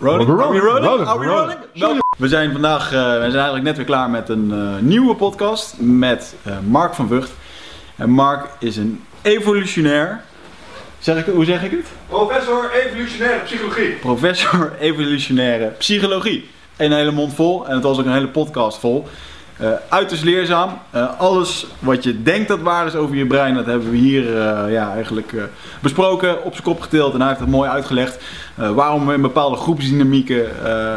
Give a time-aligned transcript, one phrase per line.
[0.00, 0.28] Rolling?
[0.28, 1.06] Are we rolling.
[1.06, 1.58] Are we rolling.
[1.74, 2.00] rolling?
[2.18, 5.74] We zijn vandaag, eh, we zijn eigenlijk net weer klaar met een eh, nieuwe podcast
[5.78, 7.30] met eh, Mark van Vught.
[7.96, 10.24] En Mark is een evolutionair,
[10.98, 11.86] zeg ik, hoe zeg ik het?
[12.08, 13.90] Professor evolutionaire psychologie.
[13.90, 16.50] Professor evolutionaire psychologie.
[16.76, 19.08] Een hele mond vol en het was ook een hele podcast vol.
[19.58, 20.78] Eh uiterst leerzaam.
[20.90, 24.38] Eh, alles wat je denkt dat waar is over je brein, dat hebben we hier
[24.38, 25.34] eh, ja, eigenlijk
[25.80, 27.12] besproken, op zijn kop getild.
[27.12, 28.18] En hij heeft het mooi uitgelegd
[28.54, 30.46] waarom we in bepaalde groepsdynamieken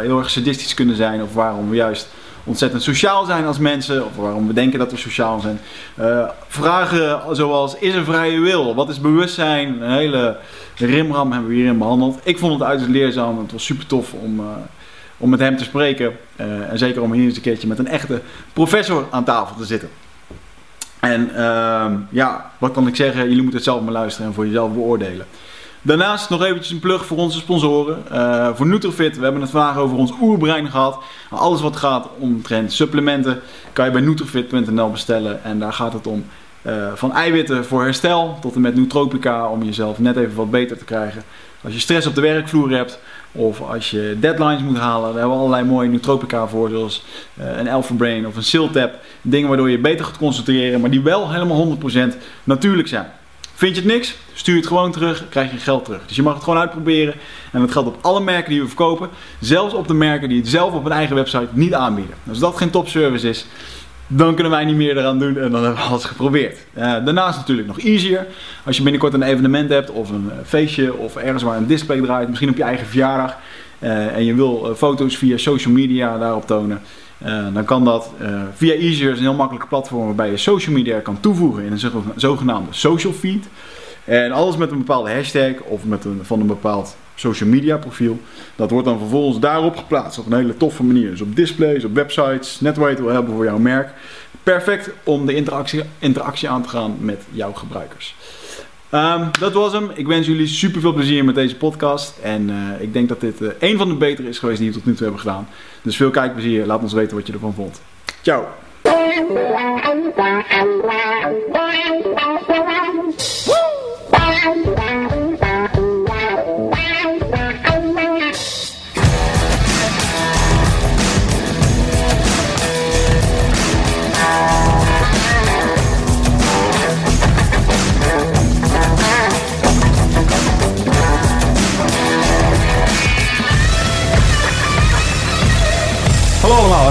[0.02, 1.22] heel erg sadistisch kunnen zijn.
[1.22, 2.09] Of waarom we juist
[2.44, 4.05] ontzettend sociaal zijn als mensen.
[4.05, 5.59] Of waarom we denken dat we sociaal zijn.
[6.48, 8.75] Vragen zoals, is er vrije wil?
[8.75, 9.81] Wat is bewustzijn?
[9.81, 10.38] Een hele
[10.75, 12.20] rimram hebben we hierin behandeld.
[12.23, 13.39] Ik vond het uiterst leerzaam.
[13.39, 14.41] Het was super tof om...
[15.21, 16.17] om met hem te spreken.
[16.35, 18.21] eh, en zeker om hier eens een keertje met een echte
[18.53, 19.89] professor aan tafel te zitten.
[20.99, 23.21] En ehm, ja, wat kan ik zeggen?
[23.21, 25.25] Jullie moeten het zelf maar luisteren en voor jezelf beoordelen.
[25.81, 28.11] Daarnaast nog eventjes een plug voor onze sponsoren.
[28.11, 31.03] Eh, voor Nutrifit, we hebben het vandaag over ons oerbrein gehad.
[31.30, 33.41] Alles wat gaat omtrent supplementen
[33.73, 35.44] kan je bij nutrifit.nl bestellen.
[35.44, 36.25] En daar gaat het om
[36.61, 40.78] eh, van eiwitten voor herstel tot en met nootropica om jezelf net even wat beter
[40.78, 41.23] te krijgen.
[41.63, 43.00] Als je stress op de werkvloer hebt
[43.32, 47.04] of als je deadlines moet halen, daar hebben we allerlei mooie nootropica voor, zoals
[47.38, 48.94] eh, een Alpha Brain of een Siltap.
[49.22, 53.12] Dingen waardoor je beter gaat concentreren, maar die wel helemaal 100% natuurlijk zijn.
[53.62, 54.16] Vind je het niks?
[54.34, 56.02] Stuur het gewoon terug, krijg je geld terug.
[56.06, 57.14] Dus je mag het gewoon uitproberen.
[57.52, 59.09] En dat geldt op alle merken die we verkopen.
[59.40, 62.16] Zelfs op de merken die het zelf op hun eigen website niet aanbieden.
[62.30, 63.46] Als dat geen topservice is,
[64.14, 66.58] dan kunnen wij niet meer eraan doen en dan hebben we alles geprobeerd.
[66.73, 68.28] Eh, daarnaast natuurlijk nog easier.
[68.66, 72.02] Als je binnenkort een evenement hebt of een eh, feestje of ergens waar een display
[72.02, 73.38] draait, misschien op je eigen verjaardag.
[73.80, 76.81] eh, en je wil foto's via social media daarop tonen.
[77.53, 78.12] dan kan dat
[78.56, 81.80] via Easier, is een heel makkelijke platform waarbij je social media kan toevoegen in een
[81.80, 83.48] zoge- zogenaamde social feed.
[84.06, 88.19] En alles met een bepaalde hashtag of met een, van een bepaald social media profiel.
[88.55, 91.09] Dat wordt dan vervolgens daarop geplaatst op een hele toffe manier.
[91.09, 93.89] Dus op displays, op websites, net waar je het wil hebben voor jouw merk.
[94.44, 98.16] Perfect om de interactie, interactie aan te gaan met jouw gebruikers.
[98.90, 99.91] Ehm, dat was hem.
[99.94, 102.18] Ik wens jullie super veel plezier met deze podcast.
[102.22, 104.75] En eh, ik denk dat dit eh, een van de betere is geweest die we
[104.75, 105.47] tot nu toe hebben gedaan.
[105.81, 106.66] Dus veel kijkplezier.
[106.66, 107.81] Laat ons weten wat je ervan vond.
[108.22, 108.47] Ciao.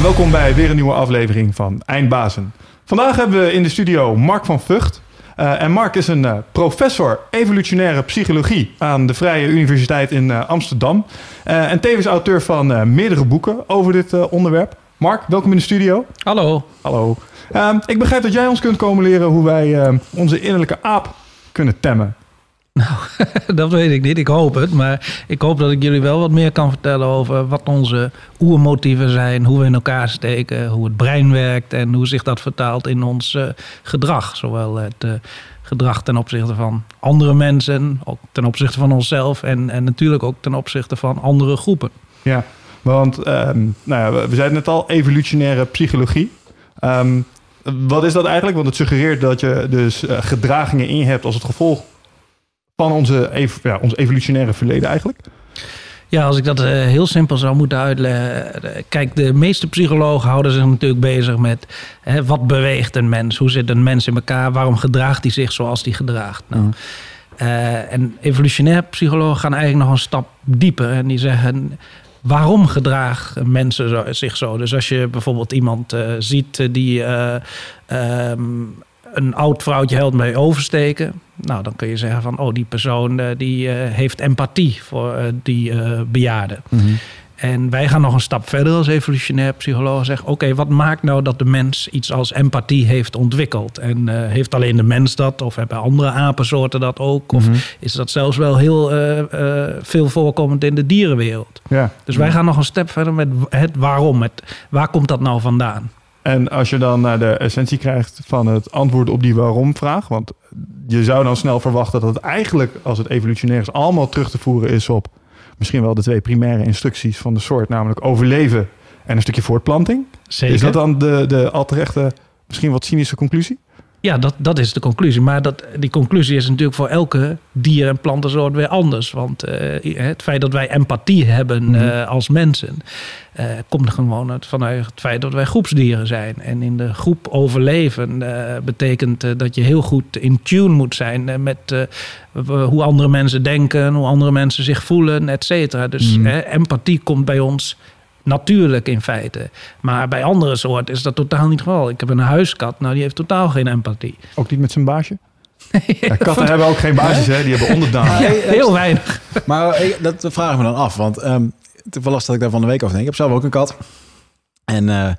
[0.01, 2.53] En welkom bij weer een nieuwe aflevering van Eindbazen.
[2.85, 5.03] Vandaag hebben we in de studio Mark van Vught.
[5.37, 10.49] Eh, en Mark is een eh, professor evolutionaire psychologie aan de Vrije Universiteit in eh,
[10.49, 11.07] Amsterdam.
[11.45, 14.77] En tevens auteur van meerdere boeken over dit onderwerp.
[14.97, 16.05] Mark, welkom in de studio.
[16.23, 16.67] Hallo.
[16.81, 17.17] Hallo.
[17.53, 21.15] Ehm, ik begrijp dat jij ons kunt komen leren hoe wij onze innerlijke aap
[21.53, 22.17] kunnen temmen.
[23.55, 24.73] Dat weet ik niet, ik hoop het.
[24.73, 28.11] Maar ik hoop dat ik jullie wel wat meer kan vertellen over wat onze
[28.41, 32.41] oermotieven zijn, hoe we in elkaar steken, hoe het brein werkt en hoe zich dat
[32.41, 33.45] vertaalt in ons eh,
[33.83, 34.37] gedrag.
[34.37, 35.11] Zowel het eh,
[35.63, 40.37] gedrag ten opzichte van andere mensen, ook ten opzichte van onszelf en, en natuurlijk ook
[40.41, 41.91] ten opzichte van andere groepen.
[42.23, 42.45] Ja,
[42.83, 46.33] want ehm, nou ja, we- zeiden net al, evolutionaire psychologie.
[46.79, 47.21] Ehm,
[47.89, 48.55] wat is dat eigenlijk?
[48.55, 51.83] Want het suggereert dat je dus eh, gedragingen in hebt als het gevolg
[52.81, 55.19] van onze, ja, ons evolutionaire verleden eigenlijk.
[56.09, 58.63] Ja, als ik dat eh, heel simpel zou moeten uitleggen.
[58.63, 61.67] eh, Kijk, de meeste psychologen houden zich natuurlijk bezig met
[62.01, 63.37] hè, wat beweegt een mens?
[63.37, 64.53] Hoe zit een mens in elkaar?
[64.53, 66.43] Waarom gedraagt hij zich zoals hij gedraagt?
[66.47, 66.73] Nou, Mhm.
[67.37, 70.91] eh, en evolutionair psychologen gaan eigenlijk nog een stap dieper.
[70.91, 71.79] En die zeggen,
[72.21, 74.57] waarom gedragen mensen zo- zich zo?
[74.57, 77.35] Dus als je bijvoorbeeld iemand ziet die eh,
[77.87, 78.43] ehm,
[79.15, 81.13] een oud vrouwtje helpt mee oversteken.
[81.41, 85.15] Nou, dan kun je zeggen van, oh, die persoon eh, die eh, heeft empathie voor
[85.15, 85.73] eh, die
[86.07, 86.59] bejaarde.
[87.35, 90.05] En wij gaan nog een stap verder als evolutionair psycholoog.
[90.05, 93.79] Zeggen, oké, wat maakt nou dat de mens iets als empathie heeft ontwikkeld?
[93.79, 95.43] En heeft alleen de mens dat?
[95.43, 97.33] Of hebben andere apensoorten dat ook?
[97.33, 97.49] Of
[97.79, 98.89] is dat zelfs wel heel
[99.83, 101.63] veel voorkomend in de dierenwereld?
[101.69, 101.93] Ja.
[102.05, 104.23] Dus wij gaan nog een stap verder met het waarom.
[104.23, 105.91] Het, waar komt dat nou vandaan?
[106.23, 110.33] En als je dan naar de essentie krijgt van het antwoord op die waarom-vraag, want
[110.87, 114.39] je zou dan snel verwachten dat het eigenlijk, als het evolutionair is, allemaal terug te
[114.39, 115.09] voeren is op
[115.61, 118.69] misschien wel de twee primaire instructies van de soort, namelijk overleven
[119.05, 120.05] en een stukje voortplanting.
[120.29, 120.55] Zeker.
[120.55, 122.13] Is dat dan de, de al terechte,
[122.47, 123.59] misschien wat cynische conclusie?
[124.03, 125.21] Ja, dat, dat is de conclusie.
[125.21, 129.11] Maar dat, die conclusie is natuurlijk voor elke dier- en plantensoort weer anders.
[129.11, 131.75] Want eh, het feit dat wij empathie hebben Mhm.
[131.75, 132.77] eh, als mensen...
[133.33, 136.35] eh, komt gewoon uit, vanuit het feit dat wij groepsdieren zijn.
[136.43, 138.19] En in de groep overleven
[138.65, 141.43] betekent dat je heel goed in tune moet zijn...
[141.43, 141.87] met
[142.47, 145.89] hoe andere mensen denken, hoe andere mensen zich voelen, et cetera.
[145.89, 147.77] Dus eh, empathie komt bij ons
[148.23, 149.51] natuurlijk in feite.
[149.81, 151.89] Maar bij andere soorten is dat totaal niet het geval.
[151.89, 154.19] Ik heb een huiskat, nou die heeft totaal geen empathie.
[154.35, 155.19] Ook niet met zijn baasje?
[156.01, 157.43] Ja, katten hebben ook geen baasjes, hè?
[157.43, 158.17] Die hebben onderdanen.
[158.41, 159.21] Heel weinig.
[159.47, 160.97] Maar dat vraag ik me dan af.
[160.97, 161.45] Want ehm
[161.91, 163.09] toevallig dat ik daar van de week over denk.
[163.09, 163.77] Ik heb zelf ook een kat.
[164.65, 165.13] En eh,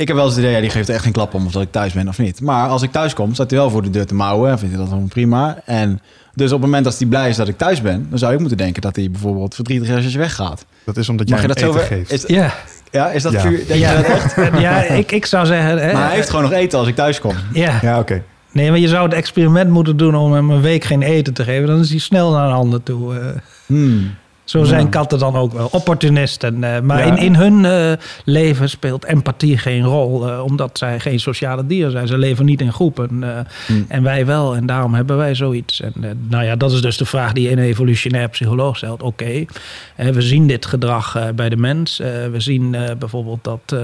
[0.00, 1.52] ik heb wel eens het idee, ja, die geeft er echt geen klap om of
[1.52, 2.40] dat ik thuis ben of niet.
[2.40, 4.50] Maar als ik thuis kom, staat hij wel voor de deur te mouwen.
[4.50, 5.58] En vindt hij dat dan prima.
[5.64, 6.00] En
[6.34, 8.38] dus op het moment dat hij blij is dat ik thuis ben, dan zou ik
[8.38, 10.64] moeten denken dat hij bijvoorbeeld verdrietig is als je weggaat.
[10.84, 12.12] Dat is omdat Mag je hem dat zo eten geeft.
[12.12, 12.54] Is, Ja,
[12.90, 13.40] ja, is dat Ja.
[13.40, 13.66] vuur?
[13.66, 14.34] Denk ja, je dat echt?
[14.60, 15.78] ja ik, ik zou zeggen...
[15.78, 17.34] Hè, Maar hij heeft gewoon nog eten als ik thuis kom.
[17.52, 17.78] ja.
[17.82, 18.22] Ja, oké.
[18.52, 21.44] Nee, maar je zou het experiment moeten doen om hem een week geen eten te
[21.44, 21.66] geven.
[21.66, 23.18] Dan is hij snel naar een ander toe.
[23.18, 23.26] eh.
[23.66, 24.14] Hmm.
[24.50, 25.68] Zo zijn katten dan ook wel.
[25.72, 26.64] Opportunisten.
[26.64, 27.04] eh, maar Ja.
[27.04, 27.92] in, in hun eh,
[28.24, 30.28] leven speelt empathie geen rol.
[30.30, 32.06] eh, omdat zij geen sociale dieren zijn.
[32.06, 33.08] Ze leven niet in groepen.
[33.66, 33.84] Hmm.
[33.88, 34.56] En wij wel.
[34.56, 35.80] En daarom hebben wij zoiets.
[35.80, 35.92] En
[36.28, 39.02] nou ja, dat is dus de vraag die een evolutionair psycholoog stelt.
[39.02, 39.44] Oké,
[39.96, 41.96] we zien dit gedrag bij de mens.
[42.32, 43.76] We zien bijvoorbeeld dat...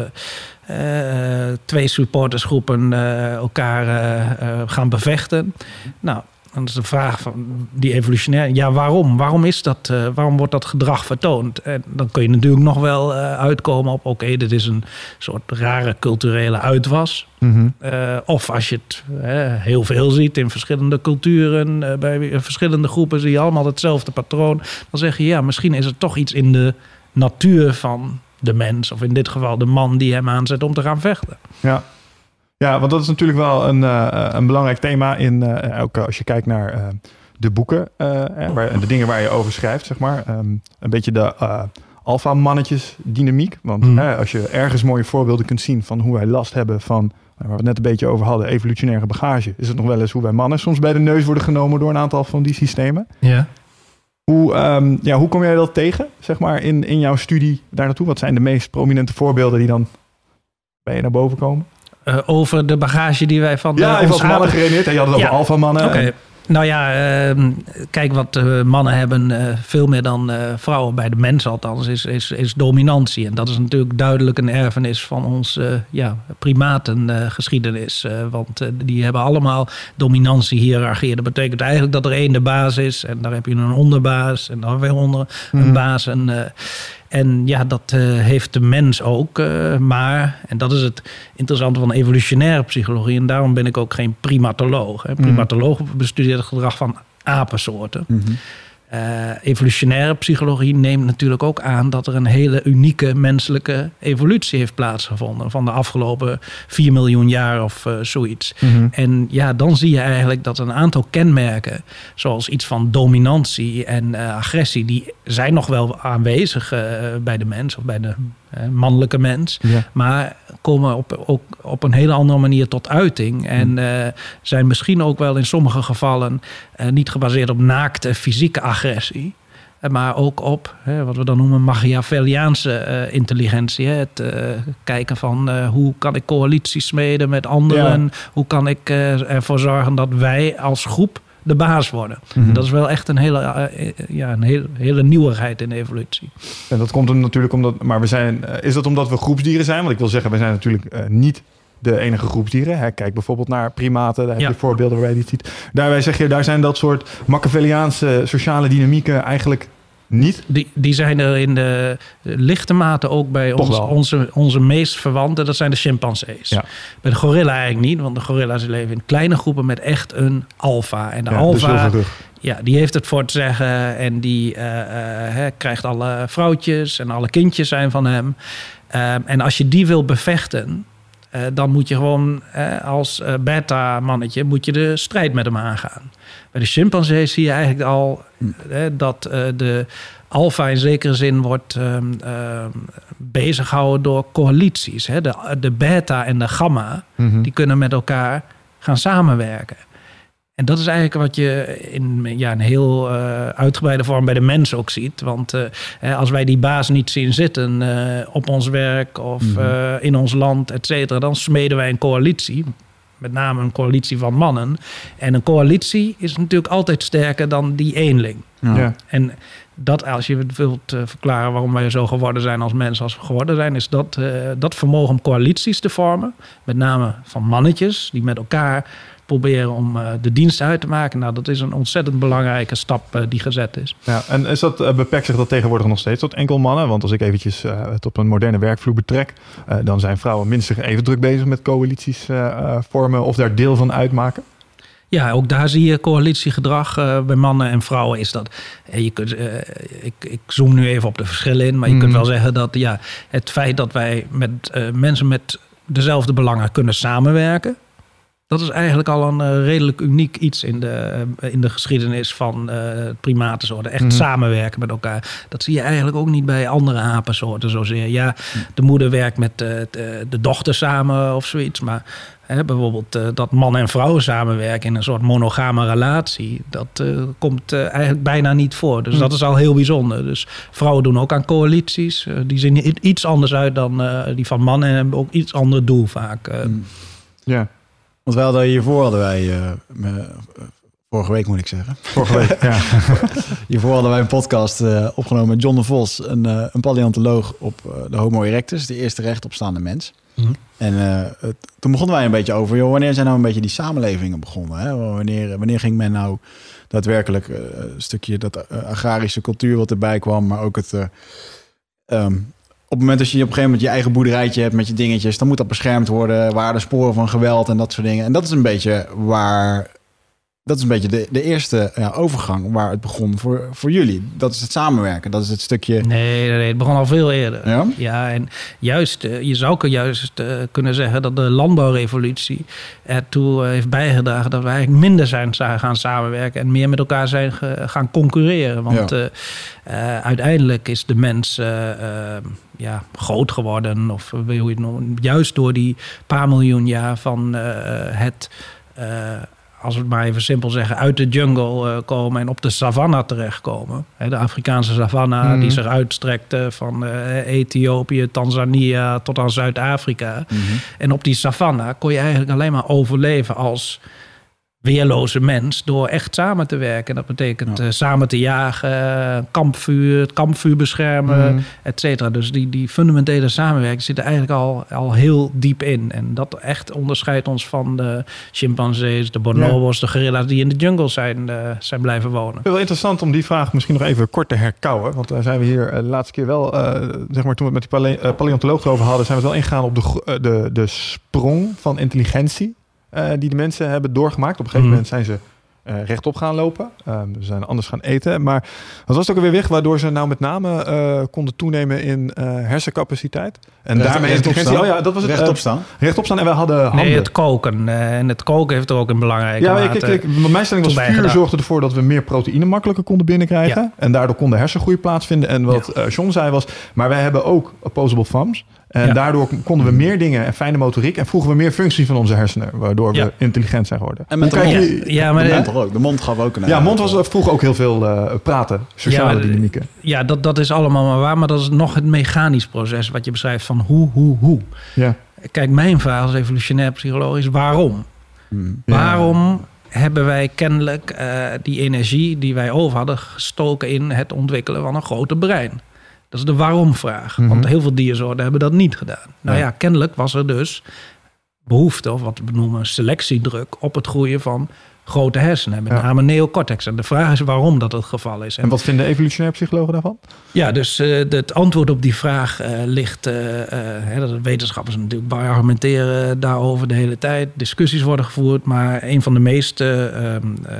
[1.64, 2.92] twee supportersgroepen
[3.36, 3.86] elkaar
[4.66, 5.54] gaan bevechten.
[6.00, 6.20] Nou,
[6.56, 8.54] dan is de vraag van die evolutionair.
[8.54, 9.16] Ja, waarom?
[9.16, 9.88] Waarom is dat?
[9.90, 11.58] eh, waarom wordt dat gedrag vertoond?
[11.58, 14.84] En dan kun je natuurlijk nog wel eh, uitkomen op: oké, dit is een
[15.18, 17.28] soort rare culturele uitwas.
[17.38, 17.68] Mhm.
[17.78, 19.04] Eh, of als je het
[19.62, 24.56] heel veel ziet in verschillende culturen, bij verschillende groepen zie je allemaal hetzelfde patroon.
[24.90, 26.74] Dan zeg je ja, misschien is er toch iets in de
[27.12, 30.82] natuur van de mens, of in dit geval de man die hem aanzet om te
[30.82, 31.36] gaan vechten.
[31.60, 31.82] Ja.
[32.56, 36.18] Ja, want dat is natuurlijk wel een, eh, een belangrijk thema in, eh, ook als
[36.18, 36.86] je kijkt naar eh,
[37.38, 40.22] de boeken eh, eh, en de dingen waar je over schrijft, zeg maar.
[40.26, 40.46] Ehm,
[40.78, 41.62] een beetje de eh
[42.02, 43.58] alfa-mannetjes dynamiek.
[43.62, 43.98] Want Mhm.
[43.98, 47.38] eh, als je ergens mooie voorbeelden kunt zien van hoe wij last hebben van, eh,
[47.38, 50.12] waar we het net een beetje over hadden, evolutionaire bagage, is het nog wel eens
[50.12, 53.06] hoe wij mannen soms bij de neus worden genomen door een aantal van die systemen.
[53.18, 53.46] Ja.
[54.24, 57.86] Hoe, ehm, ja, hoe kom jij dat tegen, zeg maar, in, in jouw studie daar
[57.86, 58.06] naartoe?
[58.06, 59.86] Wat zijn de meest prominente voorbeelden die dan
[60.82, 61.66] bij je naar boven komen?
[62.06, 64.86] Eh, over de bagage die wij van Ja, eh, even ons mannen geredeneerd.
[64.86, 65.36] En je had het over Ja.
[65.36, 65.84] alfa-mannen.
[65.84, 66.12] Oké.
[66.48, 66.92] Nou ja,
[67.28, 67.50] ehm,
[67.90, 71.86] kijk, wat eh, mannen hebben, eh, veel meer dan eh, vrouwen, bij de mens althans,
[71.86, 73.26] is, is, is dominantie.
[73.26, 78.04] En dat is natuurlijk duidelijk een erfenis van ons eh ja, primatengeschiedenis.
[78.04, 81.14] eh, want eh, die hebben allemaal dominantie-hierarchie.
[81.14, 84.50] Dat betekent eigenlijk dat er één de baas is en daar heb je een onderbaas
[84.50, 85.72] en dan weer onder een Mhm.
[85.72, 86.06] baas.
[86.06, 86.50] En, eh,
[87.08, 89.38] en ja, dat eh, heeft de mens ook.
[89.38, 91.02] eh, maar, en dat is het
[91.34, 93.18] interessante van evolutionaire psychologie.
[93.18, 95.02] En daarom ben ik ook geen primatoloog.
[95.02, 95.14] Hè.
[95.14, 98.04] Primatoloog bestudeert het gedrag van apensoorten.
[98.08, 98.32] Mhm.
[98.86, 104.74] Eh, evolutionaire psychologie neemt natuurlijk ook aan dat er een hele unieke menselijke evolutie heeft
[104.74, 105.50] plaatsgevonden.
[105.50, 108.54] Van de afgelopen 4 miljoen jaar of eh, zoiets.
[108.60, 108.88] Mhm.
[108.90, 111.84] En ja, dan zie je eigenlijk dat een aantal kenmerken,
[112.14, 116.68] zoals iets van dominantie en eh, agressie, die zijn nog wel aanwezig
[117.22, 118.14] bij de mens of bij de
[118.70, 119.58] mannelijke mens.
[119.62, 119.84] Ja.
[119.92, 123.48] Maar komen op, ook op een hele andere manier tot uiting.
[123.48, 124.12] En eh,
[124.42, 126.40] zijn misschien ook wel in sommige gevallen
[126.72, 129.34] eh, niet gebaseerd op naakte fysieke agressie.
[129.80, 133.86] eh, Maar ook op hè, wat we dan noemen Machiavelliaanse intelligentie.
[133.86, 133.94] Hè?
[133.94, 134.22] Het
[134.84, 138.10] kijken van hoe kan ik coalities smeden met anderen.
[138.32, 138.90] Hoe kan ik
[139.28, 142.18] ervoor zorgen dat wij als groep de baas worden.
[142.34, 142.52] Mhm.
[142.52, 145.74] Dat is wel echt een hele, eh, eh, ja, een hele, hele nieuwigheid in de
[145.74, 146.30] evolutie.
[146.68, 147.82] En dat komt hem natuurlijk omdat...
[147.82, 148.44] Maar we zijn...
[148.44, 149.78] eh, is dat omdat we groepsdieren zijn?
[149.80, 151.42] Want ik wil zeggen, we zijn natuurlijk niet
[151.78, 152.94] de enige groepsdieren.
[152.94, 154.22] Kijk bijvoorbeeld naar primaten.
[154.24, 154.48] Daar heb Ja.
[154.48, 155.68] je voorbeelden waarbij je dit ziet.
[155.72, 159.68] Daarbij zeg je, daar zijn dat soort Machiavelliaanse sociale dynamieken eigenlijk
[160.06, 160.42] niet.
[160.46, 165.44] Die, die zijn er in de lichte mate ook bij ons, onze, onze meest verwanten.
[165.44, 166.48] Dat zijn de chimpansees.
[166.48, 166.64] Ja.
[167.00, 168.00] Bij de gorilla eigenlijk niet.
[168.00, 171.12] Want de gorilla's leven in kleine groepen met echt een alfa.
[171.12, 171.90] En de Ja, dus alfa,
[172.40, 173.96] ja, die heeft het voor te zeggen.
[173.96, 176.98] En die eh, eh, krijgt alle vrouwtjes.
[176.98, 178.36] En alle kindjes zijn van hem.
[178.86, 180.86] Ehm, en als je die wil bevechten...
[181.30, 185.56] eh, dan moet je gewoon eh, als eh, beta-mannetje moet je de strijd met hem
[185.56, 186.10] aangaan.
[186.50, 188.24] Bij de chimpansees zie je eigenlijk al
[188.70, 189.22] eh, dat
[189.56, 189.86] de
[190.28, 192.70] alfa in zekere zin wordt ehm ehm,
[193.16, 195.06] bezighouden door coalities.
[195.06, 195.20] Hè.
[195.20, 197.42] De, de beta en de gamma, Mhm.
[197.42, 198.42] die kunnen met elkaar
[198.78, 199.76] gaan samenwerken.
[200.56, 204.40] En dat is eigenlijk wat je in ja, een heel eh, uitgebreide vorm bij de
[204.40, 205.20] mens ook ziet.
[205.20, 205.62] Want eh,
[205.98, 209.58] hè, als wij die baas niet zien zitten eh, op ons werk of Mhm.
[209.58, 212.64] eh, in ons land, et cetera, dan smeden wij een coalitie.
[213.18, 214.76] met name een coalitie van mannen.
[215.18, 218.36] En een coalitie is natuurlijk altijd sterker dan die eenling.
[218.60, 218.94] Ja.
[219.06, 219.32] En
[219.74, 223.24] dat, als je het wilt verklaren waarom wij zo geworden zijn als mensen als we
[223.24, 226.34] geworden zijn, is dat, eh, dat vermogen om coalities te vormen.
[226.64, 228.90] Met name van mannetjes die met elkaar
[229.26, 231.18] proberen om eh, de dienst uit te maken.
[231.18, 233.96] Nou, dat is een ontzettend belangrijke stap eh, die gezet is.
[234.04, 236.88] Ja, en is dat, eh, beperkt zich dat tegenwoordig nog steeds tot enkel mannen?
[236.88, 239.32] Want als ik eventjes het op een moderne werkvloer betrek,
[239.84, 242.26] dan zijn vrouwen minstens even druk bezig met coalities
[242.90, 244.42] vormen of daar deel van uitmaken.
[245.08, 246.94] Ja, ook daar zie je coalitiegedrag
[247.26, 248.50] bij mannen en vrouwen is dat.
[248.92, 249.36] je kunt,
[250.00, 252.02] ik, ik zoom nu even op de verschillen in, maar je Mhm.
[252.02, 256.94] kunt wel zeggen dat ja, het feit dat wij met mensen met dezelfde belangen kunnen
[256.94, 257.76] samenwerken.
[258.48, 262.34] Dat is eigenlijk al een eh, redelijk uniek iets in de, eh, in de geschiedenis
[262.34, 263.92] van eh primatensoorten.
[263.92, 264.10] Echt Mhm.
[264.10, 265.46] samenwerken met elkaar.
[265.48, 268.06] Dat zie je eigenlijk ook niet bij andere apensoorten zozeer.
[268.06, 268.34] Ja,
[268.74, 271.80] de moeder werkt met de, dochter samen of zoiets.
[271.80, 272.02] Maar
[272.40, 276.62] hè, bijvoorbeeld dat man en vrouw samenwerken in een soort monogame relatie.
[276.70, 277.04] Dat
[277.38, 279.02] komt eigenlijk bijna niet voor.
[279.02, 279.22] Dus Mhm.
[279.22, 280.24] dat is al heel bijzonder.
[280.24, 282.26] Dus vrouwen doen ook aan coalities.
[282.46, 284.02] Die zien iets anders uit dan
[284.34, 284.88] die van mannen.
[284.88, 286.64] En hebben ook iets ander doel vaak.
[286.66, 286.84] Mm.
[287.44, 287.68] Ja,
[288.26, 290.28] Want wij hadden hiervoor hadden wij, eh, me-
[291.10, 292.62] vorige week moet ik zeggen, vorige week.
[292.62, 292.78] ja.
[293.68, 297.54] hiervoor hadden wij een podcast eh, opgenomen met John de Vos, een, eh, een paleontoloog
[297.58, 300.12] op de Homo erectus, de eerste rechtopstaande mens.
[300.34, 300.52] Mhm.
[300.76, 300.94] En
[301.40, 304.40] het- toen begonnen wij een beetje over, joh, wanneer zijn nou een beetje die samenlevingen
[304.40, 304.78] begonnen?
[304.78, 304.96] Hè?
[304.96, 306.38] Wanneer, wanneer ging men nou
[306.88, 310.92] daadwerkelijk een stukje dat agrarische cultuur wat erbij kwam, maar ook het...
[310.92, 311.04] eh,
[312.06, 312.36] ehm,
[312.88, 315.38] het moment dat je op een gegeven moment je eigen boerderijtje hebt met je dingetjes,
[315.38, 316.54] dan moet dat beschermd worden.
[316.54, 318.24] Waar de sporen van geweld en dat soort dingen.
[318.24, 319.90] En dat is een beetje waar.
[320.66, 324.28] Dat is een beetje de, de eerste ja, overgang waar het begon voor, voor jullie.
[324.36, 325.30] Dat is het samenwerken.
[325.30, 326.00] Dat is het stukje.
[326.00, 327.68] Nee, het begon al veel eerder.
[327.68, 327.86] Ja?
[327.96, 332.64] Ja, en juist, eh, je zou juist eh, kunnen zeggen dat de landbouwrevolutie
[333.02, 337.28] ertoe eh, heeft bijgedragen dat we eigenlijk minder zijn gaan samenwerken en meer met elkaar
[337.28, 337.52] zijn
[337.86, 338.82] gaan concurreren.
[338.82, 339.28] Want Ja.
[339.84, 341.90] eh, eh, uiteindelijk is de mens eh,
[342.36, 342.42] eh,
[342.76, 345.96] ja, groot geworden, of hoe je het noemt, juist door die
[346.26, 347.62] paar miljoen jaar van eh,
[348.10, 348.50] het.
[348.94, 349.06] eh,
[349.86, 352.70] als we het maar even simpel zeggen, uit de jungle eh, komen en op de
[352.70, 354.04] savanna terechtkomen.
[354.28, 355.60] De Afrikaanse savanna Mhm.
[355.60, 360.46] die zich uitstrekte van eh, Ethiopië, Tanzania tot aan Zuid-Afrika.
[360.98, 364.00] En op die savanna kon je eigenlijk alleen maar overleven als
[364.86, 367.14] weerloze mens door echt samen te werken.
[367.14, 367.84] Dat betekent Ja.
[367.84, 371.62] eh, samen te jagen, kampvuur, het kampvuur beschermen, Mhm.
[371.82, 372.30] et cetera.
[372.30, 376.12] Dus die, die fundamentele samenwerking zit er eigenlijk al, al heel diep in.
[376.12, 380.76] En dat echt onderscheidt ons van de chimpansees, de bonobos, de gorilla's die in de
[380.76, 382.60] jungle zijn, eh, zijn blijven wonen.
[382.62, 385.14] Wel interessant om die vraag misschien nog even kort te herkauwen.
[385.14, 386.70] Want daar zijn we hier eh, de laatste keer wel,
[387.30, 389.82] zeg maar toen we het met die pale- paleontoloog erover hadden, zijn we wel ingegaan
[389.84, 392.74] op de, de, de sprong van intelligentie
[393.16, 394.60] eh, die de mensen hebben doorgemaakt.
[394.60, 394.90] Op een gegeven Mhm.
[394.90, 395.38] moment zijn ze
[395.82, 396.88] eh, rechtop gaan lopen.
[397.04, 398.42] Ehm, ze zijn anders gaan eten.
[398.42, 398.64] Maar
[399.06, 402.30] wat was het ook alweer weg waardoor ze nou met name eh, konden toenemen in
[402.34, 403.58] eh, hersencapaciteit?
[403.82, 404.72] En Recht- daarmee rechtop intelligentie.
[404.84, 404.90] staan.
[404.90, 405.32] Oh ja, dat was het.
[405.32, 405.82] Rechtop staan.
[405.98, 407.04] rechtop staan en wij hadden handen.
[407.04, 407.88] Nee, het koken.
[407.88, 409.98] eh, en het koken heeft er ook een belangrijke Ja, maar mate.
[409.98, 411.30] kijk, kijk, mijn stelling was vuur bijgedaan.
[411.30, 413.82] zorgde ervoor dat we meer proteïne makkelijker konden binnenkrijgen.
[413.82, 413.92] Ja.
[413.96, 415.48] En daardoor kon de hersengroei plaatsvinden.
[415.48, 418.64] En wat eh John zei was, maar wij hebben ook opposable thumbs.
[418.86, 419.12] En Ja.
[419.12, 421.16] daardoor konden we meer dingen en fijne motoriek.
[421.16, 422.70] En vroegen we meer functie van onze hersenen.
[422.72, 423.30] Waardoor we Ja.
[423.38, 424.24] intelligent zijn geworden.
[424.28, 424.70] En met de mond.
[424.70, 425.92] je- ja, maar de mond ook.
[425.92, 426.66] De mond gaf ook een.
[426.68, 428.86] ja, mond was eh, vroeger ook heel veel eh, praten.
[428.94, 429.86] Sociale Ja, dynamieken.
[430.00, 431.38] Ja, dat, dat is allemaal maar waar.
[431.38, 434.60] Maar dat is nog het mechanisch proces wat je beschrijft van hoe, hoe, hoe.
[434.94, 435.14] Ja.
[435.50, 438.04] Kijk, mijn vraag als evolutionair psycholoog is waarom?
[438.48, 438.82] Hmm.
[438.86, 438.94] Ja.
[438.94, 444.82] Waarom hebben wij kennelijk eh, die energie die wij over hadden gestoken in het ontwikkelen
[444.82, 445.80] van een groter brein?
[446.28, 447.38] Dat is de waarom-vraag.
[447.38, 447.48] Mhm.
[447.48, 449.34] Want heel veel diersoorten hebben dat niet gedaan.
[449.40, 449.70] Nou Ja.
[449.70, 450.82] kennelijk was er dus
[451.64, 454.68] behoefte, of wat we noemen selectiedruk, op het groeien van
[455.04, 455.82] grote hersenen.
[455.82, 456.02] Met Ja.
[456.02, 456.86] name neocortex.
[456.86, 458.58] En de vraag is waarom dat het geval is.
[458.58, 460.18] En wat vinden evolutionair psychologen daarvan?
[460.52, 463.26] Ja, dus eh, het antwoord op die vraag eh, ligt.
[463.26, 463.34] eh,
[464.00, 467.48] hè, dat wetenschappers natuurlijk argumenteren daarover de hele tijd.
[467.54, 468.64] Discussies worden gevoerd.
[468.64, 470.76] Maar een van de meest eh, ehm, eh,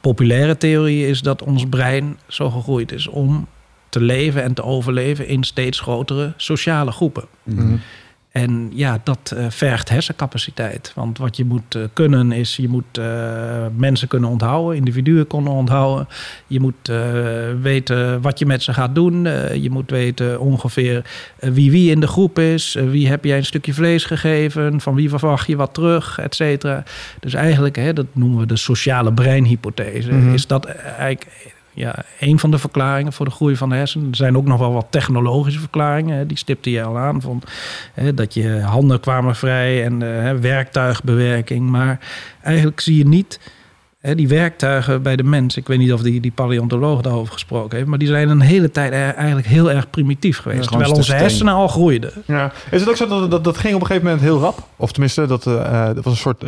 [0.00, 3.46] populaire theorieën is dat ons brein zo gegroeid is om
[3.96, 7.24] te leven en te overleven in steeds grotere sociale groepen.
[7.42, 7.76] Mhm.
[8.36, 10.92] En ja, dat eh, vergt hersencapaciteit.
[10.94, 15.52] Want wat je moet eh, kunnen is, je moet eh, mensen kunnen onthouden, individuen kunnen
[15.52, 16.08] onthouden.
[16.46, 16.92] Je moet
[17.62, 19.24] weten wat je met ze gaat doen.
[19.60, 21.04] Je moet weten ongeveer
[21.38, 22.76] wie wie in de groep is.
[22.90, 24.80] Wie heb jij een stukje vlees gegeven?
[24.80, 26.18] Van wie verwacht je wat terug?
[26.18, 26.82] Et cetera.
[27.20, 30.12] Dus eigenlijk, hè, dat noemen we de sociale breinhypothese.
[30.12, 30.32] Mhm.
[30.32, 34.10] Is dat eigenlijk ja, een van de verklaringen voor de groei van de hersenen.
[34.10, 36.16] Er zijn ook nog wel wat technologische verklaringen.
[36.16, 37.22] Hè, die stipte je al aan.
[37.22, 37.42] Van,
[37.94, 41.68] hè, dat je handen kwamen vrij en eh, hè, werktuigbewerking.
[41.70, 41.98] Maar
[42.42, 43.40] eigenlijk zie je niet
[44.06, 45.56] hè, die werktuigen bij de mens.
[45.56, 47.88] Ik weet niet of die, die paleontoloog daarover gesproken heeft.
[47.88, 50.60] Maar die zijn een hele tijd er- eigenlijk heel erg primitief geweest.
[50.60, 52.12] Ja, gewoon terwijl onze hersenen al groeiden.
[52.26, 52.52] Ja.
[52.70, 54.68] Is het ook zo dat, dat dat ging op een gegeven moment heel rap?
[54.76, 55.54] Of tenminste, dat, eh,
[55.88, 56.40] eh, dat was een soort...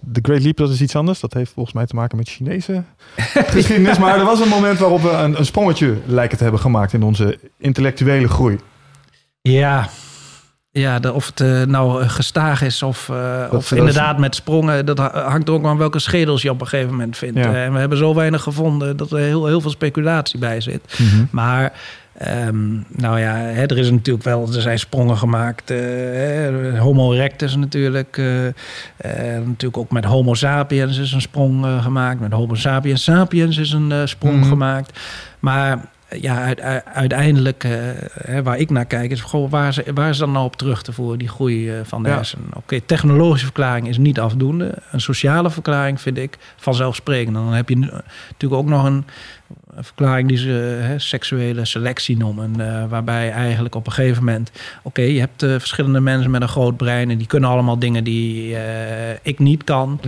[0.00, 1.20] De Great Leap, dat is iets anders.
[1.20, 2.82] Dat heeft volgens mij te maken met Chinese
[3.56, 3.98] geschiedenis.
[3.98, 7.02] Maar er was een moment waarop we een, een sprongetje lijken te hebben gemaakt in
[7.02, 8.58] onze intellectuele groei.
[9.40, 9.88] Ja,
[10.78, 14.86] ja de, of het eh, nou eh, gestaag is of, eh, of inderdaad met sprongen.
[14.86, 17.38] Dat ha- hangt er ook aan welke schedels je op een gegeven moment vindt.
[17.38, 17.54] Ja.
[17.54, 20.98] En we hebben zo weinig gevonden dat er heel, heel veel speculatie bij zit.
[21.30, 21.72] Maar
[22.18, 25.68] ehm, nou ja, hè, er is natuurlijk wel, er zijn sprongen gemaakt.
[25.68, 28.20] hè, Homo erectus natuurlijk.
[29.44, 32.20] natuurlijk ook met Homo sapiens is een sprong gemaakt.
[32.20, 34.48] Met Homo sapiens sapiens is een sprong Mhm.
[34.48, 34.98] gemaakt.
[35.40, 35.78] Maar
[36.16, 40.18] ja, uit- uit- uiteindelijk, eh, waar ik naar kijk, is gewoon waar, is- waar is
[40.18, 42.14] dan nou op terug te voeren, die groei eh, van de Ja.
[42.14, 42.46] hersenen?
[42.52, 44.74] Oké, technologische verklaring is niet afdoende.
[44.92, 47.36] Een sociale verklaring vind ik vanzelfsprekend.
[47.36, 47.98] En dan heb je eh,
[48.30, 49.04] natuurlijk ook nog een,
[49.78, 52.60] een verklaring die ze hè, seksuele selectie noemen.
[52.60, 54.50] eh, waarbij eigenlijk op een gegeven moment,
[54.82, 58.04] oké, je hebt eh, verschillende mensen met een groot brein en die kunnen allemaal dingen
[58.04, 60.00] die eh, ik niet kan.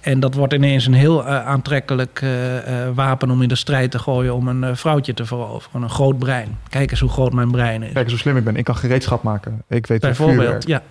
[0.00, 2.56] En dat wordt ineens een heel aantrekkelijk eh,
[2.86, 5.82] eh, wapen om in de strijd te gooien om een eh, vrouwtje te veroveren.
[5.82, 6.58] Een groot brein.
[6.68, 7.92] Kijk eens hoe groot mijn brein is.
[7.92, 8.56] Kijk eens hoe slim ik ben.
[8.56, 9.62] Ik kan gereedschap maken.
[9.68, 10.82] Ik weet hoe vuur Bijvoorbeeld, ja.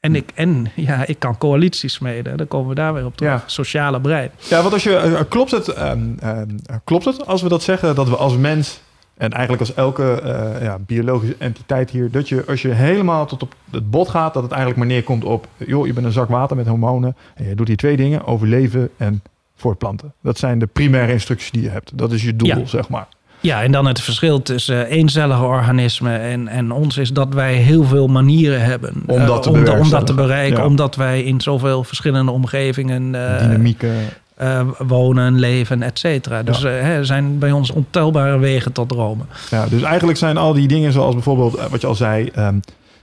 [0.00, 2.36] En ik, en ja, ik kan coalities smeden.
[2.36, 3.32] Dan komen we daar weer op terug.
[3.32, 3.42] Ja.
[3.46, 4.30] Sociale brein.
[4.48, 6.48] Ja, want als je, eh, klopt, het, ehm, ehm,
[6.84, 8.80] klopt het als we dat zeggen, dat we als mens
[9.16, 13.42] en eigenlijk als elke eh, ja, biologische entiteit hier, dat je als je helemaal tot
[13.42, 16.28] op het bot gaat, dat het eigenlijk maar neerkomt op, joh, je bent een zak
[16.28, 19.22] water met hormonen en je doet hier twee dingen, overleven en
[19.54, 20.12] voortplanten.
[20.22, 21.98] Dat zijn de primaire instructies die je hebt.
[21.98, 22.64] Dat is je doel, Ja.
[22.66, 23.06] zeg maar.
[23.46, 27.84] Ja, en dan het verschil tussen eencellige organismen en, en ons is dat wij heel
[27.84, 30.58] veel manieren hebben Om eh, dat te om, om dat te bereiken.
[30.58, 30.66] Ja.
[30.66, 33.94] Omdat wij in zoveel verschillende omgevingen eh, Dynamieken.
[34.36, 36.42] eh, wonen, leven, et cetera.
[36.42, 39.26] Dus eh, hè, er zijn bij ons ontelbare wegen tot dromen.
[39.50, 42.58] Ja, dus eigenlijk zijn al die dingen zoals bijvoorbeeld eh, wat je al zei, ehm,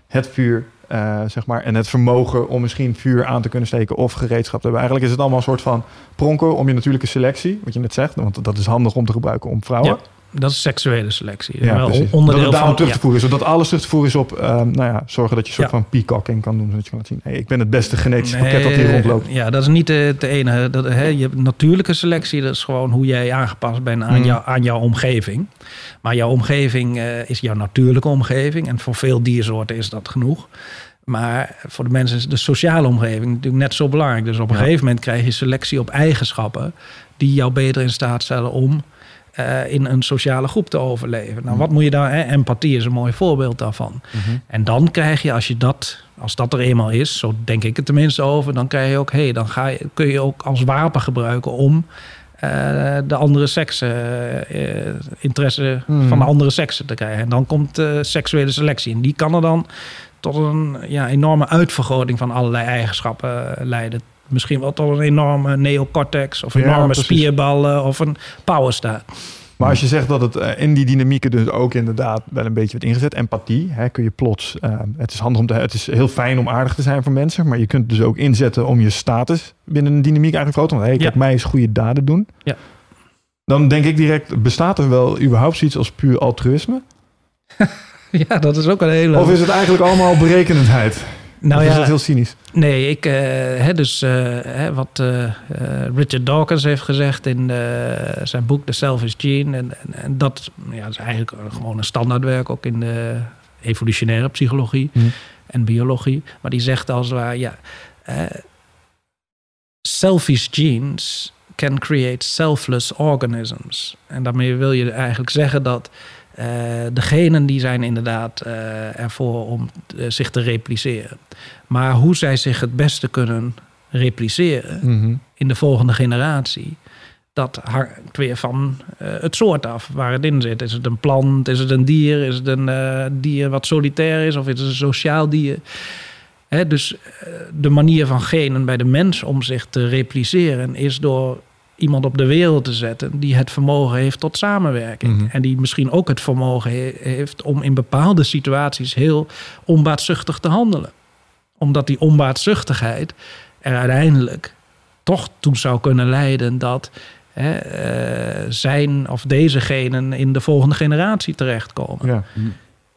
[0.07, 3.96] het vuur, eh, zeg maar, en het vermogen om misschien vuur aan te kunnen steken
[3.96, 4.79] of gereedschap te hebben.
[4.79, 5.83] Eigenlijk is het allemaal een soort van
[6.15, 9.11] pronken om je natuurlijke selectie, wat je net zegt, want dat is handig om te
[9.11, 9.91] gebruiken om vrouwen.
[9.91, 9.98] Ja,
[10.33, 11.65] dat is seksuele selectie.
[11.65, 13.89] Ja, Wel onderdeel dat het daarom van terug te voeren is, zodat alles terug te
[13.89, 15.77] voeren is op, ehm, nou ja, zorgen dat je een soort Ja.
[15.77, 18.37] van peacocking kan doen, zodat je kan laten zien, hey, ik ben het beste genetische
[18.37, 19.25] pakket dat hier rondloopt.
[19.29, 20.69] Ja, dat is niet de, de enige.
[20.69, 24.41] Dat, hè, je hebt natuurlijke selectie, dat is gewoon hoe jij aangepast bent aan, jou,
[24.46, 25.46] aan jouw omgeving.
[26.01, 28.67] Maar jouw omgeving eh, is jouw natuurlijke omgeving.
[28.67, 30.48] En voor veel diersoorten is dat genoeg.
[31.03, 34.25] Maar voor de mensen is de sociale omgeving natuurlijk net zo belangrijk.
[34.25, 34.61] Dus op een Ja.
[34.61, 36.74] gegeven moment krijg je selectie op eigenschappen
[37.17, 38.83] die jou beter in staat stellen om
[39.33, 41.46] eh, in een sociale groep te overleven.
[41.46, 42.11] Nou, wat moet je daar?
[42.11, 42.24] Hè?
[42.24, 44.01] Empathie is een mooi voorbeeld daarvan.
[44.48, 47.75] En dan krijg je, als je dat, als dat er eenmaal is, zo denk ik
[47.75, 50.63] het tenminste over, dan krijg je ook, hé, dan ga je, kun je ook als
[50.63, 51.85] wapen gebruiken om
[52.35, 52.50] eh,
[53.07, 53.93] de andere seksen,
[54.48, 56.07] eh, interesse Hmm.
[56.07, 57.24] van de andere seksen te krijgen.
[57.24, 58.93] En dan komt seksuele selectie.
[58.93, 59.67] En die kan er dan
[60.19, 64.01] tot een ja, enorme uitvergroting van allerlei eigenschappen leiden.
[64.27, 67.03] Misschien wel tot een enorme neocortex of Ja, enorme precies.
[67.05, 69.03] spierballen of een powerstaat.
[69.57, 72.53] Maar als je zegt dat het eh, in die dynamieken dus ook inderdaad wel een
[72.53, 75.74] beetje wordt ingezet, empathie, hè, kun je plots, eh, het is handig om te, het
[75.74, 78.18] is heel fijn om aardig te zijn voor mensen, maar je kunt het dus ook
[78.18, 80.77] inzetten om je status binnen een dynamiek eigenlijk groter.
[80.77, 81.20] Want hey, kijk, Ja.
[81.20, 82.27] mij eens goede daden doen.
[82.44, 82.55] Ja.
[83.46, 86.81] Dan denk ik direct, bestaat er wel überhaupt zoiets als puur altruïsme?
[88.27, 89.18] Ja, dat is ook een hele...
[89.20, 91.05] Of is het eigenlijk allemaal berekenendheid?
[91.44, 92.36] Nou of is ja, dat heel cynisch?
[92.53, 93.14] Nee, ik, eh,
[93.66, 94.12] hè, dus eh,
[94.44, 95.32] hè, wat eh,
[95.96, 97.51] Richard Dawkins heeft gezegd in
[98.24, 99.58] zijn boek The Selfish Gene.
[99.58, 103.20] En, en, en dat, ja, dat is eigenlijk gewoon een standaardwerk ook in de
[103.62, 105.00] evolutionaire psychologie Hm.
[105.46, 106.24] en biologie.
[106.42, 107.58] Maar die zegt als het ware, ja,
[109.82, 113.96] selfish genes can create selfless organisms.
[114.08, 115.90] En daarmee wil je eigenlijk zeggen dat
[116.35, 116.46] eh,
[116.93, 121.17] de genen die zijn inderdaad eh, ervoor om eh, zich te repliceren.
[121.67, 123.55] Maar hoe zij zich het beste kunnen
[123.89, 125.15] repliceren Mhm.
[125.33, 126.75] in de volgende generatie,
[127.33, 130.61] dat hangt weer van het soort af waar het in zit.
[130.61, 131.48] Is het een plant?
[131.48, 132.24] Is het een dier?
[132.27, 132.69] Is het een
[133.22, 134.35] dier wat solitair is?
[134.35, 135.57] Of is het een sociaal dier?
[136.48, 136.96] Hè, dus
[137.59, 141.41] de manier van genen bij de mens om zich te repliceren is door
[141.75, 145.18] iemand op de wereld te zetten die het vermogen heeft tot samenwerking.
[145.18, 145.25] Mhm.
[145.31, 149.27] En die misschien ook het vermogen he- heeft om in bepaalde situaties heel
[149.66, 150.92] onbaatzuchtig te handelen.
[151.57, 153.14] Omdat die onbaatzuchtigheid
[153.59, 154.53] er uiteindelijk
[155.03, 156.92] toch toe zou kunnen leiden dat
[157.31, 162.07] hè, eh, zijn of deze genen in de volgende generatie terechtkomen.
[162.07, 162.24] Ja.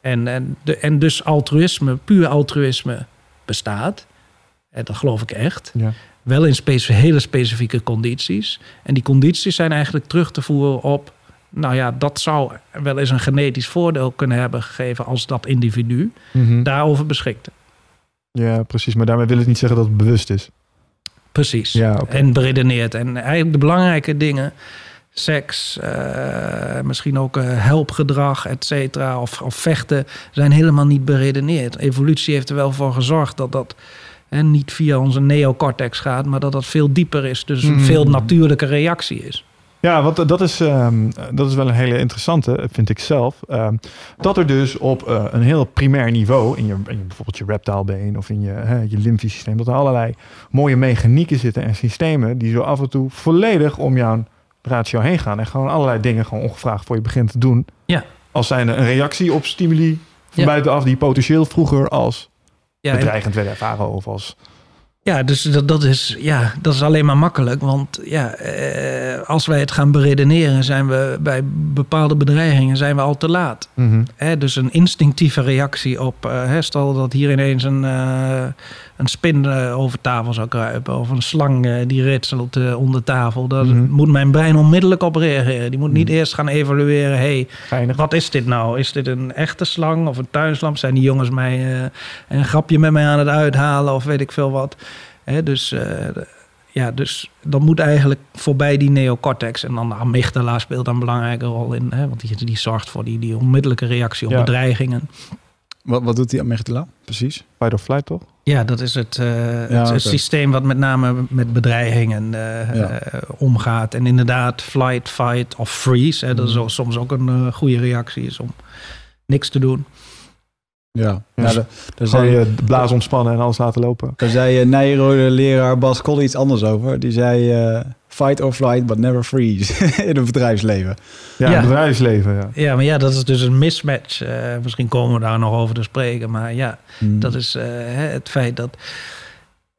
[0.01, 3.07] En, en, de, en dus altruïsme, puur altruïsme
[3.45, 4.07] bestaat.
[4.71, 5.71] En dat geloof ik echt.
[5.75, 5.93] Ja.
[6.27, 8.61] Wel in hele specifieke condities.
[8.83, 11.12] En die condities zijn eigenlijk terug te voeren op...
[11.51, 15.05] nou ja, dat zou wel eens een genetisch voordeel kunnen hebben gegeven...
[15.07, 16.62] als dat individu Mhm.
[16.62, 17.51] daarover beschikte.
[18.33, 18.95] ja, precies.
[18.95, 20.49] Maar daarmee wil ik niet zeggen dat het bewust is.
[21.33, 21.73] Precies.
[21.73, 22.03] Ja.
[22.09, 22.95] En beredeneerd.
[22.95, 24.53] En eigenlijk de belangrijke dingen...
[25.11, 29.21] seks, eh, misschien ook eh, helpgedrag, et cetera...
[29.21, 31.77] Of, of vechten, zijn helemaal niet beredeneerd.
[31.79, 33.75] Evolutie heeft er wel voor gezorgd dat dat...
[34.29, 37.45] hè, niet via onze neocortex gaat, maar dat dat veel dieper is.
[37.45, 37.85] Dus een Mhm.
[37.85, 39.45] veel natuurlijke reactie is.
[39.81, 40.95] Ja, want dat is, ehm,
[41.35, 43.41] dat is wel een hele interessante, vind ik zelf.
[43.49, 43.77] Ehm,
[44.17, 47.45] dat er dus op eh, een heel primair niveau, in je, in je bijvoorbeeld je
[47.47, 50.15] reptaalbeen of in je, hè, je lymfesysteem, dat er allerlei
[50.51, 54.25] mooie mechanieken zitten en systemen die zo af en toe volledig om jouw
[54.62, 55.39] ratio heen gaan.
[55.39, 57.67] En gewoon allerlei dingen gewoon ongevraagd voor je begint te doen.
[57.85, 58.05] Ja.
[58.33, 59.99] Als zijn een reactie op stimuli
[60.31, 60.51] van Ja.
[60.51, 62.31] buitenaf die potentieel vroeger als
[62.87, 64.37] Ja, en- bedreigend werden ervaren of als...
[65.03, 67.61] Ja, dus dat, dat, is, ja, dat is alleen maar makkelijk.
[67.61, 73.03] Want ja, eh, als wij het gaan beredeneren, zijn we bij bepaalde bedreigingen zijn we
[73.03, 73.68] al te laat.
[74.14, 78.44] Hè, dus een instinctieve reactie op, eh, stel dat hier ineens een, eh,
[78.97, 80.99] een spin eh, over tafel zou kruipen.
[80.99, 83.49] Of een slang eh, die ritselt onder tafel.
[83.49, 83.91] Daar Mhm.
[83.91, 85.71] moet mijn brein onmiddellijk op reageren.
[85.71, 87.19] Die moet niet eerst gaan evalueren.
[87.19, 87.97] Hey, Geinig.
[87.97, 88.79] wat is dit nou?
[88.79, 90.79] Is dit een echte slang of een tuinslang?
[90.79, 91.89] Zijn die jongens mij eh,
[92.39, 94.77] een grapje met mij aan het uithalen of weet ik veel wat?
[95.25, 96.27] Hè, dus, de-
[96.71, 99.65] ja, dus dat moet eigenlijk voorbij die neocortex.
[99.65, 101.87] En dan de amygdala speelt een belangrijke rol in.
[101.95, 104.39] Hè, want die, die zorgt voor die, die onmiddellijke reactie op Ja.
[104.39, 105.09] bedreigingen.
[105.87, 107.44] Wat, wat doet die amygdala precies?
[107.59, 108.22] Fight or flight, toch?
[108.42, 109.27] Ja, dat is het, eh,
[109.68, 112.88] het, systeem wat met name met bedreigingen eh, Ja.
[112.88, 113.94] eh, omgaat.
[113.94, 116.27] En inderdaad, flight, fight of freeze.
[116.27, 118.53] Hè, dat is ook soms ook een goede reactie is om
[119.27, 119.85] niks te doen.
[120.92, 121.03] Ja,
[121.35, 121.42] Ja.
[121.42, 121.64] daar, daar
[121.96, 124.12] Gewoon zei, je blaas ontspannen en alles laten lopen.
[124.16, 127.01] daar zei uh, Nijrode-leraar Bas Kool iets anders over.
[127.01, 127.81] Die zei eh,
[128.24, 130.96] fight or flight, but never freeze in het bedrijfsleven.
[131.38, 131.55] Ja, Ja.
[131.57, 132.48] het bedrijfsleven, ja.
[132.55, 134.22] Ja, maar ja, dat is dus een mismatch.
[134.22, 136.31] Eh, misschien komen we daar nog over te spreken.
[136.31, 137.20] Maar ja, Hmm.
[137.20, 138.76] dat is eh, hè, het feit dat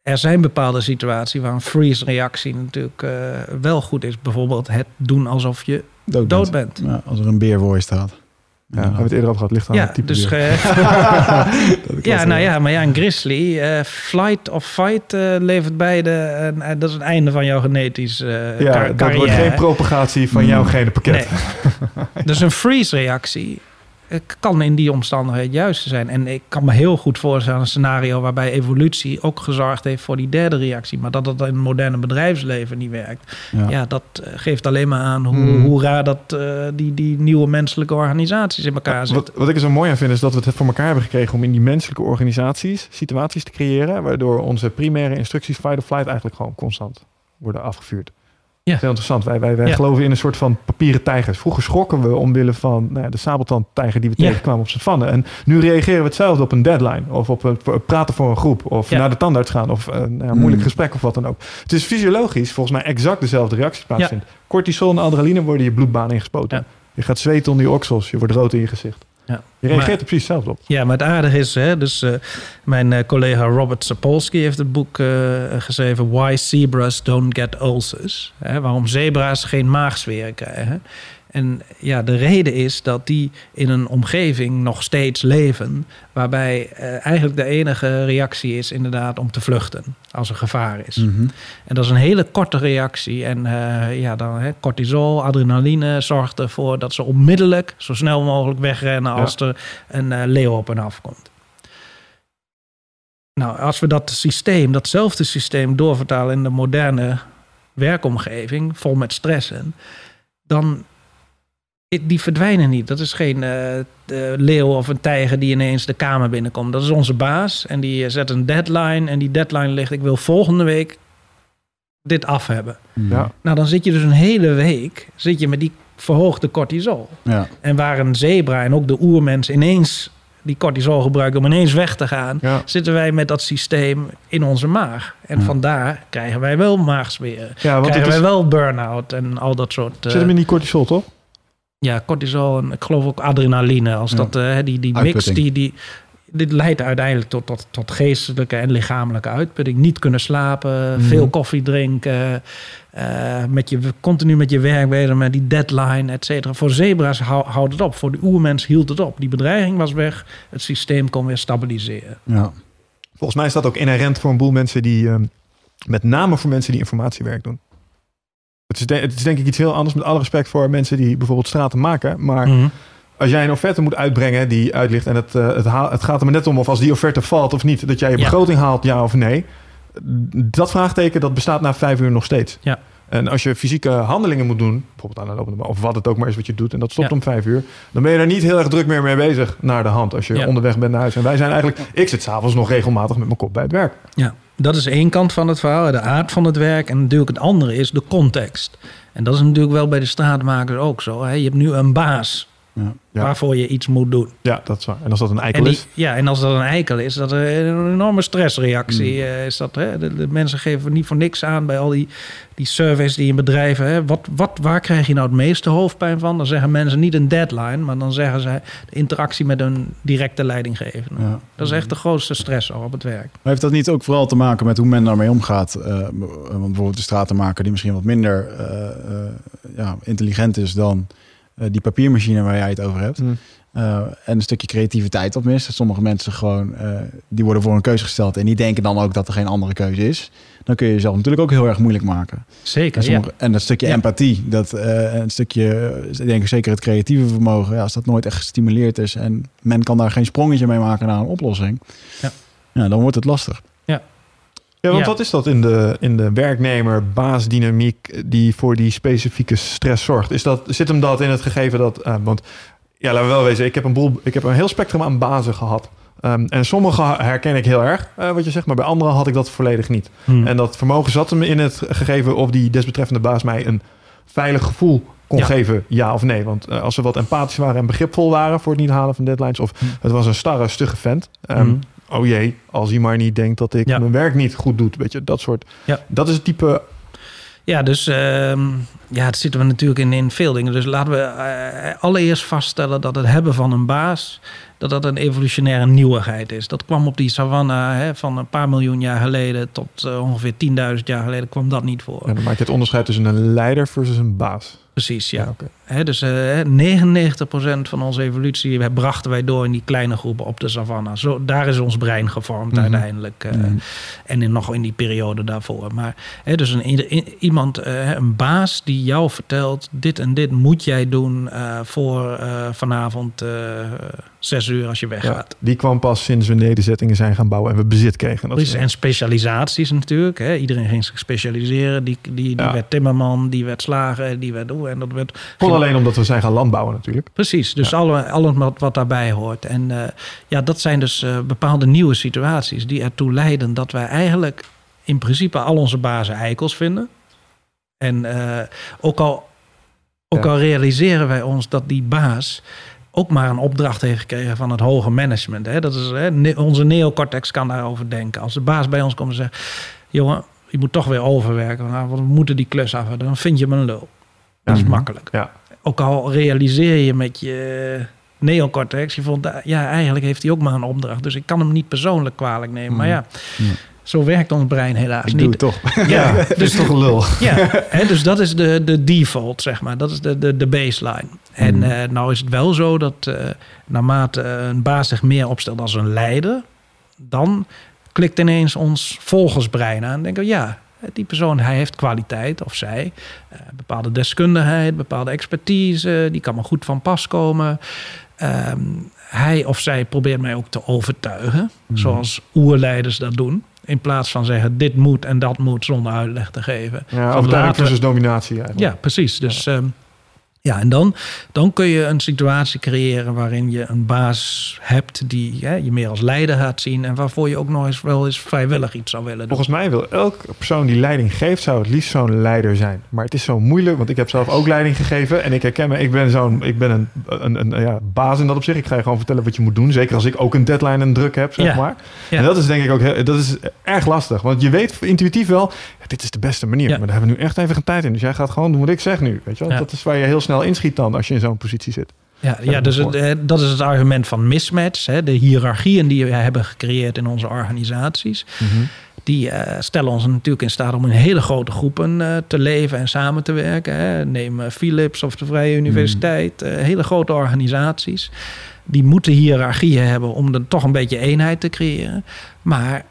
[0.02, 3.10] er zijn bepaalde situaties waar een freeze-reactie natuurlijk eh,
[3.62, 4.22] wel goed is.
[4.22, 6.74] Bijvoorbeeld het doen alsof je dood, dood bent.
[6.74, 6.88] bent.
[6.88, 8.12] Ja, als er een beer voor je staat.
[8.70, 9.52] Ja, hebben we het eerder over gehad.
[9.52, 10.66] Ligt aan Ja, het type dus eh,
[11.88, 16.54] Dat ja, nou ja, maar ja, een grizzly, eh, flight of fight eh, levert beide.
[16.78, 18.18] dat is het einde van jouw genetisch
[18.60, 20.68] ja, dat wordt geen propagatie van jouw Mm.
[20.68, 21.14] genenpakket.
[21.14, 21.26] Nee.
[22.26, 23.62] dus een freeze-reactie
[24.40, 26.10] kan in die omstandigheden juist zijn.
[26.10, 30.18] En ik kan me heel goed voorstellen een scenario waarbij evolutie ook gezorgd heeft voor
[30.18, 31.00] die derde reactie.
[31.00, 33.38] Maar dat dat in het moderne bedrijfsleven niet werkt.
[33.52, 33.70] Ja.
[33.70, 35.66] Ja, dat eh, geeft alleen maar aan hoe, Hmm.
[35.66, 39.26] hoe raar dat eh, die, die nieuwe menselijke organisaties in elkaar zitten.
[39.26, 41.04] Wat, wat ik er zo mooi aan vind is dat we het voor elkaar hebben
[41.04, 45.82] gekregen om in die menselijke organisaties situaties te creëren waardoor onze primaire instructies fight or
[45.82, 47.06] flight eigenlijk gewoon constant
[47.38, 48.12] worden afgevuurd.
[48.68, 48.78] Ja.
[48.80, 49.24] Heel interessant.
[49.24, 49.76] Wij, wij, wij Ja.
[49.76, 51.38] geloven in een soort van papieren tijgers.
[51.38, 54.26] Vroeger schrokken we omwille van nou ja, de sabeltandtijger die we Ja.
[54.28, 55.06] tegenkwamen op savanne.
[55.06, 57.02] En nu reageren we hetzelfde op een deadline.
[57.10, 58.72] Of op een, voor- praten voor een groep.
[58.72, 58.98] Of Ja.
[58.98, 59.70] naar de tandarts gaan.
[59.70, 60.40] Of een nou ja, Hmm.
[60.40, 61.40] moeilijk gesprek of wat dan ook.
[61.62, 64.26] Het is fysiologisch volgens mij exact dezelfde reacties plaatsvindt.
[64.48, 66.58] Cortisol en adrenaline worden je bloedbaan ingespoten.
[66.58, 66.64] Ja.
[66.94, 68.10] Je gaat zweten onder je oksels.
[68.12, 69.06] Je wordt rood in je gezicht.
[69.28, 69.42] Ja.
[69.60, 70.60] Je reageert Maar- er precies hetzelfde op.
[70.68, 72.12] Ja, maar het aardige is, hè, dus eh,
[72.64, 75.08] mijn eh, collega Robert Sapolsky heeft het boek eh,
[75.58, 78.34] geschreven Why Zebras Don't Get Ulcers.
[78.38, 80.84] Hè, waarom zebra's geen maagzweren krijgen.
[81.32, 87.06] En ja, de reden is dat die in een omgeving nog steeds leven, waarbij eh,
[87.06, 90.96] eigenlijk de enige reactie is inderdaad om te vluchten als er gevaar is.
[90.96, 91.22] Mhm.
[91.66, 93.26] En dat is een hele korte reactie.
[93.26, 98.60] En eh, ja, dan hè, cortisol, adrenaline zorgt ervoor dat ze onmiddellijk zo snel mogelijk
[98.60, 99.22] wegrennen Ja.
[99.22, 101.30] als er een eh, leeuw op hen afkomt.
[103.34, 107.18] Nou, als we dat systeem, datzelfde systeem doorvertalen in de moderne
[107.74, 109.74] werkomgeving, vol met stressen,
[110.44, 110.84] dan
[111.88, 112.88] die verdwijnen niet.
[112.88, 113.50] Dat is geen eh,
[114.06, 116.74] de leeuw of een tijger die ineens de kamer binnenkomt.
[116.74, 120.02] Dat is onze baas en die eh, zet een deadline en die deadline ligt, ik
[120.02, 120.98] wil volgende week
[122.04, 122.78] dit af hebben.
[122.94, 123.12] Mhm.
[123.12, 123.32] Ja.
[123.42, 127.10] Nou, dan zit je dus een hele week zit je met die verhoogde cortisol.
[127.22, 127.48] Ja.
[127.62, 130.10] En waar een zebra en ook de oermens ineens
[130.42, 132.62] die cortisol gebruiken om ineens weg te gaan, Ja.
[132.66, 135.16] zitten wij met dat systeem in onze maag.
[135.26, 135.46] En Ja.
[135.46, 137.54] vandaar krijgen wij wel maagzweren.
[137.60, 140.06] Ja, want krijgen is, wij wel burn-out en al dat soort...
[140.06, 141.04] eh, zit hem in die cortisol, toch?
[141.80, 143.96] Ja, cortisol en ik geloof ook adrenaline.
[143.96, 144.18] Als Ja.
[144.18, 145.74] dat, eh, die, die mix die, die...
[146.32, 149.78] dit leidt uiteindelijk tot, tot, tot geestelijke en lichamelijke uitputting.
[149.78, 151.02] Niet kunnen slapen, Mhm.
[151.08, 152.44] veel koffie drinken,
[152.92, 156.54] eh, met je, continu met je werk bezig, met die deadline, et cetera.
[156.54, 157.96] Voor zebra's hou- houdt het op.
[157.96, 159.16] Voor de oermens hield het op.
[159.20, 160.26] Die bedreiging was weg.
[160.50, 162.18] Het systeem kon weer stabiliseren.
[162.24, 162.52] Ja.
[163.16, 165.24] Volgens mij is dat ook inherent voor een boel mensen die, ehm,
[165.88, 167.60] met name voor mensen die informatiewerk doen.
[168.68, 170.98] Het is, de- het is denk ik iets heel anders met alle respect voor mensen
[170.98, 172.26] die bijvoorbeeld straten maken.
[172.26, 172.68] Maar Mhm.
[173.18, 176.20] als jij een offerte moet uitbrengen die uitligt en het, eh, het, haal- het gaat
[176.20, 178.24] er maar net om of als die offerte valt of niet, dat jij je Ja.
[178.24, 179.46] begroting haalt, ja of nee.
[180.36, 182.58] Dat vraagteken dat bestaat na vijf uur nog steeds.
[182.62, 182.80] Ja.
[183.10, 186.18] En als je fysieke handelingen moet doen, bijvoorbeeld aan de lopende of wat het ook
[186.18, 187.16] maar is wat je doet, en dat stopt Ja.
[187.16, 189.84] om vijf uur, dan ben je daar niet heel erg druk meer mee bezig naar
[189.84, 190.48] de hand als je Ja.
[190.48, 191.16] onderweg bent naar huis.
[191.16, 193.94] En wij zijn eigenlijk, ik zit s'avonds nog regelmatig met mijn kop bij het werk.
[194.14, 196.90] Ja, dat is één kant van het verhaal, de aard van het werk.
[196.90, 198.78] En natuurlijk het andere is de context.
[199.14, 201.24] En dat is natuurlijk wel bij de straatmakers ook zo.
[201.24, 201.32] Hè?
[201.32, 202.94] Je hebt nu een baas Ja.
[203.12, 204.30] Waarvoor je iets moet doen.
[204.42, 204.98] Ja, dat is waar.
[205.04, 207.32] En als dat een eikel die, is, ja, en als dat een eikel is, dat
[207.32, 209.14] een enorme stressreactie.
[209.14, 209.22] Mm.
[209.22, 209.98] eh, is dat, hè?
[209.98, 212.08] De, de mensen geven niet voor niks aan bij al die,
[212.56, 213.86] die surveys die in bedrijven.
[213.86, 214.06] Hè?
[214.06, 216.38] Wat, wat, waar krijg je nou het meeste hoofdpijn van?
[216.38, 220.44] Dan zeggen mensen niet een deadline, maar dan zeggen ze de interactie met een directe
[220.44, 221.22] leidinggevende.
[221.22, 221.40] Ja.
[221.56, 223.30] Dat is echt de grootste stress op het werk.
[223.32, 225.76] Maar heeft dat niet ook vooral te maken met hoe men daarmee omgaat?
[225.76, 228.86] Eh, want bijvoorbeeld de stratenmaker die misschien wat minder eh,
[229.76, 231.08] ja, intelligent is dan
[231.72, 233.18] die papiermachine waar jij het over hebt.
[233.18, 233.26] Hm.
[233.74, 235.74] Eh, en een stukje creativiteit op mist.
[235.74, 236.90] Sommige mensen gewoon, eh,
[237.28, 239.74] die worden voor een keuze gesteld en die denken dan ook dat er geen andere
[239.74, 240.32] keuze is.
[240.64, 242.46] Dan kun je jezelf natuurlijk ook heel erg moeilijk maken.
[242.62, 243.14] Zeker, En, ja.
[243.14, 243.94] sommige, en dat stukje Ja.
[243.94, 248.06] empathie, dat eh, een stukje, eh, ik denk zeker het creatieve vermogen, ja, als dat
[248.06, 251.82] nooit echt gestimuleerd is en men kan daar geen sprongetje mee maken naar een oplossing,
[252.22, 252.32] Ja.
[252.74, 253.62] ja, dan wordt het lastig.
[254.88, 255.12] Ja, want Ja.
[255.12, 260.32] wat is dat in de, in de werknemer-baasdynamiek die voor die specifieke stress zorgt?
[260.32, 261.98] Is dat, zit hem dat in het gegeven dat...
[261.98, 262.42] eh, want
[262.98, 265.18] ja, laten we wel wezen, ik heb een, boel, ik heb een heel spectrum aan
[265.18, 265.90] bazen gehad.
[266.20, 269.28] Ehm, en sommige herken ik heel erg, eh, wat je zegt, maar bij andere had
[269.28, 270.10] ik dat volledig niet.
[270.24, 270.48] Hm.
[270.48, 273.82] En dat vermogen zat hem in het gegeven of die desbetreffende baas mij een
[274.26, 275.46] veilig gevoel kon Ja.
[275.46, 276.44] geven, ja of nee.
[276.44, 279.26] Want eh, als ze wat empathisch waren en begripvol waren voor het niet halen van
[279.26, 279.86] deadlines, of Hm.
[280.02, 281.30] het was een starre, stugge vent.
[281.46, 281.74] Hm.
[282.10, 284.00] Oh jee, als hij maar niet denkt dat ik Ja.
[284.00, 284.90] mijn werk niet goed doe.
[284.98, 285.66] Weet je, dat soort.
[285.86, 286.00] Ja.
[286.08, 286.82] Dat is het type.
[287.64, 288.68] Ja, dus ehm,
[289.08, 290.74] ja, het zitten we natuurlijk in, in veel dingen.
[290.74, 294.42] Dus laten we eh, allereerst vaststellen dat het hebben van een baas...
[294.78, 296.68] dat dat een evolutionaire nieuwigheid is.
[296.68, 299.72] Dat kwam op die savanne van een paar miljoen jaar geleden...
[299.72, 300.54] tot eh, ongeveer
[300.98, 302.24] 10.000 jaar geleden kwam dat niet voor.
[302.26, 304.86] Ja, dan maak je het onderscheid tussen een leider versus een baas.
[304.98, 305.56] Precies, ja.
[306.04, 310.68] dus eh 99% van onze evolutie brachten wij door in die kleine groepen op de
[310.68, 311.18] savanne.
[311.18, 312.82] Zo, daar is ons brein gevormd Mhm.
[312.82, 313.44] uiteindelijk.
[313.44, 313.52] eh,
[314.26, 315.94] En in, nog in die periode daarvoor.
[315.94, 316.16] Maar
[316.56, 321.50] dus een, iemand, eh, een baas die jou vertelt: dit en dit moet jij doen
[321.84, 322.40] voor
[322.72, 323.44] vanavond
[324.40, 325.56] zes uur als je Ja, weggaat.
[325.60, 328.48] die kwam pas sinds we nederzettingen zijn gaan bouwen en we bezit kregen.
[328.50, 330.40] Dat Precies, en specialisaties natuurlijk.
[330.60, 332.04] Iedereen ging zich specialiseren.
[332.04, 332.74] Die, die, die Ja.
[332.74, 334.72] werd timmerman, die werd slager, die werd...
[334.88, 337.28] oeh, En dat werd Gewoon alleen omdat we zijn gaan landbouwen natuurlijk.
[337.34, 337.98] Precies, dus Ja.
[337.98, 339.66] alle, alles wat, daarbij hoort.
[339.66, 340.08] En eh,
[340.48, 344.64] ja, dat zijn dus eh, bepaalde nieuwe situaties die ertoe leiden dat wij eigenlijk
[345.04, 347.10] in principe al onze bazen eikels vinden.
[347.98, 348.66] En eh,
[349.00, 349.48] ook, al,
[350.28, 350.50] ook Ja.
[350.50, 352.62] al realiseren wij ons dat die baas
[353.12, 355.66] ook maar een opdracht heeft gekregen van het hoge management.
[355.66, 355.80] Hè?
[355.80, 358.42] Dat is, hè, onze neocortex kan daarover denken.
[358.42, 359.58] Als de baas bij ons komt en zegt,
[360.10, 361.92] jongen, je moet toch weer overwerken.
[361.92, 363.08] Nou, we moeten die klus af.
[363.18, 364.08] Dan vind je me een lul.
[364.68, 364.92] Dat is Mhm.
[364.92, 365.52] makkelijk Ja.
[365.82, 368.06] ook al realiseer je met je
[368.38, 371.24] neocortex, je vond, ja, eigenlijk heeft hij ook maar een opdracht.
[371.24, 372.98] Dus ik kan hem niet persoonlijk kwalijk nemen.
[372.98, 373.26] Maar ja,
[373.58, 373.64] Ja.
[374.04, 375.50] zo werkt ons brein helaas Ik doe niet.
[375.50, 375.96] het toch.
[376.08, 377.24] Ja, Het is toch een lul.
[377.40, 377.56] ja
[377.90, 379.98] hè, dus dat is de, de default, zeg maar.
[379.98, 381.28] Dat is de, de, de baseline.
[381.54, 381.84] En Mm.
[381.84, 383.34] eh, nou is het wel zo dat eh,
[383.86, 386.64] naarmate een baas zich meer opstelt als een leider,
[387.18, 387.66] dan
[388.12, 390.14] klikt ineens ons volgersbrein aan.
[390.14, 390.78] En denken we, ja,
[391.14, 393.12] die persoon, hij heeft kwaliteit, of zij,
[393.50, 397.80] eh, bepaalde deskundigheid, bepaalde expertise, die kan me goed van pas komen.
[398.36, 398.80] Ehm,
[399.16, 403.64] hij of zij probeert mij ook te overtuigen, zoals oerleiders dat doen.
[403.86, 407.04] In plaats van zeggen, dit moet en dat moet zonder uitleg te geven.
[407.10, 408.92] Ja, overtuiging versus dominatie eigenlijk.
[408.92, 409.40] ja, precies.
[409.40, 409.82] Dus ja,
[410.68, 411.16] ja en dan,
[411.52, 416.10] dan kun je een situatie creëren waarin je een baas hebt die hè, je meer
[416.10, 419.24] als leider gaat zien en waarvoor je ook nog eens wel eens vrijwillig iets zou
[419.24, 419.48] willen doen.
[419.48, 423.04] Volgens mij wil elke persoon die leiding geeft, zou het liefst zo'n leider zijn.
[423.10, 425.44] Maar het is zo moeilijk, want ik heb zelf ook leiding gegeven.
[425.44, 428.48] En ik herken me, ik ben zo'n, ik ben een, een, een ja, baas in
[428.48, 428.78] dat opzicht.
[428.78, 429.92] Ik ga je gewoon vertellen wat je moet doen.
[429.92, 431.76] Zeker als ik ook een deadline en druk heb, zeg Ja.
[431.76, 431.96] maar.
[432.30, 432.38] Ja.
[432.38, 434.42] En dat is denk ik ook heel, dat is erg lastig.
[434.42, 435.72] Want je weet intuïtief wel,
[436.08, 436.90] dit is de beste manier.
[436.90, 436.98] Ja.
[436.98, 438.12] Maar daar hebben we nu echt even geen tijd in.
[438.12, 439.42] Dus jij gaat gewoon doen wat ik zeg nu.
[439.44, 439.78] Weet je wel?
[439.78, 442.14] Dat is waar je heel snel inschiet dan, als je in zo'n positie zit.
[442.40, 445.06] Ja, ja dus het, eh, dat is het argument van mismatch.
[445.06, 445.24] Hè.
[445.24, 448.46] De hiërarchieën die we hebben gecreëerd in onze organisaties.
[448.60, 448.84] Mhm.
[449.28, 452.98] Die eh, stellen ons natuurlijk in staat om in hele grote groepen eh, te leven
[452.98, 453.96] en samen te werken.
[453.96, 454.26] Hè.
[454.26, 456.62] Neem Philips of de Vrije Universiteit.
[456.62, 458.32] eh, hele grote organisaties.
[458.84, 462.26] Die moeten hiërarchieën hebben om er toch een beetje eenheid te creëren.
[462.62, 463.06] Maar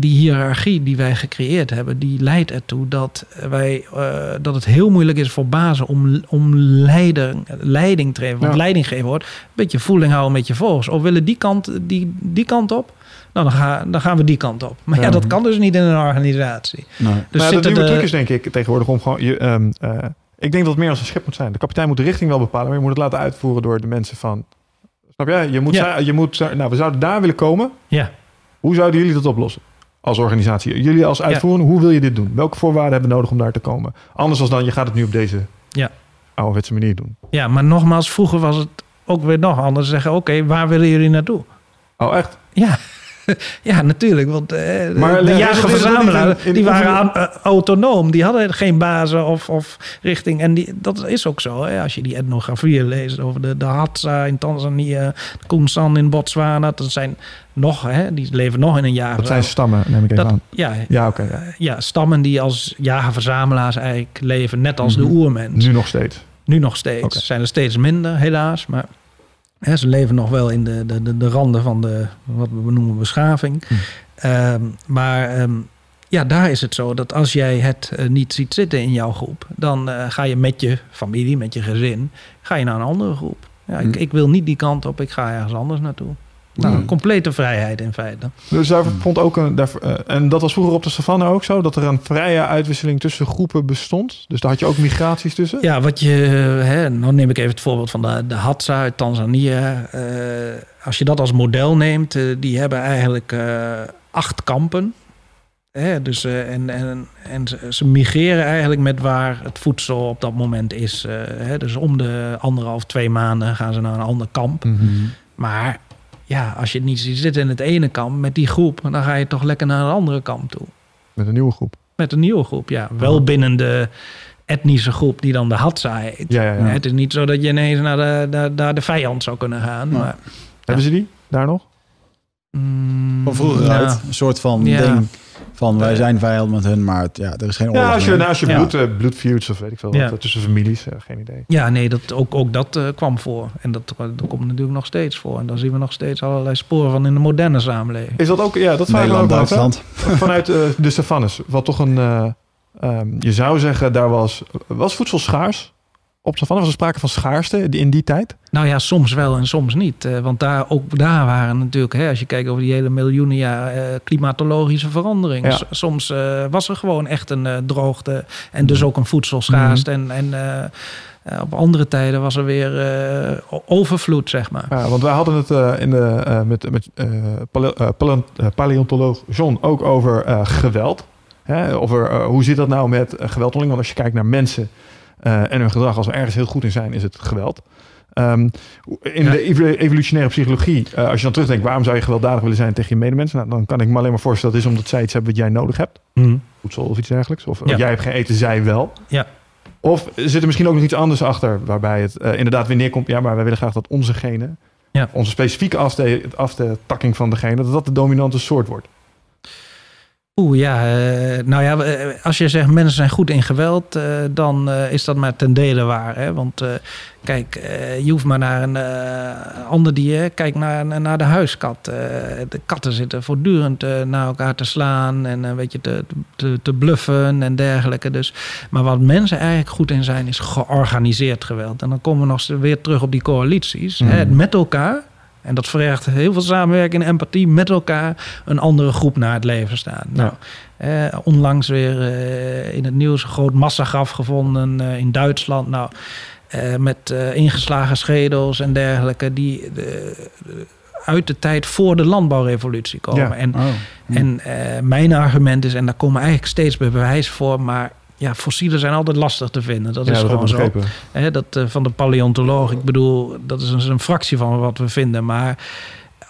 [0.00, 4.90] die hiërarchie die wij gecreëerd hebben, die leidt ertoe dat, wij, eh, dat het heel
[4.90, 8.38] moeilijk is voor bazen om, om leider, leiding te geven.
[8.38, 8.56] Want Ja.
[8.58, 10.88] leiding geven wordt een beetje voeling houden met je volgers.
[10.88, 12.92] Of willen die kant, die, die kant op?
[13.32, 14.76] Nou, dan, ga, dan gaan we die kant op.
[14.84, 15.10] Maar ja, Ja.
[15.10, 16.84] dat kan dus niet in een organisatie.
[16.96, 17.12] Nee.
[17.30, 19.22] Dus maar ja, de nieuwe truc is denk ik tegenwoordig om gewoon...
[19.22, 19.90] Je, ehm, eh,
[20.38, 21.52] ik denk dat het meer als een schip moet zijn.
[21.52, 23.86] De kapitein moet de richting wel bepalen, maar je moet het laten uitvoeren door de
[23.86, 24.44] mensen van...
[25.14, 25.48] Snap je?
[25.50, 27.70] Je moet, je moet nou, we zouden daar willen komen.
[27.88, 28.10] Ja.
[28.60, 29.62] Hoe zouden jullie dat oplossen?
[30.04, 30.82] Als organisatie.
[30.82, 32.32] Jullie als uitvoerende, hoe wil je dit doen?
[32.34, 33.94] Welke voorwaarden hebben we nodig om daar te komen?
[34.14, 35.90] Anders dan, je gaat het nu op deze Ja.
[36.34, 37.16] ouderwetse manier doen.
[37.30, 38.68] Ja, maar nogmaals, vroeger was het
[39.04, 39.88] ook weer nog anders.
[39.88, 41.44] Zeggen, oké, waar willen jullie naartoe?
[41.96, 42.38] Oh, echt?
[42.52, 42.78] Ja,
[43.62, 44.28] ja natuurlijk.
[44.30, 48.10] Want eh, Maar de leg- jager-verzamelaar, leg- leg- in- die waren eh, autonoom.
[48.10, 50.40] Die hadden geen bazen of, of richting.
[50.40, 51.64] En die, dat is ook zo.
[51.64, 51.82] Hè?
[51.82, 56.70] Als je die etnografieën leest over de, de Hadza in Tanzania, de Koensan in Botswana.
[56.74, 57.16] Dat zijn
[57.52, 59.16] nog, hè, die leven nog in een jager.
[59.16, 60.40] Dat zijn stammen, neem ik even Dat- aan.
[60.50, 61.22] ja, Ja, oké.
[61.22, 64.60] eh, ja, stammen die als jager-verzamelaars eigenlijk leven.
[64.60, 65.12] Net als de Mhm.
[65.12, 65.64] oermens.
[65.66, 66.24] Nu nog steeds.
[66.44, 67.26] Nu nog steeds.
[67.26, 68.66] Zijn er steeds minder, helaas.
[68.66, 68.84] Maar
[69.74, 72.98] ze leven nog wel in de, de, de, de randen van de, wat we noemen
[72.98, 73.64] beschaving.
[73.68, 73.74] Hm.
[74.14, 75.52] Ehm, maar ehm,
[76.08, 79.12] ja, daar is het zo dat als jij het eh, niet ziet zitten in jouw
[79.12, 79.46] groep...
[79.56, 82.10] dan eh, ga je met je familie, met je gezin,
[82.42, 83.48] ga je naar een andere groep.
[83.64, 84.00] Ja, ik, Hm.
[84.00, 86.14] ik wil niet die kant op, ik ga ergens anders naartoe.
[86.54, 86.84] Nou, Hm.
[86.84, 88.30] complete vrijheid in feite.
[88.48, 89.54] Dus daar vond ook een.
[89.54, 92.46] Daar, eh, en dat was vroeger op de savanne ook zo, dat er een vrije
[92.46, 94.24] uitwisseling tussen groepen bestond.
[94.28, 95.58] Dus daar had je ook migraties tussen.
[95.62, 96.08] Ja, wat je,
[96.64, 99.86] hè, nou neem ik even het voorbeeld van de, de Hadza uit Tanzania.
[99.90, 100.00] Eh,
[100.84, 103.72] als je dat als model neemt, eh, die hebben eigenlijk eh,
[104.10, 104.94] acht kampen.
[105.70, 110.20] Hè, dus, eh, en en, en ze, ze migreren eigenlijk met waar het voedsel op
[110.20, 111.04] dat moment is.
[111.04, 114.64] eh, hè, dus om de anderhalf, twee maanden gaan ze naar een ander kamp.
[114.64, 114.84] Mhm.
[115.34, 115.78] Maar
[116.24, 119.02] ja, als je het niet ziet zitten in het ene kamp met die groep, dan
[119.02, 120.66] ga je toch lekker naar een andere kamp toe.
[121.12, 121.74] Met een nieuwe groep.
[121.96, 122.88] Met een nieuwe groep, ja.
[122.98, 123.88] Wel binnen de
[124.44, 126.24] etnische groep die dan de Hadza heet.
[126.28, 126.64] Ja, ja, ja.
[126.64, 129.60] Het is niet zo dat je ineens naar de, naar, naar de vijand zou kunnen
[129.60, 129.88] gaan.
[129.88, 130.16] Maar,
[130.64, 131.62] Hebben ze die daar nog?
[132.54, 133.76] Mm, Van vroeger ja.
[133.78, 134.00] uit.
[134.06, 134.80] Een soort van Ja.
[134.80, 135.06] ding
[135.52, 137.82] van wij zijn vijand met hun, maar het- ja, er is geen oorlog.
[137.84, 138.56] Ja, als je, nou, als je Ja.
[138.56, 140.02] bloed, eh, bloedfeuds of weet ik veel Ja.
[140.02, 141.44] wat, eh, tussen families, eh, geen idee.
[141.46, 143.48] Ja, nee, dat, ook, ook dat eh, kwam voor.
[143.60, 145.38] En dat, dat komt natuurlijk nog steeds voor.
[145.38, 148.18] En daar zien we nog steeds allerlei sporen van in de moderne samenleving.
[148.18, 149.50] Is dat ook, ja, dat vraag ik me ook Nederland, af.
[149.50, 149.56] hè?
[149.56, 149.82] Duitsland.
[150.22, 152.26] Vanuit eh, de savannes, wat toch een, eh,
[152.80, 155.72] ehm, je zou zeggen, daar was, was voedsel schaars
[156.26, 156.60] op savanne?
[156.62, 158.36] Was er sprake van schaarste in die tijd?
[158.50, 160.04] Nou ja, soms wel en soms niet.
[160.04, 163.36] Eh, want daar, ook daar waren natuurlijk, hè, als je kijkt over die hele miljoenen
[163.36, 165.46] jaar eh, klimatologische verandering.
[165.46, 165.50] Ja.
[165.56, 169.90] S- Soms eh, was er gewoon echt een droogte en dus ook een voedselschaarste.
[169.90, 172.72] En, en eh, op andere tijden was er weer
[173.66, 174.66] overvloed, zeg maar.
[174.70, 176.88] Ja, want wij hadden het in de, met, met
[177.50, 178.22] pale- pale-
[178.54, 181.06] paleontoloog John ook over geweld.
[181.42, 183.66] Hè, over hoe zit dat nou met geweld onderling?
[183.66, 184.68] Want als je kijkt naar mensen
[185.24, 187.62] eh, en hun gedrag, als we ergens heel goed in zijn, is het geweld.
[188.12, 188.40] Ehm,
[189.02, 189.30] in Ja.
[189.30, 192.72] de evo- evolutionaire psychologie, eh, als je dan terugdenkt, waarom zou je gewelddadig willen zijn
[192.72, 193.36] tegen je medemensen?
[193.38, 195.40] Nou, dan kan ik me alleen maar voorstellen, dat is omdat zij iets hebben wat
[195.40, 196.00] jij nodig hebt.
[196.60, 197.44] Voedsel of iets dergelijks.
[197.46, 197.76] Of Ja.
[197.76, 198.92] jij hebt geen eten, zij wel.
[199.08, 199.26] Ja.
[199.80, 203.06] Of zit er misschien ook nog iets anders achter, waarbij het eh, inderdaad weer neerkomt.
[203.06, 204.58] Ja, maar wij willen graag dat onze genen,
[204.90, 205.08] Ja.
[205.12, 205.76] onze specifieke
[206.36, 208.86] aftakking van de genen, dat dat de dominante soort wordt.
[210.40, 210.86] Oeh, ja.
[210.86, 215.04] eh, nou ja, eh, als je zegt mensen zijn goed in geweld, eh, dan is
[215.04, 216.16] dat maar ten dele waar.
[216.16, 216.32] Hè?
[216.32, 216.62] Want
[217.24, 217.60] kijk,
[218.02, 218.76] je hoeft maar naar een
[219.68, 220.30] ander dier.
[220.30, 221.84] Kijk naar, naar de huiskat.
[222.48, 226.04] De katten zitten voortdurend naar elkaar te slaan en een beetje te,
[226.36, 228.10] te, te bluffen en dergelijke.
[228.10, 228.34] Dus,
[228.70, 231.82] maar wat mensen eigenlijk goed in zijn, is georganiseerd geweld.
[231.82, 233.98] En dan komen we nog weer terug op die coalities.
[233.98, 234.06] Hè?
[234.06, 235.02] Het Met elkaar.
[235.44, 239.44] En dat vergt heel veel samenwerking en empathie met elkaar een andere groep naar het
[239.44, 240.06] leven staan.
[240.08, 240.32] Nou,
[240.76, 245.68] eh, onlangs weer eh, in het nieuws een groot massagraf gevonden eh, in Duitsland.
[245.68, 245.90] Nou,
[246.78, 249.70] met ingeslagen schedels en dergelijke, die
[251.04, 253.28] uit de tijd voor de landbouwrevolutie komen.
[253.28, 253.34] Ja.
[253.34, 253.62] En, Oh.
[254.06, 254.16] Hm.
[254.16, 254.40] en
[254.88, 258.92] mijn argument is, en daar komen eigenlijk steeds meer bewijs voor, maar ja, fossielen zijn
[258.92, 259.92] altijd lastig te vinden.
[259.92, 261.30] Dat is ja, dat gewoon zo.
[261.30, 264.88] dat eh, van de paleontoloog, ik bedoel, dat is een, een fractie van wat we
[264.88, 265.24] vinden.
[265.24, 265.58] Maar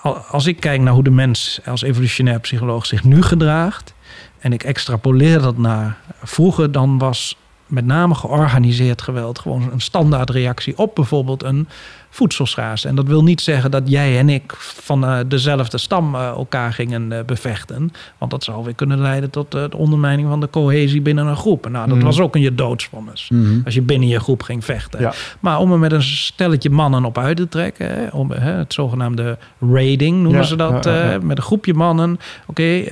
[0.03, 3.95] al- als ik kijk naar hoe de mens als evolutionair psycholoog zich nu gedraagt.
[4.39, 7.37] en ik extrapoleer dat naar vroeger, dan was
[7.67, 11.69] met name georganiseerd geweld gewoon een standaardreactie op bijvoorbeeld een
[12.15, 12.89] voedselschaarste.
[12.89, 16.73] En dat wil niet zeggen dat jij en ik van eh, dezelfde stam eh, elkaar
[16.73, 17.93] gingen eh, bevechten.
[18.19, 21.69] Want dat zou weer kunnen leiden tot de ondermijning van de cohesie binnen een groep.
[21.69, 22.05] Nou, dat Mhm.
[22.07, 23.29] was ook een je doodsvonnis.
[23.33, 23.59] Mhm.
[23.65, 25.01] Als je binnen je groep ging vechten.
[25.01, 25.13] Ja.
[25.41, 28.73] Maar om er met een stelletje mannen op uit te trekken, hè, om, hè, het
[28.73, 29.39] zogenaamde
[29.73, 32.19] raiding noemen Ja, ze dat, ja, met een groepje mannen.
[32.47, 32.83] Oké,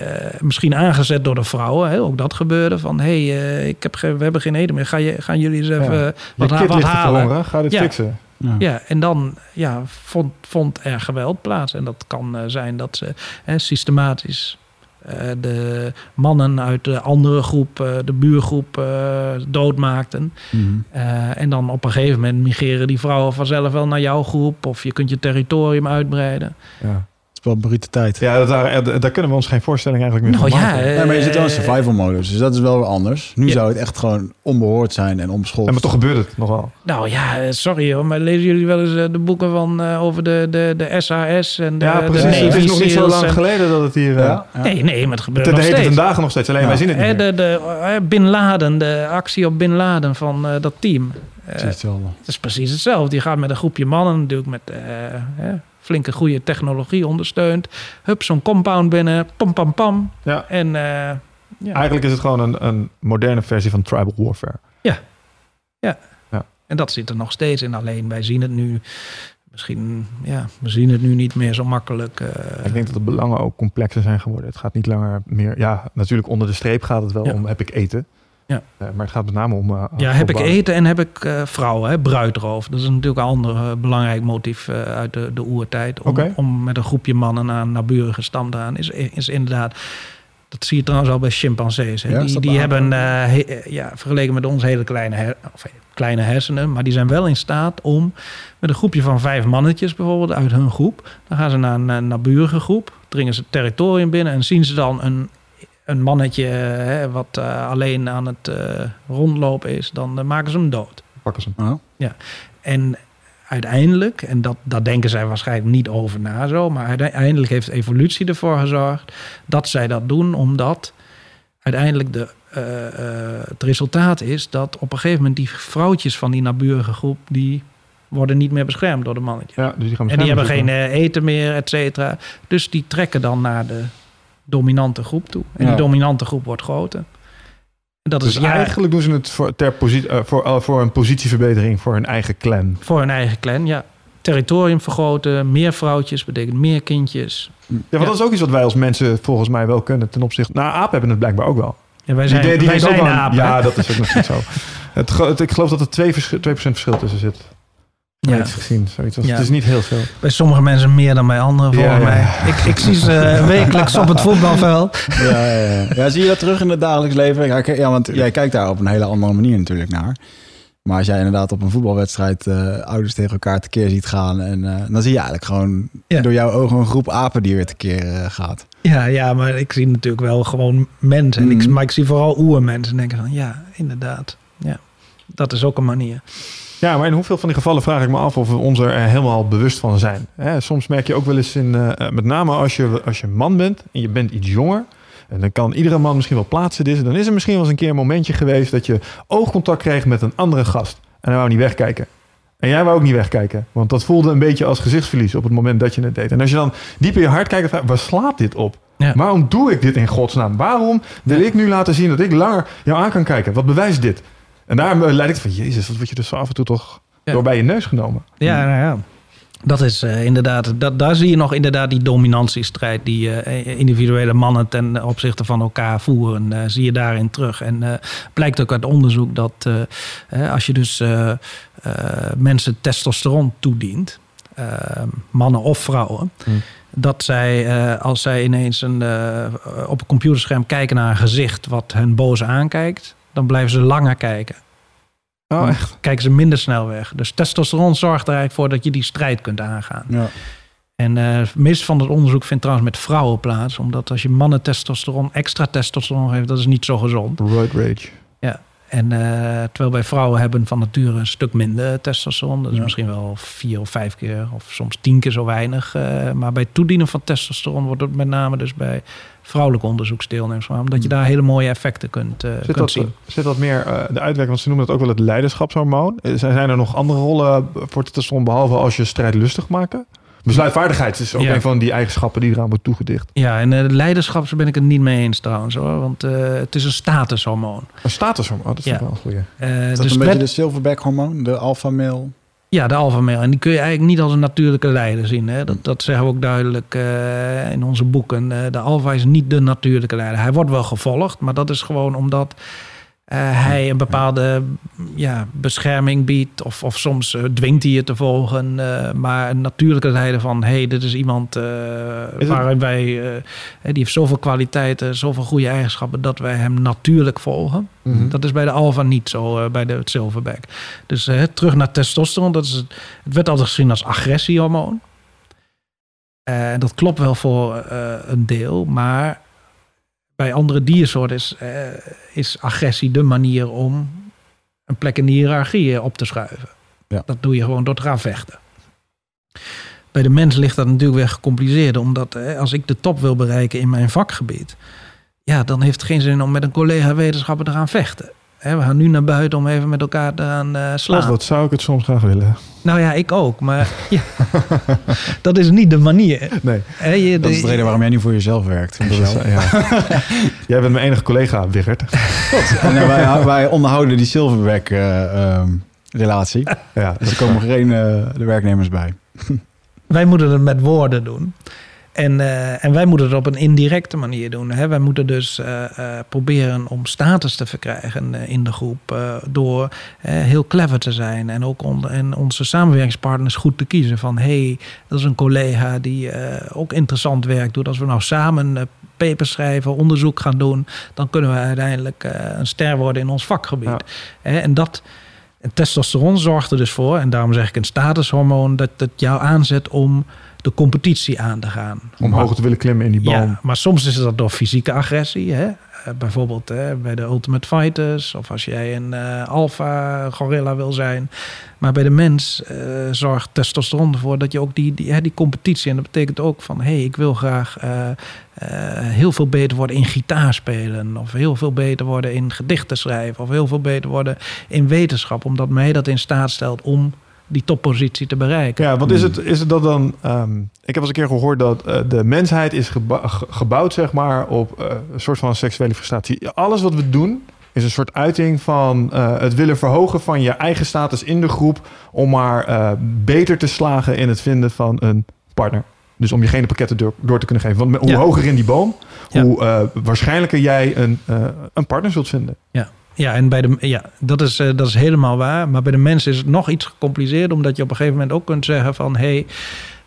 [0.40, 2.78] misschien aangezet door de vrouwen, hè, ook dat gebeurde.
[2.78, 5.68] Van hé, hey, ik heb we hebben geen eten meer, Ga je, gaan jullie eens
[5.68, 7.44] even wat, wat halen?
[7.44, 7.80] ga dit Ja.
[7.82, 8.16] fixen.
[8.42, 8.54] Ja.
[8.58, 11.74] Ja, en dan ja, vond, vond er geweld plaats.
[11.74, 13.14] En dat kan eh, zijn dat ze
[13.44, 14.58] hè, systematisch
[15.04, 20.32] eh, de mannen uit de andere groep, eh, de buurgroep, eh, doodmaakten.
[20.50, 21.00] Mhm.
[21.34, 24.66] En dan op een gegeven moment migreren die vrouwen vanzelf wel naar jouw groep.
[24.66, 26.54] Of je kunt je territorium uitbreiden.
[26.82, 27.06] Ja,
[27.44, 28.18] is wel brute tijd.
[28.18, 30.66] ja dat, daar, eh, daar kunnen we ons geen voorstelling eigenlijk meer Nou van ja,
[30.66, 30.84] maken.
[30.86, 33.32] eh, Ja, maar je zit wel in survival modus, dus dat is wel weer anders.
[33.34, 33.52] Nu Ja.
[33.52, 35.74] zou het echt gewoon onbehoord zijn en onbescholden.
[35.74, 36.70] Ja, maar toch gebeurt het nog wel.
[36.82, 40.22] Nou ja, eh, sorry hoor, maar lezen jullie wel eens de boeken van, eh, over
[40.22, 42.38] de, de, de SAS en de, Ja, de precies.
[42.40, 44.16] Het is nog niet zo lang en- geleden dat het hier...
[44.18, 44.46] eh Ja?
[44.54, 44.62] Ja.
[44.62, 45.94] Nee, nee, maar het gebeurt de nog heet het steeds.
[45.96, 46.68] vandaag nog steeds, alleen Ja.
[46.68, 47.60] wij zien het niet de, de
[48.02, 51.12] Bin Laden, de actie op Bin Laden van eh, dat team.
[51.46, 52.04] Precies hetzelfde.
[52.18, 53.16] het is precies hetzelfde.
[53.16, 54.76] Je gaat met een groepje mannen, natuurlijk met eh,
[55.36, 57.68] hè, flinke goede technologie ondersteund.
[58.02, 60.10] Hup, zo'n compound binnen, pam pam pam.
[60.22, 60.48] Ja.
[60.48, 60.82] En eh,
[61.58, 61.72] ja.
[61.72, 64.58] Eigenlijk is het gewoon een, een moderne versie van tribal warfare.
[66.66, 67.74] En dat zit er nog steeds in.
[67.74, 68.80] Alleen wij zien het nu,
[69.50, 72.20] misschien, ja, we zien het nu niet meer zo makkelijk.
[72.20, 74.46] eh, Ik denk dat de belangen ook complexer zijn geworden.
[74.48, 75.58] Het gaat niet langer meer...
[75.58, 77.32] Ja, natuurlijk onder de streep gaat het wel Ja.
[77.32, 78.06] om heb ik eten.
[78.46, 78.62] Ja.
[78.76, 79.70] Eh, maar het gaat met name om...
[79.70, 82.68] eh, ja, heb ik eten en heb ik eh, vrouwen, hè, bruidroof.
[82.68, 86.00] Dat is natuurlijk een ander belangrijk motief uit de, de oertijd.
[86.00, 89.74] Om, om met een groepje mannen naar een naburige stam te gaan, is, is inderdaad...
[90.48, 92.02] Dat zie je trouwens al bij chimpansees.
[92.02, 92.08] Hè.
[92.10, 96.72] Ja, die die hebben, he- ja, vergeleken met ons, hele kleine, her- of, kleine hersenen.
[96.72, 98.12] Maar die zijn wel in staat om
[98.58, 101.08] met een groepje van vijf mannetjes bijvoorbeeld uit hun groep.
[101.28, 104.64] Dan gaan ze naar een, eh, naburige groep, dringen ze het territorium binnen en zien
[104.64, 105.28] ze dan een,
[105.84, 109.90] een mannetje hè, wat eh, alleen aan het eh, rondlopen is.
[109.90, 111.02] Dan eh, maken ze hem dood.
[111.22, 111.68] Pakken ze hem.
[111.68, 112.10] Oh.
[112.60, 112.96] En
[113.48, 118.26] uiteindelijk, en dat, daar denken zij waarschijnlijk niet over na zo, maar uiteindelijk heeft evolutie
[118.26, 119.12] ervoor gezorgd
[119.46, 120.92] dat zij dat doen, omdat
[121.62, 126.30] uiteindelijk de, eh, eh, het resultaat is dat op een gegeven moment die vrouwtjes van
[126.30, 127.62] die naburige groep, die
[128.08, 129.56] worden niet meer beschermd door de mannetjes.
[129.56, 132.18] Ja, dus die gaan En die hebben geen eten meer, et cetera.
[132.48, 133.84] Dus die trekken dan naar de
[134.44, 135.42] dominante groep toe.
[135.56, 135.68] En Ja.
[135.70, 137.04] die dominante groep wordt groter.
[138.02, 139.74] Dat Dus is ja, eigenlijk doen ze het voor, ter
[140.08, 142.76] eh, voor, eh, voor een positieverbetering voor hun eigen clan.
[142.80, 143.84] voor hun eigen clan, ja.
[144.20, 147.50] Territorium vergroten, meer vrouwtjes betekent meer kindjes.
[147.66, 150.22] Ja, want dat is ook iets wat wij als mensen volgens mij wel kunnen ten
[150.22, 150.52] opzichte...
[150.52, 151.76] Nou, apen hebben het blijkbaar ook wel.
[152.04, 153.36] En wij zijn, Die- die wij ook zijn wel apen.
[153.36, 154.34] Ja, dat is ook nog niet zo.
[154.92, 157.48] Het, ik geloof dat er 2%, verschil, 2 verschil tussen zit.
[158.28, 158.38] Ja.
[158.40, 158.88] Iets gezien.
[158.88, 159.16] Zoiets.
[159.16, 159.22] Ja.
[159.22, 159.98] Het is niet heel veel.
[160.20, 162.26] Bij sommige mensen meer dan bij anderen, volgens Ja, mij.
[162.46, 165.06] Ik, ik zie ze wekelijks op het voetbalveld.
[165.20, 165.86] Ja, ja, ja.
[165.94, 167.76] ja, zie je dat terug in het dagelijks leven?
[167.76, 170.16] Ja, want jij kijkt daar op een hele andere manier natuurlijk naar.
[170.82, 174.40] Maar als jij inderdaad op een voetbalwedstrijd eh, ouders tegen elkaar tekeer ziet gaan...
[174.40, 177.66] En, eh, dan zie je eigenlijk gewoon door jouw ogen een groep apen die weer
[177.66, 178.66] tekeer eh, gaat.
[178.80, 181.42] Ja, ja, maar ik zie natuurlijk wel gewoon mensen.
[181.42, 181.72] En ik, Mhm.
[181.72, 184.36] maar ik zie vooral oermensen en denk van, ja, inderdaad.
[184.58, 184.78] Ja,
[185.26, 186.22] dat is ook een manier.
[186.82, 188.92] Ja, maar in hoeveel van die gevallen vraag ik me af of we ons er
[188.92, 190.26] helemaal bewust van zijn.
[190.36, 193.26] Hè, soms merk je ook wel eens in, eh, met name als je, als je
[193.26, 194.84] man bent en je bent iets jonger.
[195.28, 197.04] En dan kan iedere man misschien wel plaatsen dit.
[197.04, 200.06] Dan is er misschien wel eens een keer een momentje geweest dat je oogcontact kreeg
[200.06, 201.00] met een andere gast.
[201.20, 202.06] En hij wou niet wegkijken.
[202.58, 203.66] En jij wou ook niet wegkijken.
[203.72, 206.32] Want dat voelde een beetje als gezichtsverlies op het moment dat je het deed.
[206.32, 208.76] En als je dan diep in je hart kijkt, waar slaat dit op?
[208.96, 209.12] Ja.
[209.16, 210.56] Waarom doe ik dit in godsnaam?
[210.56, 213.52] Waarom wil ik nu laten zien dat ik langer jou aan kan kijken?
[213.52, 214.22] Wat bewijst dit?
[214.72, 217.00] En daar eh, leid ik van, jezus, wat word je dus af en toe toch
[217.24, 217.32] Ja.
[217.32, 218.22] door bij je neus genomen.
[218.38, 218.96] Ja, nou ja.
[219.64, 224.32] Dat is eh, inderdaad, dat, daar zie je nog inderdaad die dominantiestrijd die eh, individuele
[224.32, 227.60] mannen ten opzichte van elkaar voeren, eh, zie je daarin terug.
[227.62, 227.92] En eh,
[228.32, 229.80] blijkt ook uit onderzoek dat eh,
[230.44, 231.36] eh, als je dus eh, eh,
[232.36, 234.18] mensen testosteron toedient,
[234.54, 234.66] eh,
[235.30, 236.60] mannen of vrouwen, Hmm.
[236.90, 239.44] dat zij eh, als zij ineens een, eh,
[239.86, 244.14] op een computerscherm kijken naar een gezicht wat hen boos aankijkt, dan blijven ze langer
[244.14, 244.56] kijken
[245.48, 245.96] Oh, echt?
[246.00, 247.12] kijken ze minder snel weg.
[247.16, 250.04] Dus testosteron zorgt er eigenlijk voor dat je die strijd kunt aangaan.
[250.08, 250.26] Ja.
[250.96, 253.78] En het meeste van het onderzoek vindt trouwens met vrouwen plaats.
[253.78, 257.40] Omdat als je mannen testosteron, extra testosteron geeft, dat is niet zo gezond.
[257.40, 258.08] Roid rage.
[258.88, 259.18] En eh,
[259.64, 262.62] terwijl bij vrouwen hebben van nature een stuk minder testosteron.
[262.62, 262.82] Dat is Ja.
[262.82, 265.94] misschien wel vier of vijf keer of soms tien keer zo weinig.
[265.94, 269.02] Eh, maar bij toedienen van testosteron wordt het met name dus bij
[269.42, 270.78] vrouwelijke onderzoeksdeelnemers van.
[270.78, 273.12] Omdat je daar hele mooie effecten kunt, eh, Zit kunt dat, zien.
[273.26, 276.18] zit dat meer eh, de uitwerking, want ze noemen dat ook wel het leiderschapshormoon.
[276.22, 280.06] Eh, Zijn, er nog andere rollen voor testosteron, behalve als je strijdlustig maken?
[280.44, 281.54] Besluitvaardigheid is ook Ja.
[281.54, 283.30] een van die eigenschappen die eraan wordt toegedicht.
[283.32, 286.00] Ja, en uh, leiderschap daar ben ik het niet mee eens trouwens hoor.
[286.00, 287.84] Want uh, het is een statushormoon.
[288.02, 288.98] Een statushormoon, oh, dat is Ja.
[289.00, 289.36] wel een goeie.
[289.60, 292.24] Uh, Is dat dus een beetje met- de silverback hormoon, de alpha male?
[292.74, 293.42] Ja, de male.
[293.42, 295.48] En die kun je eigenlijk niet als een natuurlijke leider zien.
[295.48, 295.64] Hè?
[295.64, 298.52] Dat, dat zeggen we ook duidelijk eh, in onze boeken.
[298.52, 300.40] Eh, de alpha is niet de natuurlijke leider.
[300.40, 302.54] Hij wordt wel gevolgd, maar dat is gewoon omdat
[303.38, 304.62] hij een bepaalde
[305.14, 306.62] ja, bescherming biedt.
[306.62, 308.78] Of, of soms eh, dwingt hij je te volgen.
[308.80, 310.64] eh, maar een natuurlijke leider van...
[310.64, 311.62] hé, hey, dit is iemand eh,
[312.38, 313.34] het- waarin wij...
[313.34, 313.42] eh,
[313.82, 316.20] die heeft zoveel kwaliteiten, zoveel goede eigenschappen...
[316.20, 317.88] dat wij hem natuurlijk volgen.
[318.02, 318.28] Mhm.
[318.28, 320.58] Dat is bij de alfa niet zo, eh, bij de silverback.
[321.06, 322.52] Dus eh, terug naar testosteron.
[322.52, 325.00] Dat is het, het werd altijd gezien als agressiehormoon.
[326.42, 329.40] Eh, En dat klopt wel voor eh, een deel, maar
[330.36, 331.86] bij andere diersoorten is, eh,
[332.32, 334.10] is agressie de manier om
[334.84, 336.68] een plek in de hiërarchie eh, op te schuiven.
[337.08, 337.22] Ja.
[337.26, 338.58] Dat doe je gewoon door te gaan vechten.
[340.10, 343.36] Bij de mens ligt dat natuurlijk weer gecompliceerd, omdat eh, als ik de top wil
[343.36, 344.76] bereiken in mijn vakgebied,
[345.44, 348.30] ja, dan heeft het geen zin om met een collega wetenschapper te gaan vechten.
[348.62, 351.28] Hè, we gaan nu naar buiten om even met elkaar te gaan eh, slaan.
[351.28, 352.56] dat zou ik het soms graag willen.
[352.82, 354.20] Nou ja, ik ook, maar ja,
[355.40, 356.48] dat is niet de manier.
[356.62, 356.82] Nee,
[357.30, 359.00] je- Dat is de reden waarom jij niet voor jezelf werkt.
[359.00, 359.60] is, eh, ja.
[360.66, 362.02] Jij bent mijn enige collega, Wigert.
[362.80, 365.68] En eh, wij, wij onderhouden die silverback eh, ehm,
[366.10, 366.62] relatie.
[366.94, 367.98] Ja, Dus er komen geen eh,
[368.36, 369.14] de werknemers bij.
[370.06, 371.54] Wij moeten het met woorden doen.
[372.12, 374.70] En, eh, en wij moeten het op een indirecte manier doen.
[374.70, 374.88] Hè?
[374.88, 379.00] Wij moeten dus eh, eh, proberen om status te verkrijgen in de groep.
[379.50, 379.88] door
[380.20, 381.50] heel clever te zijn.
[381.50, 384.18] En ook on- en onze samenwerkingspartners goed te kiezen.
[384.18, 386.30] Van hé, hey, dat is een collega die
[386.72, 387.88] ook interessant werk doet.
[387.88, 390.86] Als we nou samen papers schrijven, onderzoek gaan doen.
[391.14, 392.24] dan kunnen we uiteindelijk
[392.56, 394.04] een ster worden in ons vakgebied.
[394.42, 394.50] Ja.
[394.50, 395.02] En dat.
[395.60, 399.40] En testosteron zorgt er dus voor, en daarom zeg ik een statushormoon, dat het jou
[399.40, 400.24] aanzet om
[400.62, 402.00] de competitie aan te gaan.
[402.18, 403.34] om hoog te willen klimmen in die boom.
[403.34, 405.52] Ja, maar soms is dat door fysieke agressie.
[405.52, 405.66] Hè?
[406.04, 408.34] Eh, bijvoorbeeld hè, bij de Ultimate Fighters.
[408.34, 411.30] Of als jij een eh alpha gorilla wil zijn.
[411.78, 412.76] Maar bij de mens eh,
[413.10, 415.90] zorgt testosteron ervoor dat je ook die, die, hè, die competitie...
[415.90, 416.80] en dat betekent ook van...
[416.80, 417.76] hé, hey, ik wil graag
[419.02, 421.16] heel veel beter worden in gitaar spelen...
[421.16, 423.44] of heel veel beter worden in gedichten schrijven...
[423.44, 424.36] of heel veel beter worden
[424.68, 425.44] in wetenschap...
[425.44, 427.12] omdat mij dat in staat stelt om
[427.52, 428.84] die toppositie te bereiken.
[428.84, 430.14] Ja, want is het, is het dat dan...
[430.20, 432.92] ehm, ik heb eens een keer gehoord dat eh, de mensheid is
[433.50, 436.48] gebouwd zeg maar, op eh, een soort van seksuele frustratie.
[436.48, 437.42] Alles wat we doen
[437.72, 441.48] is een soort uiting van eh, het willen verhogen van je eigen status in de
[441.48, 441.88] groep...
[442.12, 442.90] om maar eh,
[443.24, 445.24] beter te slagen in het vinden van een
[445.54, 445.82] partner.
[446.16, 447.78] Dus om je geen pakketten door, door te kunnen geven.
[447.90, 448.16] Want hoe Ja.
[448.18, 448.94] hoger in die boom,
[449.28, 449.42] Ja.
[449.42, 451.36] hoe eh, waarschijnlijker jij een, eh,
[451.72, 452.56] een partner zult vinden.
[452.70, 455.68] Ja, en bij de, ja dat, is, eh, dat is helemaal waar.
[455.68, 458.36] Maar bij de mensen is het nog iets gecompliceerder, omdat je op een gegeven moment
[458.36, 459.46] ook kunt zeggen van hé, hey,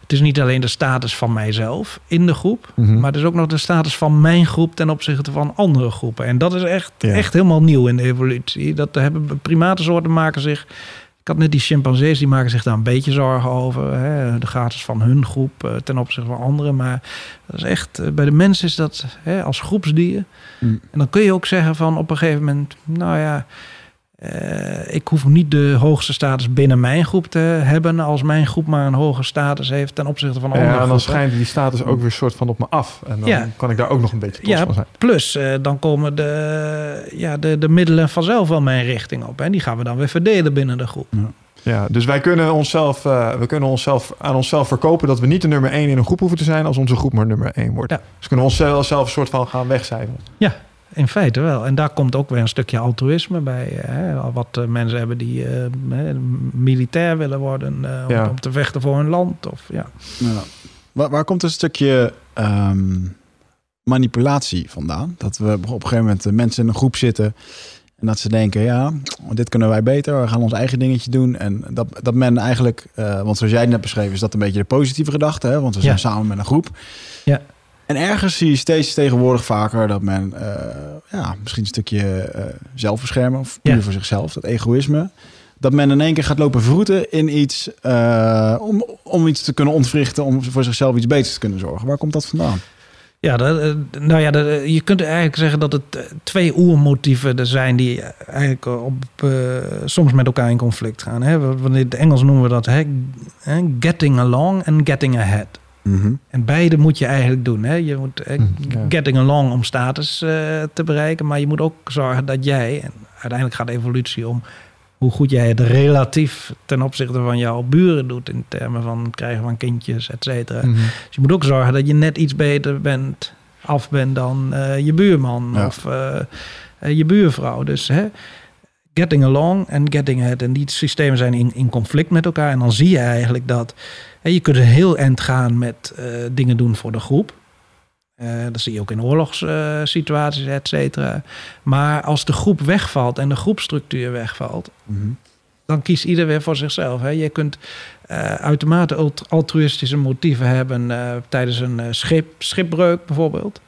[0.01, 2.93] het is niet alleen de status van mijzelf in de groep, Mhm.
[2.99, 6.25] maar het is ook nog de status van mijn groep ten opzichte van andere groepen.
[6.25, 7.09] En dat is echt, Ja.
[7.13, 8.73] echt helemaal nieuw in de evolutie.
[8.73, 10.67] Dat hebben primatensoorten maken zich.
[11.25, 13.93] Ik had net die chimpansees, die maken zich daar een beetje zorgen over.
[13.93, 16.75] Hè, de gratis van hun groep eh, ten opzichte van anderen.
[16.75, 17.01] Maar
[17.45, 20.23] dat is echt, eh, bij de mens is dat hè, als groepsdier.
[20.59, 20.79] Mm.
[20.91, 23.45] En dan kun je ook zeggen van op een gegeven moment, nou ja,
[24.29, 28.67] eh, ik hoef niet de hoogste status binnen mijn groep te hebben als mijn groep
[28.67, 31.03] maar een hoge status heeft ten opzichte van andere Ja, en dan groepen.
[31.05, 33.01] schijnt die status ook weer soort van op me af.
[33.07, 33.47] En dan Ja.
[33.57, 34.85] kan ik daar ook nog een beetje trots Ja, van zijn.
[34.97, 39.41] plus eh, dan komen de, ja, de, de middelen vanzelf wel mijn richting op.
[39.41, 41.07] En die gaan we dan weer verdelen binnen de groep.
[41.63, 45.41] Ja, dus wij kunnen onszelf, eh, we kunnen onszelf aan onszelf verkopen dat we niet
[45.41, 47.73] de nummer 1 in een groep hoeven te zijn als onze groep maar nummer 1
[47.73, 47.91] wordt.
[47.91, 48.01] Ja.
[48.17, 50.19] Dus kunnen we onszelf zelf een soort van gaan wegcijferen.
[50.93, 51.65] In feite wel.
[51.65, 53.67] En daar komt ook weer een stukje altruïsme bij.
[53.75, 54.31] Hè?
[54.31, 56.13] Wat eh, mensen hebben die eh, hè,
[56.51, 58.29] militair willen worden eh, om, Ja.
[58.29, 59.45] om te vechten voor hun land.
[59.51, 59.85] Of, ja.
[60.17, 60.41] Ja.
[60.91, 62.97] Waar, waar komt een stukje ehm,
[63.83, 65.15] manipulatie vandaan?
[65.17, 67.35] Dat we op een gegeven moment mensen in een groep zitten
[67.95, 68.93] en dat ze denken, ja,
[69.31, 71.35] dit kunnen wij beter, we gaan ons eigen dingetje doen.
[71.35, 74.39] En dat, dat men eigenlijk, eh, want zoals jij het net beschreven, is dat een
[74.39, 75.61] beetje de positieve gedachte, hè?
[75.61, 75.99] want we zijn Ja.
[75.99, 76.67] samen met een groep.
[77.25, 77.41] Ja.
[77.85, 80.75] En ergens zie je steeds tegenwoordig vaker dat men eh,
[81.11, 82.43] ja, misschien een stukje eh,
[82.75, 83.81] zelfbeschermen of puur Ja.
[83.81, 85.09] voor zichzelf, dat egoïsme.
[85.59, 89.53] Dat men in één keer gaat lopen vroeten in iets eh, om, om iets te
[89.53, 91.87] kunnen ontwrichten, om voor zichzelf iets beters te kunnen zorgen.
[91.87, 92.59] Waar komt dat vandaan?
[93.19, 97.75] Ja, dat, nou ja, dat, je kunt eigenlijk zeggen dat het twee oermotieven er zijn
[97.75, 99.25] die eigenlijk op,
[99.85, 101.21] soms met elkaar in conflict gaan.
[101.21, 101.55] Hè?
[101.65, 102.83] In het Engels noemen we dat hè,
[103.79, 105.47] getting along en getting ahead.
[105.89, 106.13] Mhm.
[106.29, 107.63] En beide moet je eigenlijk doen.
[107.63, 107.73] Hè?
[107.75, 108.85] Je moet eh, Hm, ja.
[108.89, 110.29] getting along om status eh,
[110.73, 114.41] te bereiken, maar je moet ook zorgen dat jij, en uiteindelijk gaat evolutie om
[114.97, 119.15] hoe goed jij het relatief ten opzichte van jouw buren doet in termen van het
[119.15, 120.59] krijgen van kindjes, et cetera.
[120.65, 120.73] Mhm.
[120.73, 124.79] Dus je moet ook zorgen dat je net iets beter bent, af bent dan eh,
[124.85, 125.65] je buurman Ja.
[125.65, 125.83] of
[126.89, 127.63] je buurvrouw.
[127.63, 128.05] Dus hè,
[128.93, 130.41] getting along en getting ahead.
[130.41, 132.51] En die systemen zijn in, in conflict met elkaar.
[132.51, 133.73] En dan zie je eigenlijk dat
[134.33, 137.33] je kunt een heel eind gaan met eh, dingen doen voor de groep.
[138.15, 141.21] Eh, dat zie je ook in oorlogssituaties, et cetera.
[141.63, 145.07] Maar als de groep wegvalt en de groepstructuur wegvalt, Mhm.
[145.65, 147.01] dan kiest ieder weer voor zichzelf.
[147.01, 147.09] Hè.
[147.09, 147.57] Je kunt
[148.01, 150.91] eh, uitermate alt- altruïstische motieven hebben
[151.29, 153.61] tijdens een schip, schipbreuk bijvoorbeeld.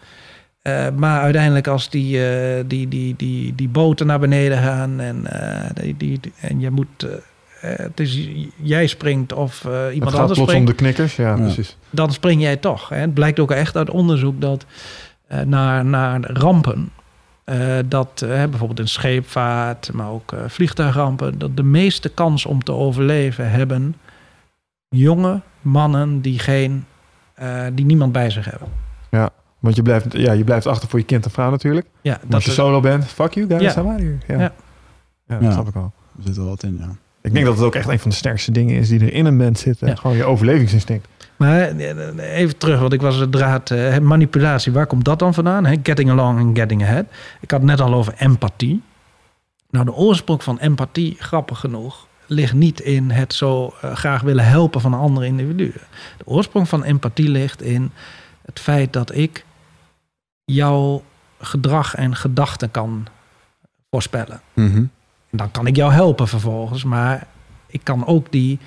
[0.95, 2.19] Maar uiteindelijk als die,
[2.67, 5.23] die, die, die, die boten naar beneden gaan en,
[5.81, 7.05] die, die, die- en je moet...
[7.61, 10.67] eh, eh, het is, jij springt of eh, Het iemand gaat anders plots om springt,
[10.67, 11.15] de knikkers.
[11.15, 11.41] Ja, Ja.
[11.41, 11.77] precies.
[11.89, 12.89] dan spring jij toch.
[12.89, 12.95] Hè.
[12.97, 14.65] Het blijkt ook echt uit onderzoek dat
[15.27, 16.89] eh, naar, naar rampen...
[17.43, 21.37] eh, dat bijvoorbeeld in scheepvaart, maar ook eh, vliegtuigrampen...
[21.39, 23.95] dat de meeste kans om te overleven hebben
[24.89, 26.85] jonge mannen die, geen,
[27.33, 28.67] eh, die niemand bij zich hebben.
[29.59, 31.87] Want je blijft, ja, je blijft achter voor je kind en vrouw natuurlijk.
[32.01, 33.81] Ja, Maar als je solo bent, fuck you guys, Ja.
[33.81, 34.17] I'm out here.
[34.27, 34.39] Ja, Ja.
[34.41, 34.51] ja.
[35.27, 35.51] dat Ja.
[35.51, 35.75] snap ik.
[35.75, 35.81] Er
[36.23, 36.95] zit er wat in, ja.
[37.21, 39.25] Ik denk dat het ook echt een van de sterkste dingen is die er in
[39.25, 39.87] een mens zitten.
[39.87, 39.95] Ja.
[39.95, 41.07] Gewoon je overlevingsinstinct.
[41.37, 44.71] Maar eh, even terug, want ik was de draad eh, manipulatie.
[44.71, 45.65] Waar komt dat dan vandaan?
[45.65, 45.75] Hè?
[45.83, 47.05] Getting along en getting ahead.
[47.41, 48.81] Ik had het net al over empathie.
[49.69, 54.45] Nou, de oorsprong van empathie, grappig genoeg, ligt niet in het zo eh, graag willen
[54.45, 55.81] helpen van andere individuen.
[56.17, 57.91] De oorsprong van empathie ligt in
[58.45, 59.45] het feit dat ik
[60.45, 61.03] jouw
[61.39, 63.07] gedrag en gedachten kan
[63.89, 64.41] voorspellen.
[64.53, 64.83] Mhm.
[65.29, 67.27] Dan kan ik jou helpen vervolgens, maar
[67.67, 68.59] ik kan ook die,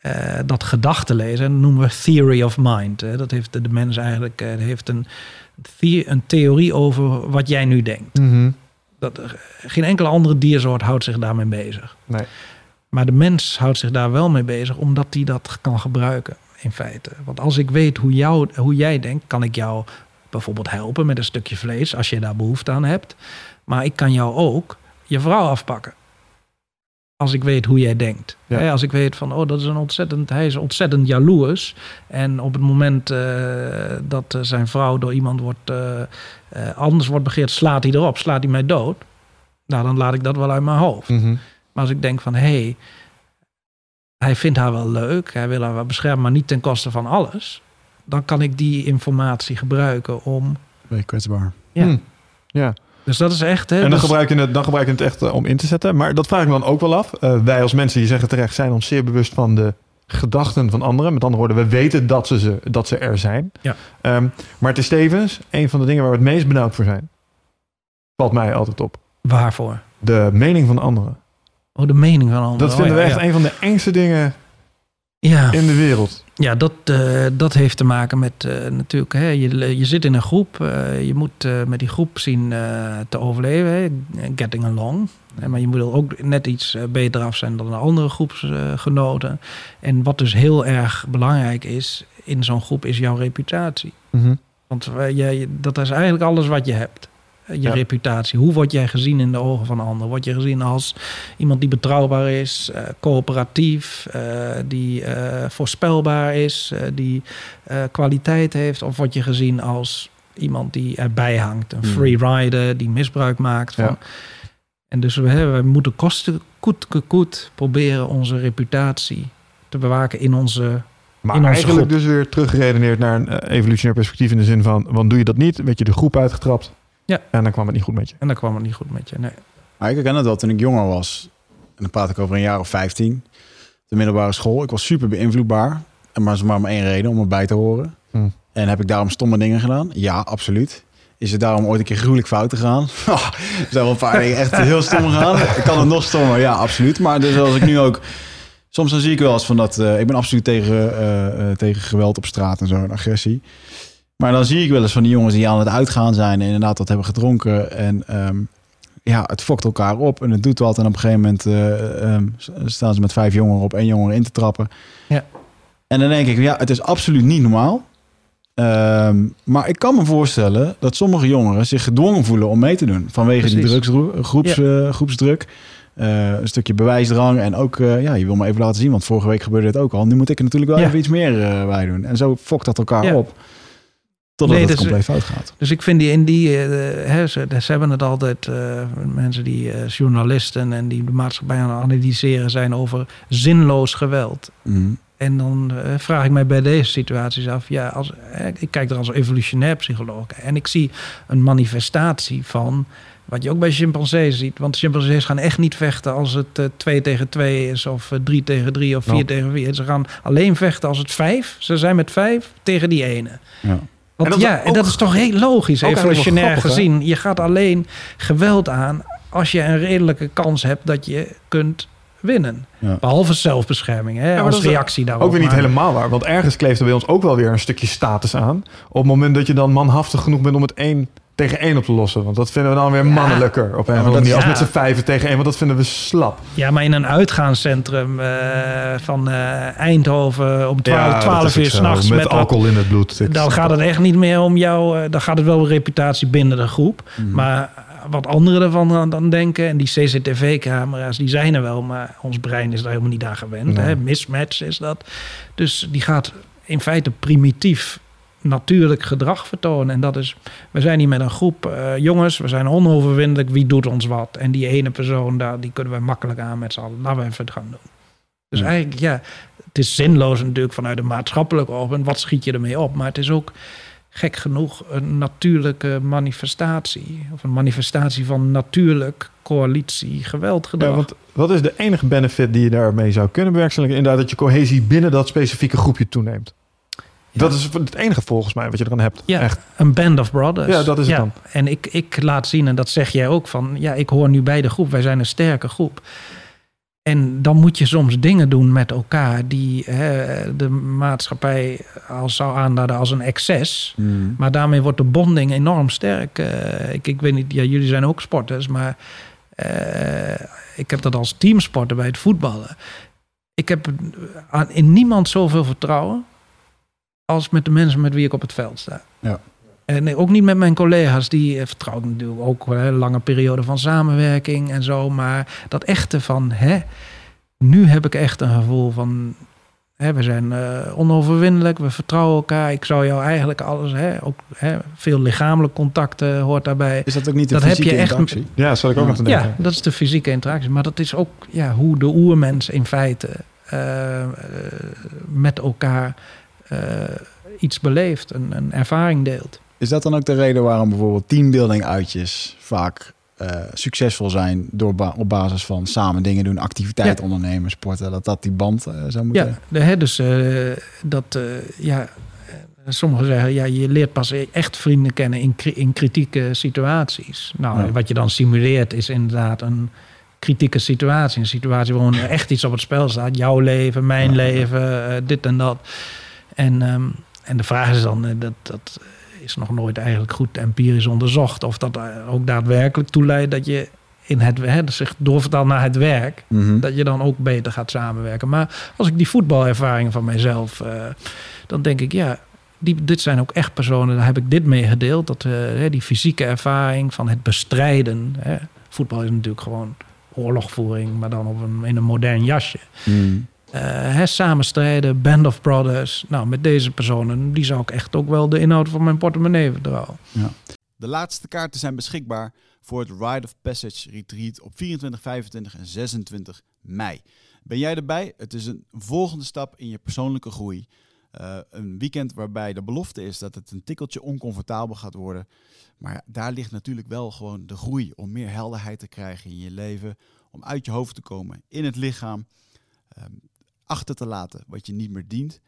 [0.00, 1.44] eh, dat gedachte lezen.
[1.44, 3.00] En dat noemen we theory of mind.
[3.00, 3.16] Hè.
[3.16, 5.06] Dat heeft de, de mens eigenlijk eh, heeft een,
[5.78, 8.18] the- een theorie over wat jij nu denkt.
[8.98, 9.24] Dat, eh,
[9.66, 11.96] geen enkele andere diersoort houdt zich daarmee bezig.
[12.04, 12.24] Nee.
[12.88, 16.72] Maar de mens houdt zich daar wel mee bezig, omdat hij dat kan gebruiken in
[16.72, 17.10] feite.
[17.24, 19.84] Want als ik weet hoe, jou, hoe jij denkt, kan ik jou
[20.30, 23.16] bijvoorbeeld helpen met een stukje vlees, als je daar behoefte aan hebt.
[23.64, 25.94] Maar ik kan jou ook je vrouw afpakken.
[27.16, 28.36] Als ik weet hoe jij denkt.
[28.46, 28.70] Ja.
[28.70, 31.74] Als ik weet van, oh, dat is een ontzettend, hij is ontzettend jaloers.
[32.06, 37.24] En op het moment eh, dat eh, zijn vrouw door iemand wordt, eh, anders wordt
[37.24, 38.96] begeerd, slaat hij erop, slaat hij mij dood.
[39.66, 41.08] Nou, dan laat ik dat wel uit mijn hoofd.
[41.08, 41.30] Mhm.
[41.72, 42.76] Maar als ik denk van, hé, hey,
[44.18, 47.06] hij vindt haar wel leuk, hij wil haar wel beschermen, maar niet ten koste van
[47.06, 47.62] alles.
[48.04, 50.56] Dan kan ik die informatie gebruiken om...
[50.88, 51.52] Ben je kwetsbaar.
[51.72, 51.84] Ja.
[51.84, 51.96] Hm.
[52.46, 52.74] Ja.
[53.04, 53.70] Dus dat is echt...
[53.70, 55.56] Hè, En dan dus- gebruik, je het, dan gebruik je het echt eh, om in
[55.56, 55.96] te zetten.
[55.96, 57.12] Maar dat vraag ik me dan ook wel af.
[57.12, 59.74] Eh, wij als mensen, je zegt terecht, zijn ons zeer bewust van de
[60.06, 61.12] gedachten van anderen.
[61.12, 63.52] Met andere woorden, we weten dat ze, ze, dat ze er zijn.
[63.60, 63.76] Ja.
[64.00, 64.26] Ehm,
[64.58, 67.08] maar het is tevens een van de dingen waar we het meest benauwd voor zijn.
[68.16, 68.96] Valt mij altijd op.
[69.20, 69.80] Waarvoor?
[69.98, 71.16] De mening van anderen.
[71.72, 72.58] Oh, de mening van anderen.
[72.58, 73.26] Dat Oh, vinden ja, we echt ja.
[73.26, 74.34] een van de engste dingen
[75.18, 76.23] Ja, in de wereld.
[76.34, 79.12] Ja dat, eh, dat heeft te maken met eh, natuurlijk...
[79.12, 82.52] Hè, je, je zit in een groep, eh, je moet met die groep zien
[83.08, 83.70] te overleven.
[83.70, 83.88] Hè,
[84.36, 85.08] getting along.
[85.40, 89.40] Hè, maar je moet ook net iets beter af zijn dan de andere groepsgenoten.
[89.80, 93.92] en wat dus heel erg belangrijk is in zo'n groep, is jouw reputatie.
[94.10, 94.34] Mhm.
[94.66, 97.08] Want jij, dat is eigenlijk alles wat je hebt.
[97.46, 97.72] Eh, Je Ja.
[97.72, 98.38] reputatie.
[98.38, 100.08] Hoe word jij gezien in de ogen van anderen?
[100.08, 100.94] Word je gezien als
[101.36, 105.02] iemand die betrouwbaar is, eh, coöperatief, eh, die
[105.48, 107.22] voorspelbaar is, die
[107.90, 108.82] kwaliteit heeft?
[108.82, 111.90] Of word je gezien als iemand die erbij hangt, een Hmm.
[111.92, 113.84] free rider, die misbruik maakt van.
[113.84, 113.98] Ja.
[114.88, 119.26] En dus we, hè, we moeten kosten koet, koet, koet proberen onze reputatie
[119.68, 120.82] te bewaken in onze
[121.20, 121.98] Maar In onze eigenlijk groep.
[121.98, 125.36] dus weer teruggeredeneerd naar een evolutionair perspectief in de zin van, want doe je dat
[125.36, 126.72] niet, werd je de groep uitgetrapt.
[127.04, 127.20] Ja.
[127.30, 128.14] En dan kwam het niet goed met je.
[128.18, 129.18] En dan kwam het niet goed met je.
[129.18, 129.30] Nee.
[129.76, 131.28] Maar ik herken het wel toen ik jonger was.
[131.50, 133.24] En dan praat ik over een jaar of 15.
[133.88, 134.62] De middelbare school.
[134.62, 135.82] Ik was super beïnvloedbaar.
[136.12, 137.94] En maar is maar om één reden, om erbij te horen.
[138.10, 138.28] Hm.
[138.52, 139.90] En heb ik daarom stomme dingen gedaan?
[139.92, 140.84] Ja, absoluut.
[141.18, 142.82] Is het daarom ooit een keer gruwelijk fout gegaan?
[143.06, 145.36] er zijn wel een paar dingen echt heel stom gegaan.
[145.38, 146.98] Ik kan het nog stommer, ja, absoluut.
[146.98, 148.00] Maar dus als ik nu ook...
[148.68, 149.78] Soms dan zie ik wel eens van dat...
[149.78, 153.42] eh, ik ben absoluut tegen, eh, eh, tegen geweld op straat en zo, en agressie.
[154.16, 156.40] Maar dan zie ik wel eens van die jongens die aan het uitgaan zijn...
[156.40, 157.70] en inderdaad wat hebben gedronken.
[157.70, 158.36] En ehm,
[159.02, 160.78] ja, het fokt elkaar op en het doet wat.
[160.78, 162.26] En op een gegeven moment eh, ehm,
[162.64, 164.68] staan ze met vijf jongeren op één jongere in te trappen.
[165.08, 165.24] Ja.
[165.86, 167.82] En dan denk ik, ja, het is absoluut niet normaal.
[168.54, 172.86] Ehm, maar ik kan me voorstellen dat sommige jongeren zich gedwongen voelen om mee te
[172.86, 173.08] doen.
[173.10, 173.70] Vanwege die Precies.
[173.70, 175.46] drugsdru- groeps, eh, groepsdruk.
[175.94, 177.38] Eh, een stukje bewijsdrang.
[177.40, 178.90] En ook, ja, je wil me even laten zien.
[178.90, 180.06] Want vorige week gebeurde dit ook al.
[180.06, 180.86] Nu moet ik er natuurlijk wel Ja.
[180.86, 181.32] even iets meer
[181.66, 182.04] bij doen.
[182.04, 183.14] En zo fokt dat elkaar Ja.
[183.14, 183.32] op.
[184.34, 185.54] Totdat Nee, het dus- compleet fout gaat.
[185.58, 186.68] Dus ik vind die in die, eh,
[187.10, 188.82] hè, ze, ze hebben het altijd, eh,
[189.14, 194.50] mensen die eh, journalisten en die de maatschappij aan het analyseren zijn over zinloos geweld.
[194.62, 194.90] Mhm.
[195.16, 198.12] En dan vraag ik mij bij deze situaties af, ja, als,
[198.58, 200.90] ik kijk er als evolutionair psycholoog en ik zie
[201.26, 202.86] een manifestatie van
[203.24, 204.58] wat je ook bij chimpansees ziet.
[204.58, 208.18] Want chimpansees gaan echt niet vechten als het eh, 2 tegen 2 is of eh,
[208.24, 209.24] 3 tegen 3 of 4 Nou.
[209.24, 209.74] tegen 4.
[209.74, 211.56] Ze gaan alleen vechten als het 5.
[211.58, 213.38] Ze zijn met 5 tegen die ene.
[213.62, 213.78] Ja.
[214.16, 216.68] Want En dat is ja, en dat is toch heel logisch, evolutionair grappig, hè?
[216.68, 217.06] gezien.
[217.06, 217.86] Je gaat alleen
[218.16, 221.88] geweld aan als je een redelijke kans hebt dat je kunt
[222.20, 222.66] winnen.
[222.78, 222.96] Ja.
[223.00, 225.24] Behalve zelfbescherming, hè, als reactie daarop.
[225.24, 226.08] Ook weer niet Maar- helemaal waar.
[226.08, 228.64] Want ergens kleeft er bij ons ook wel weer een stukje status aan.
[228.88, 231.84] Op het moment dat je dan manhaftig genoeg bent om het één tegen één op
[231.84, 232.24] te lossen.
[232.24, 233.10] Want dat vinden we dan weer Ja.
[233.10, 233.64] mannelijker.
[233.64, 234.34] Op een of andere dat- manier.
[234.34, 235.32] Als met z'n vijven tegen één.
[235.34, 236.38] Want dat vinden we slap.
[236.54, 238.26] Ja, maar in een uitgaanscentrum eh,
[239.02, 242.76] van eh, Eindhoven om 12, dat 12 is ook uur s'nachts Met met, alcohol in
[242.76, 243.20] het bloed.
[243.20, 244.98] Ik Dan gaat het echt niet meer om jou.
[245.02, 247.02] eh, dan gaat het wel om reputatie binnen de groep.
[247.16, 247.30] Mhm.
[247.30, 247.70] Maar
[248.10, 249.68] wat anderen ervan dan, dan denken.
[249.68, 251.82] En die CCTV-camera's, die zijn er wel.
[251.82, 253.74] Maar ons brein is daar helemaal niet aan gewend.
[253.76, 253.84] Nee.
[253.86, 253.96] Hè?
[253.96, 255.04] Mismatch is dat.
[255.54, 256.32] Dus die gaat
[256.64, 257.98] in feite primitief
[258.44, 259.94] natuurlijk gedrag vertonen.
[259.94, 260.36] En dat is,
[260.70, 264.36] we zijn hier met een groep eh, jongens, we zijn onoverwinnelijk, wie doet ons wat?
[264.36, 267.00] En die ene persoon daar, die kunnen we makkelijk aan met z'n allen.
[267.02, 267.90] Laten we even het gaan doen.
[268.48, 268.66] Dus Ja.
[268.66, 269.20] eigenlijk, ja,
[269.64, 272.06] het is zinloos natuurlijk vanuit een maatschappelijk oogpunt.
[272.06, 272.94] Wat schiet je ermee op?
[272.94, 273.52] Maar het is ook
[274.10, 277.26] gek genoeg een natuurlijke manifestatie.
[277.32, 280.90] Of een manifestatie van natuurlijk coalitie geweldgedrag.
[280.90, 283.96] Ja, want wat is de enige benefit die je daarmee zou kunnen bewerkstelligen?
[283.96, 286.54] Inderdaad, dat je cohesie binnen dat specifieke groepje toeneemt.
[287.36, 289.22] Dat is het enige volgens mij wat je eraan hebt.
[289.24, 289.40] Ja.
[289.40, 289.58] Echt.
[289.76, 290.68] Een band of brothers.
[290.68, 291.32] Ja, dat is het dan.
[291.52, 293.76] En ik, ik laat zien, en dat zeg jij ook van...
[293.78, 296.02] ja, ik hoor nu bij de groep, wij zijn een sterke groep.
[297.02, 299.48] En dan moet je soms dingen doen met elkaar...
[299.48, 303.94] die hè, de maatschappij als zou aanduiden als een excess.
[303.96, 304.08] Mhm.
[304.38, 306.38] Maar daarmee wordt de bonding enorm sterk.
[306.38, 308.96] Eh, ik, ik weet niet, ja, jullie zijn ook sporters, maar...
[309.54, 310.34] eh,
[310.76, 312.76] ik heb dat als teamsporter bij het voetballen.
[313.54, 313.88] Ik heb
[314.68, 316.24] in niemand zoveel vertrouwen
[317.24, 319.02] als met de mensen met wie ik op het veld sta.
[319.20, 319.40] Ja.
[319.84, 322.90] En nee, ook niet met mijn collega's, die eh, vertrouw ik natuurlijk ook wel, hè,
[322.92, 325.10] lange periode van samenwerking en zo.
[325.10, 326.78] Maar dat echte van, hè,
[327.58, 329.34] nu heb ik echt een gevoel van,
[329.96, 332.72] hè, we zijn eh, onoverwinnelijk, we vertrouwen elkaar.
[332.72, 337.02] Ik zou jou eigenlijk alles, hè, ook hè, veel lichamelijk contacten hoort daarbij.
[337.04, 338.46] Is dat ook niet de Dat heb fysieke je echt- interactie?
[338.54, 339.10] Ja, zal ik ook Ja.
[339.10, 339.46] aan te denken.
[339.48, 340.70] Ja, dat is de fysieke interactie.
[340.70, 343.28] Maar dat is ook ja, hoe de oermens in feite
[343.64, 344.28] eh, eh,
[345.26, 346.12] met elkaar eh,
[347.58, 349.60] iets beleeft, een, een ervaring deelt.
[349.78, 354.94] Is dat dan ook de reden waarom bijvoorbeeld teambuilding uitjes vaak eh, succesvol zijn door
[354.94, 358.94] ba- op basis van samen dingen doen, activiteit ondernemen, sporten, dat dat die band eh,
[359.08, 359.46] zou moeten?
[359.46, 360.70] Ja, de, hè, dus eh,
[361.04, 361.42] dat, eh,
[361.78, 362.54] ja, eh,
[362.88, 367.52] sommigen zeggen, ja, je leert pas echt vrienden kennen in, in kritieke situaties.
[367.56, 367.90] Nou, Ja.
[367.92, 369.90] wat je dan simuleert is inderdaad een
[370.38, 371.40] kritieke situatie.
[371.40, 373.36] Een situatie waarin er echt iets op het spel staat.
[373.36, 374.36] Jouw leven, mijn Ja.
[374.36, 375.78] leven, eh, dit en dat.
[376.54, 377.02] En, ehm,
[377.42, 379.00] en de vraag is dan, eh, dat, dat
[379.40, 381.64] is nog nooit eigenlijk goed empirisch onderzocht...
[381.64, 383.88] of dat eh, ook daadwerkelijk toeleidt dat je
[384.26, 386.80] in het, hè, dus zich doorvertaalt naar het werk Mhm.
[386.80, 388.48] dat je dan ook beter gaat samenwerken.
[388.48, 391.04] Maar als ik die voetbalervaring van mijzelf, eh,
[391.66, 392.38] dan denk ik, ja,
[392.78, 395.26] die, dit zijn ook echt personen, daar heb ik dit mee gedeeld.
[395.26, 395.46] Dat,
[395.90, 398.34] die fysieke ervaring van het bestrijden.
[398.38, 398.56] Hè.
[398.88, 399.94] Voetbal is natuurlijk gewoon
[400.32, 402.78] oorlogvoering, maar dan op een, in een modern jasje.
[403.04, 403.36] Mhm.
[403.74, 403.80] Eh,
[404.14, 406.24] hè, samen strijden, band of brothers.
[406.28, 409.72] Nou, met deze personen, die zou ik echt ook wel de inhoud van mijn portemonnee
[409.72, 410.16] vertrouwen.
[410.96, 415.86] De laatste kaarten zijn beschikbaar voor het Ride of Passage Retreat op 24, 25 en
[415.86, 417.20] 26 mei.
[417.62, 418.32] Ben jij erbij?
[418.36, 420.86] Het is een volgende stap in je persoonlijke groei.
[421.30, 425.48] Eh, een weekend waarbij de belofte is dat het een tikkeltje oncomfortabel gaat worden.
[425.98, 429.58] Maar ja, daar ligt natuurlijk wel gewoon de groei om meer helderheid te krijgen in
[429.58, 430.16] je leven.
[430.50, 432.46] Om uit je hoofd te komen, in het lichaam.
[433.08, 433.32] ehm,
[433.84, 435.60] achter te laten wat je niet meer dient.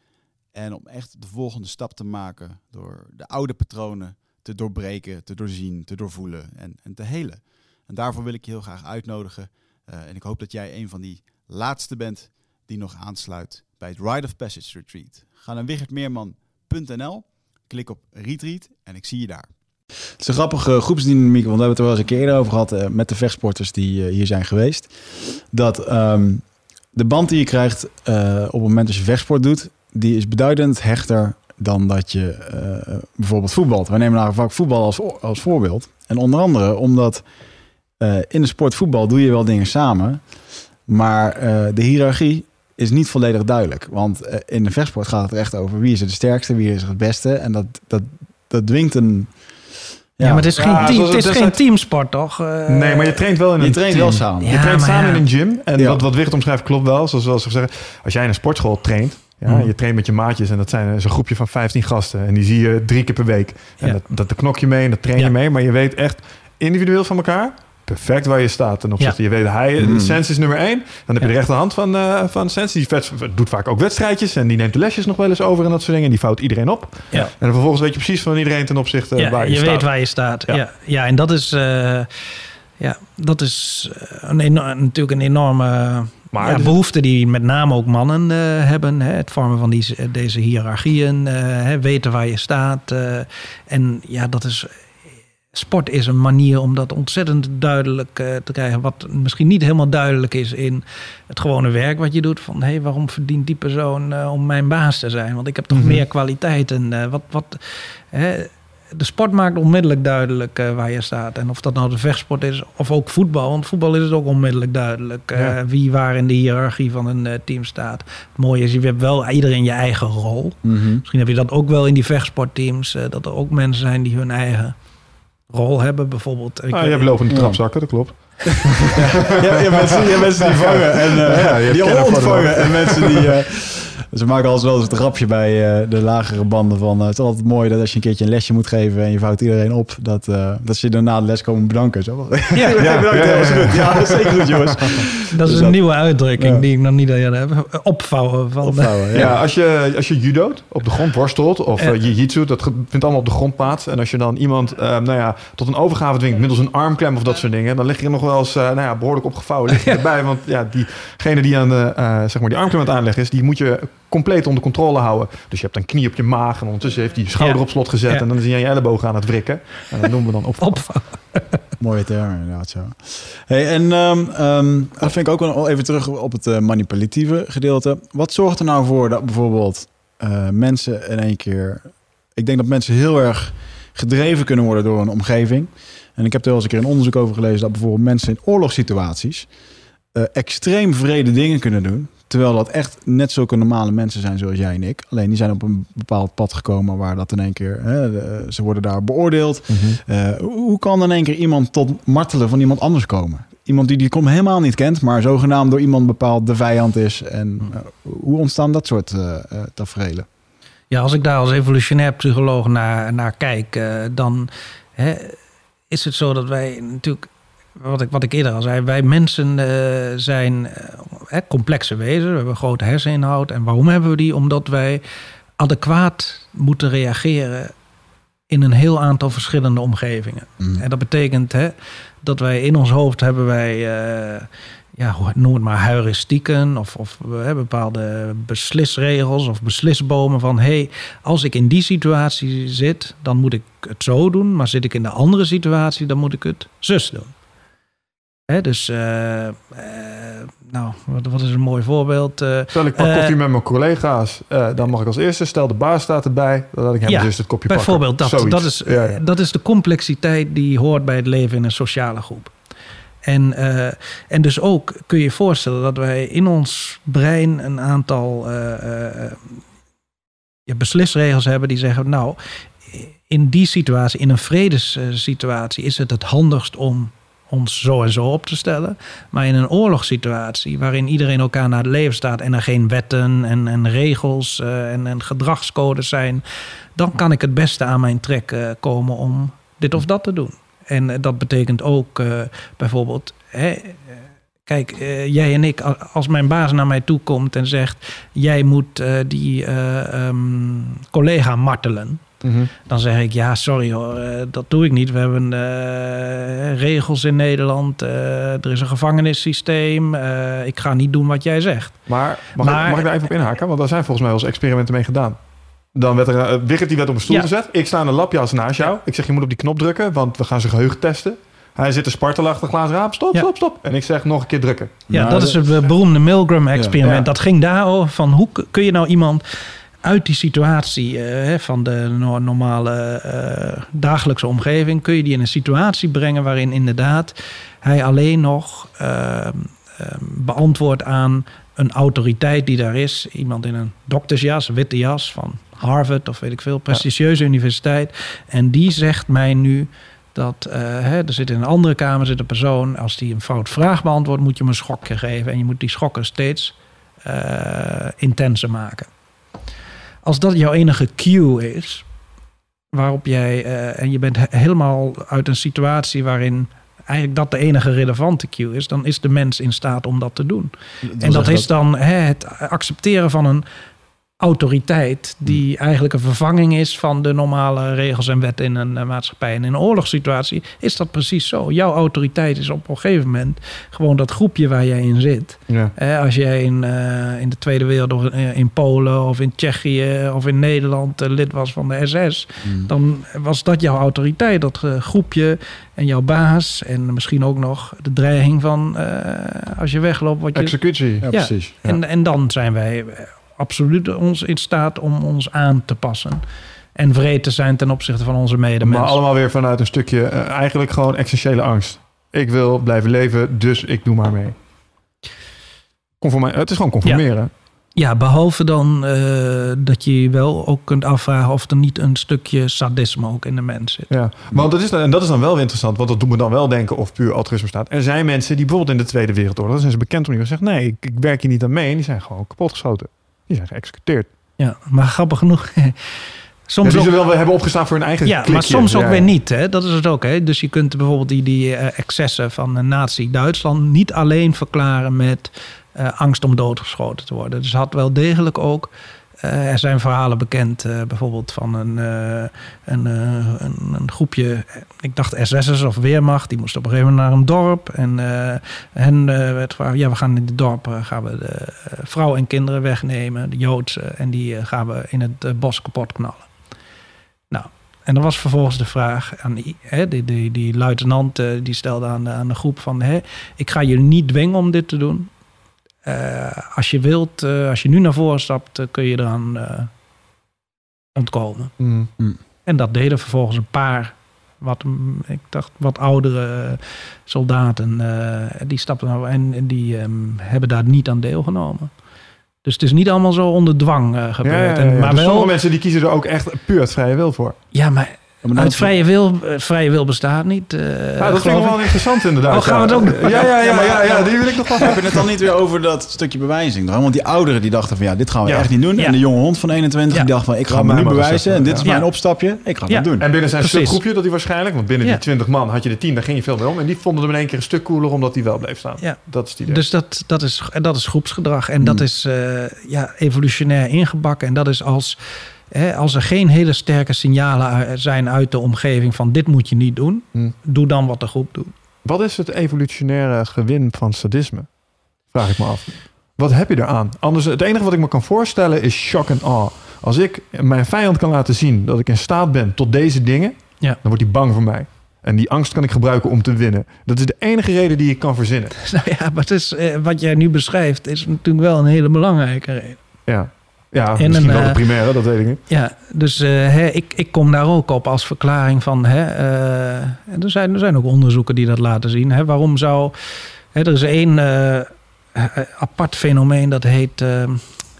[0.51, 5.35] En om echt de volgende stap te maken door de oude patronen te doorbreken, te
[5.35, 7.41] doorzien, te doorvoelen en, en te helen.
[7.85, 9.49] En daarvoor wil ik je heel graag uitnodigen.
[9.85, 12.31] Eh, en ik hoop dat jij een van die laatste bent
[12.65, 15.23] die nog aansluit bij het Ride of Passage Retreat.
[15.29, 17.23] Ga naar wichertmeerman.nl,
[17.67, 19.49] klik op Retreat en ik zie je daar.
[19.87, 22.51] Het is een grappige groepsdynamiek, want we hebben het er wel eens een keer over
[22.51, 24.93] gehad eh, met de vechtsporters die eh, hier zijn geweest.
[25.51, 26.35] Dat ehm,
[26.97, 30.27] de band die je krijgt eh, op het moment dat je vechtsport doet, die is
[30.27, 33.87] beduidend hechter dan dat je eh, bijvoorbeeld voetbalt.
[33.87, 35.89] Wij nemen nou vaak voetbal als, als voorbeeld.
[36.07, 37.23] En onder andere omdat
[37.97, 40.21] eh, in de sport voetbal doe je wel dingen samen.
[40.83, 41.39] Maar
[41.73, 42.45] de hiërarchie
[42.75, 43.87] is niet volledig duidelijk.
[43.91, 46.97] Want in de vechtsport gaat het echt over wie is de sterkste, wie is het
[46.97, 47.33] beste.
[47.33, 48.01] En dat, dat,
[48.47, 49.27] dat dwingt een...
[50.23, 52.39] Ja, maar het is Ja, geen, team, het is het geen teamsport, toch?
[52.41, 54.03] Eh, Nee, maar je traint wel in een je traint team.
[54.03, 54.45] wel samen.
[54.45, 55.15] Ja, je traint samen ja.
[55.15, 55.61] in een gym.
[55.65, 55.87] En Ja.
[55.87, 57.07] wat, wat Wicht omschrijft klopt wel.
[57.07, 57.71] Zoals, ze zeggen,
[58.03, 59.17] als jij in een sportschool traint...
[59.39, 59.65] Ja, Mhm.
[59.67, 62.27] Je traint met je maatjes en dat zijn een groepje van 15 gasten.
[62.27, 63.53] En die zie je drie keer per week.
[63.79, 63.93] En Ja.
[63.93, 65.29] dat, dat knok je mee en dat train je Ja.
[65.31, 65.49] mee.
[65.49, 66.21] Maar je weet echt
[66.57, 67.53] individueel van elkaar
[67.93, 68.79] perfect waar je staat.
[68.79, 69.99] Ten opzichte, je weet, hij, Mm.
[69.99, 70.77] Sens is nummer één.
[71.05, 71.27] Dan heb je Ja.
[71.27, 72.71] de rechterhand van, eh van Sens.
[72.71, 74.35] Die vet- doet vaak ook wedstrijdjes.
[74.35, 76.03] En die neemt de lesjes nog wel eens over en dat soort dingen.
[76.05, 76.87] En die vouwt iedereen op.
[77.09, 77.19] Ja.
[77.21, 79.69] En dan vervolgens weet je precies van iedereen ten opzichte ja, waar je, je staat.
[79.69, 80.43] weet waar je staat.
[80.47, 80.55] Ja.
[80.55, 81.99] Ja, ja, en dat is, eh,
[82.77, 83.89] ja, dat is
[84.21, 88.37] eh, een natuurlijk een enorme Maar ja, dus- behoefte die met name ook mannen eh,
[88.69, 89.01] hebben.
[89.01, 89.11] Hè?
[89.13, 91.79] Het vormen van die, deze hiërarchieën, eh, hè?
[91.79, 92.91] weten waar je staat.
[92.91, 93.17] eh,
[93.67, 94.65] en ja, dat is.
[95.57, 98.81] Sport is een manier om dat ontzettend duidelijk eh, te krijgen.
[98.81, 100.83] Wat misschien niet helemaal duidelijk is in
[101.27, 102.39] het gewone werk wat je doet.
[102.39, 105.35] Van hé, hey, waarom verdient die persoon eh, om mijn baas te zijn?
[105.35, 105.87] Want ik heb toch Mhm.
[105.87, 106.93] meer kwaliteiten.
[106.93, 107.57] eh, wat, wat,
[108.09, 108.35] hè?
[108.97, 111.37] De sport maakt onmiddellijk duidelijk waar je staat.
[111.37, 113.49] En of dat nou de vechtsport is of ook voetbal.
[113.49, 115.65] Want voetbal is het ook onmiddellijk duidelijk Ja.
[115.65, 117.99] wie waar in de hiërarchie van een team staat.
[118.03, 120.51] Het mooie is, je hebt wel iedereen je eigen rol.
[120.61, 120.97] Mhm.
[120.99, 122.97] Misschien heb je dat ook wel in die vechtsportteams.
[123.09, 124.75] dat er ook mensen zijn die hun eigen
[125.47, 126.09] rol hebben.
[126.09, 126.63] Bijvoorbeeld.
[126.63, 127.39] ik Ah, je hebt lopende Ja.
[127.39, 128.11] trapzakken, dat klopt.
[129.41, 132.55] Ja, ja, mensen, ja, mensen die vangen en eh, Ja, je hebt die ontvangen.
[132.55, 133.31] En mensen die...
[133.31, 133.45] eh,
[134.13, 136.99] ze maken al wel eens het grapje bij eh, de lagere banden van...
[136.99, 139.03] eh, het is altijd mooi dat als je een keertje een lesje moet geven...
[139.03, 142.03] en je vouwt iedereen op, dat, eh, dat ze je daarna de les komen bedanken.
[142.03, 142.27] Zo.
[142.55, 143.55] Ja, Ja, bedankt, ja, dat was ja.
[143.65, 143.73] goed.
[143.75, 144.75] Ja, dat is zeker goed, jongens.
[144.75, 146.59] dat is Dus een dat- nieuwe uitdrukking Ja.
[146.61, 147.79] die ik nog niet eerder heb.
[147.83, 148.65] Opvouwen van.
[148.67, 149.41] Opvouwen, Ja, ja.
[149.41, 153.25] als, je, als je judoot, op de grond worstelt of jiu-jitsu, dat vindt allemaal op
[153.25, 153.87] de grond plaats.
[153.87, 157.15] En als je dan iemand eh, nou ja, tot een overgave dwingt middels een armklem
[157.15, 160.23] of dat soort dingen, dan lig je nog wel eens nou ja, behoorlijk opgevouwen erbij.
[160.23, 163.29] Want ja, diegene die aan de, eh, zeg maar die armklem aan het aanleggen is,
[163.29, 163.79] die moet je
[164.09, 165.27] compleet onder controle houden.
[165.49, 167.63] Dus je hebt een knie op je maag en ondertussen heeft hij je schouder Ja.
[167.63, 168.19] op slot gezet Ja.
[168.19, 169.61] en dan is hij aan je elleboog aan het wrikken.
[169.89, 170.61] En dat noemen we dan op.
[170.61, 171.05] Opvouwen.
[171.79, 172.79] Mooie term, inderdaad zo.
[173.45, 177.45] Hey, en ehm, ehm, dat vind ik ook wel even terug op het eh, manipulatieve
[177.47, 177.99] gedeelte.
[178.11, 179.87] Wat zorgt er nou voor dat bijvoorbeeld
[180.17, 181.81] eh, mensen in één keer...
[182.33, 183.53] Ik denk dat mensen heel erg
[183.93, 185.67] gedreven kunnen worden door een omgeving.
[186.13, 187.59] En ik heb er wel eens een keer een onderzoek over gelezen...
[187.59, 189.47] dat bijvoorbeeld mensen in oorlogssituaties...
[190.11, 192.07] eh, extreem vrede dingen kunnen doen...
[192.27, 195.03] Terwijl dat echt net zulke normale mensen zijn zoals jij en ik.
[195.09, 197.79] Alleen die zijn op een bepaald pad gekomen waar dat in één keer...
[197.83, 199.61] Hè, de- ze worden daar beoordeeld.
[200.05, 203.45] Eh, hoe hoe kan in één keer iemand tot martelen van iemand anders komen?
[203.63, 207.21] Iemand die die kom helemaal niet kent, maar zogenaamd door iemand bepaald de vijand is.
[207.21, 210.25] En eh, hoe ontstaan dat soort eh eh, tafereelen?
[210.87, 214.49] Ja, als ik daar als evolutionair psycholoog naar, naar kijk, eh, dan
[214.91, 215.15] hè,
[215.87, 217.27] is het zo dat wij natuurlijk,
[217.81, 220.67] wat ik, wat ik eerder al zei, wij mensen eh, zijn
[221.27, 222.29] eh, complexe wezens.
[222.29, 223.51] We hebben grote herseninhoud.
[223.51, 224.35] En waarom hebben we die?
[224.35, 225.01] Omdat wij
[225.55, 227.71] adequaat moeten reageren
[228.47, 230.47] in een heel aantal verschillende omgevingen.
[230.55, 230.81] Mm.
[230.81, 231.69] En dat betekent hè,
[232.19, 234.41] dat wij in ons hoofd hebben wij, eh,
[234.95, 240.89] ja, noem het maar heuristieken of, of hè, bepaalde beslisregels of beslisbomen van hey,
[241.21, 244.93] als ik in die situatie zit, dan moet ik het zo doen, maar zit ik
[244.93, 247.36] in de andere situatie, dan moet ik het zus doen.
[248.51, 249.53] Hè, dus, eh, eh,
[250.71, 252.41] nou, wat, wat is een mooi voorbeeld?
[252.41, 255.45] Eh, Stel ik pak Eh, koffie met mijn collega's, eh, dan mag ik als eerste.
[255.45, 258.37] Stel de baas staat erbij, dan laat ik hem Ja, eerste het kopje Bijvoorbeeld pakken.
[258.37, 258.49] dat.
[258.51, 258.81] Zoiets.
[258.85, 259.19] Dat is, Ja, ja.
[259.19, 262.51] dat is de complexiteit die hoort bij het leven in een sociale groep.
[263.19, 263.91] En, eh,
[264.27, 269.25] en dus ook kun je je voorstellen dat wij in ons brein een aantal eh,
[269.25, 269.31] eh,
[270.77, 272.35] beslisregels hebben die zeggen, nou,
[273.27, 277.11] in die situatie, in een vredessituatie, is het het handigst om
[277.49, 278.97] ons zo en zo op te stellen.
[279.29, 283.45] Maar in een oorlogssituatie, waarin iedereen elkaar naar het leven staat en er geen wetten
[283.45, 286.43] en, en regels eh, en, en gedragscodes zijn,
[286.93, 290.33] dan kan ik het beste aan mijn trek eh, komen om dit of dat te
[290.33, 290.53] doen.
[290.85, 292.21] En eh, dat betekent ook
[292.77, 293.33] bijvoorbeeld.
[293.47, 293.75] Hè,
[294.63, 294.95] Kijk,
[295.27, 295.81] jij en ik,
[296.13, 300.81] als mijn baas naar mij toe komt en zegt: Jij moet die eh, ehm,
[301.11, 302.19] collega martelen.
[302.43, 302.63] Mhm.
[302.87, 305.11] Dan zeg ik, ja, sorry hoor, eh, dat doe ik niet.
[305.11, 308.01] We hebben eh, regels in Nederland.
[308.01, 310.15] eh, er is een gevangenissysteem.
[310.15, 311.91] eh, ik ga niet doen wat jij zegt.
[312.03, 313.67] Maar mag, Maar- ik, mag ik daar even op inhaken?
[313.67, 315.37] Want daar zijn volgens mij wel eens experimenten mee gedaan.
[315.93, 317.41] Dan werd er, uh, Wigert die werd op een stoel Ja.
[317.41, 317.69] gezet.
[317.71, 318.97] Ik sta in een lapjas naast jou.
[319.05, 321.35] Ik zeg, je moet op die knop drukken, want we gaan zijn geheugen testen.
[321.73, 323.13] Hij zit te spartelen achter glazen raam.
[323.13, 323.39] Stop, Ja.
[323.39, 323.77] stop, stop.
[323.81, 324.89] En ik zeg nog een keer drukken.
[325.05, 327.17] Ja, Nou, dat is het beroemde Milgram-experiment.
[327.17, 327.23] Ja.
[327.23, 329.43] Dat ging daarover van hoe kun je nou iemand
[330.01, 335.39] uit die situatie eh, van de no- normale eh, dagelijkse omgeving, kun je die in
[335.39, 337.43] een situatie brengen waarin inderdaad
[337.79, 339.51] hij alleen nog ehm,
[340.21, 341.45] beantwoordt aan
[341.77, 343.27] een autoriteit die daar is.
[343.31, 348.17] Iemand in een doktersjas, witte jas van Harvard of weet ik veel, prestigieuze universiteit.
[348.47, 349.87] En die zegt mij nu
[350.31, 352.97] dat eh, hè, er zit in een andere kamer zit een persoon.
[352.97, 355.51] Als die een fout vraag beantwoordt, moet je hem een schokje geven.
[355.51, 356.77] En je moet die schokken steeds
[357.23, 359.07] eh, intenser maken.
[360.27, 362.05] Als dat jouw enige cue is,
[362.89, 366.67] waarop jij eh, en je bent he- helemaal uit een situatie waarin
[367.05, 370.35] eigenlijk dat de enige relevante cue is, dan is de mens in staat om dat
[370.35, 370.71] te doen.
[371.19, 373.63] en dat is dan hè, het accepteren van een
[374.37, 379.05] autoriteit die eigenlijk een vervanging is van de normale regels en wetten in een eh,
[379.05, 379.55] maatschappij.
[379.55, 381.71] En in een oorlogssituatie is dat precies zo.
[381.71, 383.59] Jouw autoriteit is op een gegeven moment
[383.89, 385.57] gewoon dat groepje waar jij in zit.
[385.65, 385.91] Ja.
[386.23, 390.47] Als jij in, eh, in de Tweede Wereldoorlog eh, in Polen of in Tsjechië of
[390.47, 392.87] in Nederland lid was van de SS, Mm.
[392.87, 395.57] dan was dat jouw autoriteit, dat groepje
[395.93, 396.83] en jouw baas.
[396.83, 400.61] En misschien ook nog de dreiging van eh, als je wegloopt, wat je.
[400.63, 401.11] Executie.
[401.13, 401.29] Ja, Ja.
[401.29, 401.73] precies.
[401.81, 401.89] Ja.
[401.89, 403.05] En, en dan zijn wij
[403.57, 406.41] absoluut ons in staat om ons aan te passen.
[406.93, 409.07] En vreed te zijn ten opzichte van onze Maar medemensen.
[409.07, 411.99] allemaal weer vanuit een stukje, eh, eigenlijk gewoon essentiële angst.
[412.31, 414.53] Ik wil blijven leven, dus ik doe maar mee.
[416.19, 417.49] Conforme- het is gewoon conformeren.
[417.89, 422.15] Ja, behalve dan eh, dat je je wel ook kunt afvragen of er niet een
[422.15, 424.05] stukje sadisme ook in de mens zit.
[424.09, 426.29] Ja, want dat is, dan, en dat is dan wel weer interessant, want dat doet
[426.29, 427.91] me dan wel denken of puur altruïsme staat.
[427.91, 430.45] Er zijn mensen die bijvoorbeeld in de Tweede Wereldoorlog, daar zijn ze bekend om, die
[430.45, 431.89] zeggen, nee, ik, ik werk hier niet aan mee.
[431.89, 433.07] En die zijn gewoon kapotgeschoten.
[433.47, 434.27] Die zijn geëxecuteerd.
[434.55, 435.69] Ja, maar grappig genoeg.
[436.67, 439.01] Ja, soms die ook, ze wel hebben opgestaan voor hun eigen ja, maar soms ook
[439.01, 439.23] Ja, weer ja.
[439.23, 439.49] niet.
[439.49, 439.69] Hè?
[439.69, 440.23] Dat is het ook.
[440.23, 440.43] Hè?
[440.43, 445.51] Dus je kunt bijvoorbeeld die, die eh, excessen van eh, Nazi-Duitsland niet alleen verklaren met
[445.91, 447.61] eh, angst om doodgeschoten te worden.
[447.61, 448.89] Dus had wel degelijk ook.
[449.37, 452.49] Eh, er zijn verhalen bekend, eh, bijvoorbeeld van een, eh,
[452.85, 454.65] een, een, een groepje,
[454.99, 457.89] ik dacht SS'ers of Weermacht, die moesten op een gegeven moment naar een dorp.
[457.89, 458.17] En
[458.93, 461.67] hen werd gevraagd, ja, we gaan in het dorp, gaan we de
[462.03, 466.45] vrouw en kinderen wegnemen, de Joodse, en die gaan we in het bos kapot knallen.
[467.47, 467.65] Nou,
[468.03, 472.05] en dan was vervolgens de vraag aan die, hè, die, die, die luitenant, die stelde
[472.05, 473.19] aan de, aan de groep van, hè,
[473.55, 475.29] ik ga jullie niet dwingen om dit te doen.
[476.07, 479.57] Eh, als je wilt, eh, als je nu naar voren stapt, eh, kun je eraan
[479.57, 479.79] eh,
[481.13, 481.71] ontkomen.
[481.75, 482.07] Mm.
[482.63, 484.13] En dat deden vervolgens een paar,
[484.57, 486.77] wat, mm, ik dacht, wat oudere
[487.23, 488.01] soldaten.
[488.01, 491.89] eh, die stapten nou en, en die ehm, hebben daar niet aan deelgenomen.
[492.61, 494.77] Dus het is niet allemaal zo onder dwang eh, gebeurd.
[494.77, 494.99] ja, ja, En, ja.
[494.99, 497.53] maar Dus wel, sommige mensen die kiezen er ook echt puur uit vrije wil voor.
[497.69, 498.17] ja, maar
[498.53, 500.73] maar uit vrije wil, eh, vrije wil bestaat niet.
[500.73, 502.55] eh, Ja, dat vind ik wel interessant inderdaad.
[502.57, 502.95] Oh, gaan we het ja.
[502.95, 503.29] ook doen?
[503.29, 505.27] Ja, ja, ja, maar ja, ja, die wil ik nog wel Heb je het dan
[505.27, 506.89] niet weer over dat stukje bewijzing?
[506.89, 508.57] Want die ouderen die dachten van ja, dit gaan we Ja.
[508.59, 508.95] echt niet doen.
[508.95, 509.05] Ja.
[509.05, 510.23] En de jonge hond van 21 Ja.
[510.23, 511.53] die dacht van ik ga me nu bewijzen.
[511.53, 511.87] En dit is ja.
[511.87, 512.05] mijn Ja.
[512.05, 512.57] opstapje.
[512.63, 512.95] Ik ga Ja.
[512.95, 513.21] dat doen.
[513.21, 515.13] En binnen zijn subgroepje dat hij waarschijnlijk, want binnen Ja.
[515.13, 516.79] die 20 man had je de 10, daar ging je veel mee om.
[516.79, 518.95] En die vonden hem in één keer een stuk cooler omdat hij wel bleef staan.
[518.99, 519.17] Ja.
[519.25, 519.73] Dat is het idee.
[519.73, 521.69] Dus dat, dat, is, dat is groepsgedrag.
[521.69, 522.05] En dat Hmm.
[522.05, 522.33] is eh,
[522.87, 524.47] ja, evolutionair ingebakken.
[524.47, 525.17] En dat is als,
[525.97, 529.95] als er geen hele sterke signalen zijn uit de omgeving van dit moet je niet
[529.95, 530.23] doen.
[530.31, 530.53] Hmm.
[530.63, 531.67] Doe dan wat de groep doet.
[532.01, 534.65] Wat is het evolutionaire gewin van sadisme?
[535.31, 535.87] Vraag ik me af.
[536.35, 537.09] Wat heb je eraan?
[537.19, 539.69] Anders, het enige wat ik me kan voorstellen is shock and awe.
[540.01, 543.53] Als ik mijn vijand kan laten zien dat ik in staat ben tot deze dingen,
[543.77, 543.89] Ja.
[543.89, 544.85] dan wordt hij bang voor mij.
[545.21, 546.85] En die angst kan ik gebruiken om te winnen.
[547.05, 548.69] Dat is de enige reden die ik kan verzinnen.
[548.91, 552.09] Nou ja, maar het is, eh, wat jij nu beschrijft is natuurlijk wel een hele
[552.09, 552.97] belangrijke reden.
[553.23, 553.49] Ja,
[553.91, 555.59] ja En misschien een, wel de eh, primaire, dat weet ik niet.
[555.67, 559.05] Ja, dus eh, hè, ik, ik kom daar ook op als verklaring van.
[559.05, 560.01] Hè, eh,
[560.33, 562.31] en er, zijn, er zijn ook onderzoeken die dat laten zien.
[562.31, 563.11] Hè, waarom zou.
[563.71, 564.39] Hè, er is één
[565.79, 567.21] apart fenomeen dat heet.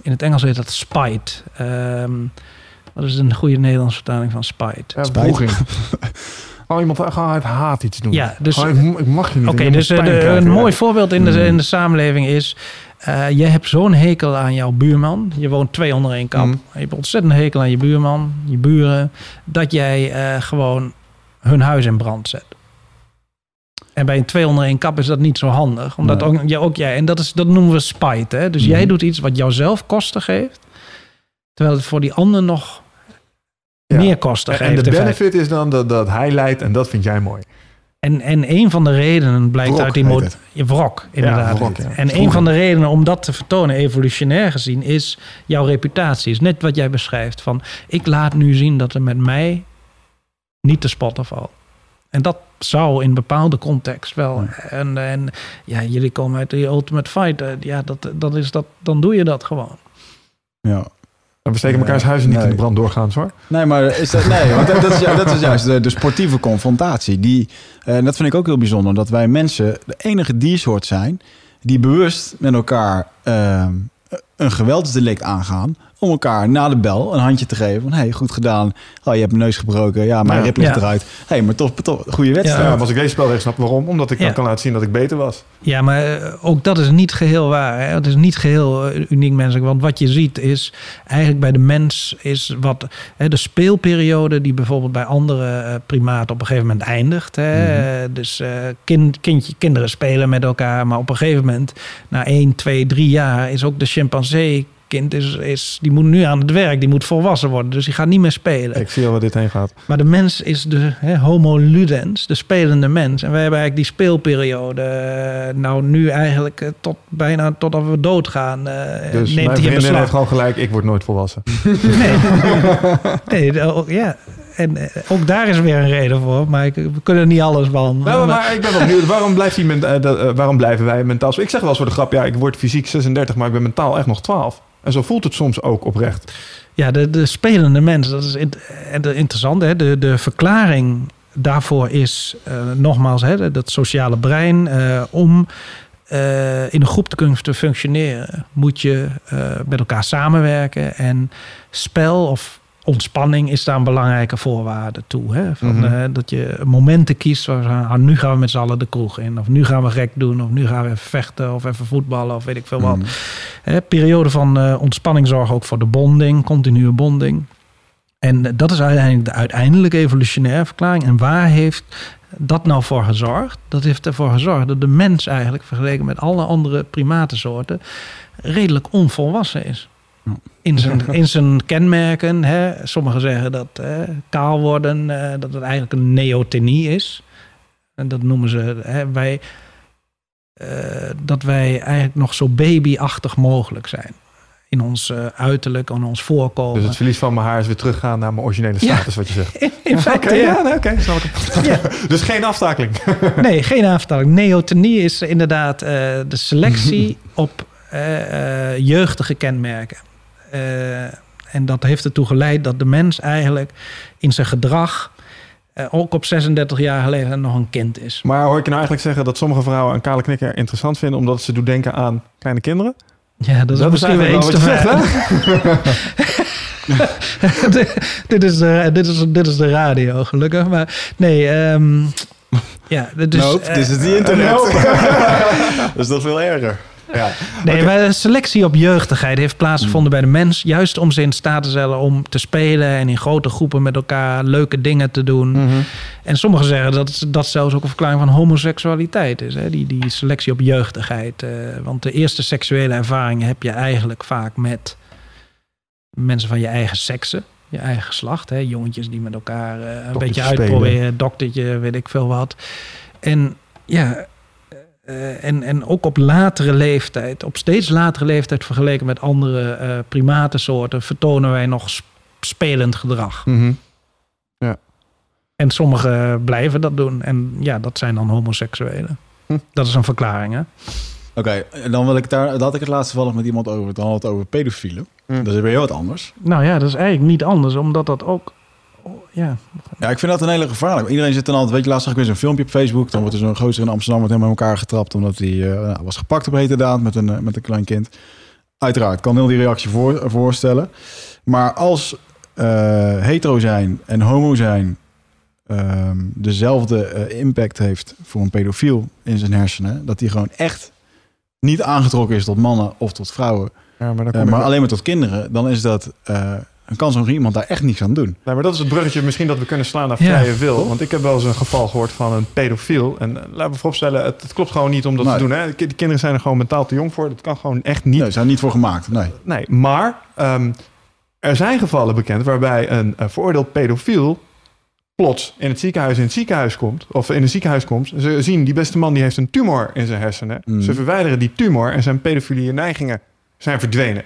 [0.01, 1.31] in het Engels heet dat spite.
[1.57, 2.11] Ehm,
[2.93, 4.83] wat is een goede Nederlandse vertaling van spite?
[4.95, 5.25] Ja, spijt.
[5.25, 5.51] wroeging.
[6.69, 8.11] Oh, iemand gewoon uit haat iets doen.
[8.11, 9.49] Ja, dus- Gewoon, ik, ik mag je niet.
[9.49, 11.37] Oké, dus een mooi voorbeeld in de, Mm.
[11.37, 12.55] in de samenleving is...
[13.07, 15.31] eh, je hebt zo'n hekel aan jouw buurman.
[15.37, 16.45] Je woont twee onder één kap.
[16.45, 16.61] Mm.
[16.73, 19.11] Je hebt ontzettend hekel aan je buurman, je buren...
[19.43, 20.93] dat jij eh, gewoon
[21.39, 22.45] hun huis in brand zet.
[23.93, 25.97] En bij een twee onder één kap is dat niet zo handig.
[25.97, 26.29] Omdat Nee.
[26.29, 26.95] ook, ja, ook jij...
[26.95, 28.35] En dat, is, dat noemen we spite.
[28.35, 28.49] Hè?
[28.49, 28.71] Dus Mhm.
[28.71, 30.59] jij doet iets wat jouzelf kosten geeft...
[31.53, 32.81] terwijl het voor die ander nog
[33.85, 33.97] Ja.
[33.97, 34.77] meer kosten En, geeft.
[34.77, 37.41] en de benefit is dan dat, dat hij leidt en dat vind jij mooi.
[37.99, 40.05] En, en een van de redenen blijkt uit die
[40.51, 41.77] je wrok, inderdaad.
[41.77, 41.89] ja.
[41.95, 46.31] En een van de redenen om dat te vertonen, evolutionair gezien, is jouw reputatie.
[46.31, 47.41] Is net wat jij beschrijft.
[47.41, 49.63] Van ik laat nu zien dat er met mij
[50.61, 51.49] niet te spotten valt.
[52.09, 54.47] En dat zou in bepaalde context wel.
[54.69, 55.29] En, en
[55.65, 57.57] ja, jullie komen uit die Ultimate Fighter.
[57.59, 59.77] Ja, dat, dat is dat, dan doe je dat gewoon.
[60.61, 60.87] Ja.
[61.51, 62.47] We steken elkaars huizen niet Nee.
[62.47, 63.31] in de brand doorgaans hoor.
[63.47, 67.19] Nee, maar is dat, nee, want dat, is, dat is juist de, de sportieve confrontatie.
[67.19, 67.49] Die,
[67.83, 68.93] eh, en dat vind ik ook heel bijzonder.
[68.93, 71.19] Dat wij mensen de enige diersoort zijn
[71.61, 73.71] die bewust met elkaar ehm,
[74.35, 75.75] een geweldsdelict aangaan.
[75.99, 77.81] Om elkaar na de bel een handje te geven.
[77.81, 78.71] Van, hey, goed gedaan.
[79.03, 80.05] Oh, je hebt mijn neus gebroken.
[80.05, 80.45] Ja, mijn Ja.
[80.45, 80.77] rib ligt Ja.
[80.81, 81.05] eruit.
[81.27, 82.35] hey, maar toch, toch goede Ja.
[82.35, 82.69] wedstrijd.
[82.69, 83.87] maar als ik deze spelregel snap, waarom?
[83.87, 85.43] Omdat ik dan kan laten zien dat ik beter was.
[85.59, 87.79] Ja, maar eh, ook dat is niet geheel waar.
[87.79, 87.85] Hè?
[87.85, 89.65] Het is niet geheel eh, uniek menselijk.
[89.65, 90.73] Want wat je ziet is
[91.07, 96.33] eigenlijk bij de mens is wat hè, de speelperiode die bijvoorbeeld bij andere eh, primaten
[96.33, 97.35] op een gegeven moment eindigt.
[97.35, 97.65] Hè?
[98.03, 98.49] Eh, Dus eh,
[98.83, 101.73] kind, kindje, kinderen spelen met elkaar, maar op een gegeven moment,
[102.07, 104.67] na 1, 2, 3 jaar, is ook de chimpansee.
[104.87, 107.93] Kind is, is, die moet nu aan het werk, die moet volwassen worden, dus die
[107.93, 108.79] gaat niet meer spelen.
[108.81, 109.73] Ik zie al waar dit heen gaat.
[109.85, 113.23] Maar de mens is de hè, homo ludens, de spelende mens.
[113.23, 117.99] En wij hebben eigenlijk die speelperiode, eh, nou nu eigenlijk eh, tot bijna totdat we
[117.99, 121.43] doodgaan, eh Dus neemt mijn vriendin heeft gewoon gelijk, ik word nooit volwassen.
[123.27, 124.15] Nee, nee ook- ja.
[124.55, 124.77] En
[125.07, 128.13] ook daar is weer een reden voor, maar ik, we kunnen niet alles behandelen.
[128.13, 129.79] Nou, Maar- ik ben wel benieuwd, waarom, blijft die
[130.35, 131.41] waarom blijven wij mentaal...
[131.41, 133.61] Ik zeg wel eens voor de grap, ja, ik word fysiek 36, maar ik ben
[133.61, 134.61] mentaal echt nog 12.
[134.81, 136.33] En zo voelt het soms ook oprecht.
[136.73, 138.35] Ja, de, de spelende mens, dat is
[139.13, 139.61] interessant.
[139.61, 139.75] Hè?
[139.75, 144.67] De, de verklaring daarvoor is eh, nogmaals hè, dat sociale brein.
[144.67, 145.47] eh, om
[146.07, 149.07] eh, in een groep te kunnen functioneren, moet je
[149.65, 150.95] met elkaar samenwerken.
[150.95, 151.31] En
[151.69, 155.35] spel of ontspanning is daar een belangrijke voorwaarde toe.
[155.35, 155.55] Hè?
[155.55, 155.83] Van, Mhm.
[155.93, 159.19] eh, dat je momenten kiest waar ah, nu gaan we met z'n allen de kroeg
[159.19, 159.39] in.
[159.39, 160.41] Of nu gaan we gek doen.
[160.43, 161.53] Of nu gaan we even vechten.
[161.53, 162.35] Of even voetballen.
[162.35, 162.95] Of weet ik veel wat.
[162.95, 163.03] Mm.
[163.63, 167.43] Hè, periode van eh, ontspanning zorgt ook voor de bonding, continue bonding.
[168.19, 171.03] En eh, dat is uiteindelijk de uiteindelijke evolutionaire verklaring.
[171.03, 171.83] En waar heeft
[172.37, 173.57] dat nou voor gezorgd?
[173.67, 177.81] Dat heeft ervoor gezorgd dat de mens eigenlijk, vergeleken met alle andere primatensoorten,
[178.41, 179.89] redelijk onvolwassen is.
[180.61, 182.43] In zijn, in zijn kenmerken.
[182.43, 182.73] Hè.
[182.83, 187.21] Sommigen zeggen dat hè, kaal worden, eh, dat het eigenlijk een neotenie is.
[187.95, 189.39] En dat noemen ze, hè, wij,
[190.53, 190.67] eh,
[191.23, 194.13] dat wij eigenlijk nog zo babyachtig mogelijk zijn.
[194.69, 196.75] In ons eh, uiterlijk, in ons voorkomen.
[196.75, 198.95] Dus het verlies van mijn haar is weer teruggaan naar mijn originele Ja.
[198.95, 199.55] status, wat je zegt.
[199.61, 200.41] in, in feite, ja.
[200.41, 200.95] ja, nee, oké.
[201.69, 201.79] Ja.
[202.07, 202.91] Dus geen aftakeling.
[203.41, 204.31] Nee, geen aanvertaling.
[204.31, 207.65] Neotenie is inderdaad de selectie op
[208.77, 209.97] jeugdige kenmerken.
[210.51, 211.03] Eh,
[211.51, 213.71] en dat heeft ertoe geleid dat de mens eigenlijk
[214.17, 215.11] in zijn gedrag...
[215.73, 218.21] eh, ook op 36 jaar geleden nog een kind is.
[218.23, 221.19] Maar hoor ik je nou eigenlijk zeggen dat sommige vrouwen een kale knikker interessant vinden...
[221.19, 222.95] omdat ze doet denken aan kleine kinderen?
[223.37, 224.97] Ja, dat is misschien eens te wel ver.
[226.87, 230.67] je zegt, dit, is de, dit, is, dit is de radio, gelukkig.
[230.67, 232.01] Maar nee, ehm,
[232.87, 233.41] ja, dus...
[233.41, 234.49] nope, eh, dit is die internet.
[235.95, 236.79] dat is nog veel erger.
[237.13, 237.31] Ja.
[237.63, 240.61] Nee, maar de selectie op jeugdigheid heeft plaatsgevonden bij de mens.
[240.61, 243.95] Juist om ze in staat te stellen om te spelen en in grote groepen met
[243.95, 245.51] elkaar leuke dingen te doen.
[245.51, 245.77] Mhm.
[246.23, 249.55] En sommigen zeggen dat dat zelfs ook een verklaring van homoseksualiteit is.
[249.55, 249.69] Hè?
[249.69, 251.43] Die, die selectie op jeugdigheid.
[251.43, 251.49] eh,
[251.83, 254.97] want de eerste seksuele ervaringen heb je eigenlijk vaak met
[256.09, 257.43] mensen van je eigen sekse.
[257.69, 258.49] Je eigen geslacht.
[258.49, 258.57] Hè?
[258.57, 261.17] Jongetjes die met elkaar eh, een beetje uitproberen.
[261.17, 262.55] Doktertje, weet ik veel wat.
[263.19, 263.55] En
[263.85, 264.25] ja,
[265.07, 269.99] eh, en, en ook op latere leeftijd, op steeds latere leeftijd vergeleken met andere eh
[270.07, 272.05] primatensoorten, vertonen wij nog sp-
[272.39, 273.45] spelend gedrag.
[273.45, 273.71] Mhm.
[275.57, 277.21] En sommigen blijven dat doen.
[277.21, 279.17] En ja, dat zijn dan homoseksuelen.
[279.45, 279.57] Hm.
[279.73, 280.61] Dat is een verklaring, hè?
[281.35, 283.93] Oké, en dan wil ik daar, had ik het laatst toevallig met iemand over.
[283.93, 285.07] Dan had het over pedofielen.
[285.25, 285.43] Hm.
[285.43, 286.33] Dat is weer heel wat anders.
[286.37, 288.53] Nou ja, dat is eigenlijk niet anders, omdat dat ook...
[289.37, 289.57] ja,
[289.99, 291.09] Ja, ik vind dat een hele gevaarlijk.
[291.09, 293.11] Iedereen zit dan altijd, weet je, laatst zag ik weer zo'n filmpje op Facebook.
[293.11, 295.15] Dan wordt er zo'n gozer in Amsterdam wordt helemaal in elkaar getrapt.
[295.15, 298.09] Omdat hij eh, nou, was gepakt op heterdaad met een, eh, met een klein kind.
[298.77, 300.89] Uiteraard, kan heel die reactie voor, voorstellen.
[301.43, 302.15] Maar als
[302.53, 302.65] eh,
[303.19, 304.97] hetero zijn en homo zijn
[305.65, 310.05] ehm, dezelfde impact heeft voor een pedofiel in zijn hersenen.
[310.05, 310.91] Dat hij gewoon echt
[311.59, 313.69] niet aangetrokken is tot mannen of tot vrouwen.
[313.99, 315.53] Ja, maar, maar alleen maar tot kinderen.
[315.53, 316.11] Dan is dat...
[316.87, 318.35] dan kan zo'n iemand daar echt niks aan doen.
[318.43, 320.37] Nee, maar dat is het bruggetje misschien dat we kunnen slaan naar Ja.
[320.39, 320.87] vrije wil.
[320.87, 323.15] Want ik heb wel eens een geval gehoord van een pedofiel.
[323.19, 325.33] En eh, laten we vooropstellen, het, het klopt gewoon niet om dat Nee.
[325.33, 325.51] te doen.
[325.51, 325.65] Hè?
[325.67, 327.29] De ki- de kinderen zijn er gewoon mentaal te jong voor.
[327.29, 328.13] Dat kan gewoon echt niet.
[328.17, 329.07] Nee, ze zijn er niet voor gemaakt.
[329.11, 329.31] Nee.
[329.43, 330.71] Nee, maar ehm,
[331.39, 334.39] er zijn gevallen bekend waarbij een, eh, veroordeeld pedofiel
[335.15, 338.11] plots in het ziekenhuis in het ziekenhuis komt, of in een ziekenhuis komt.
[338.19, 340.61] Ze zien die beste man die heeft een tumor in zijn hersenen.
[340.65, 340.81] Mm.
[340.81, 343.21] Ze verwijderen die tumor en zijn pedofilie neigingen
[343.57, 344.23] zijn verdwenen.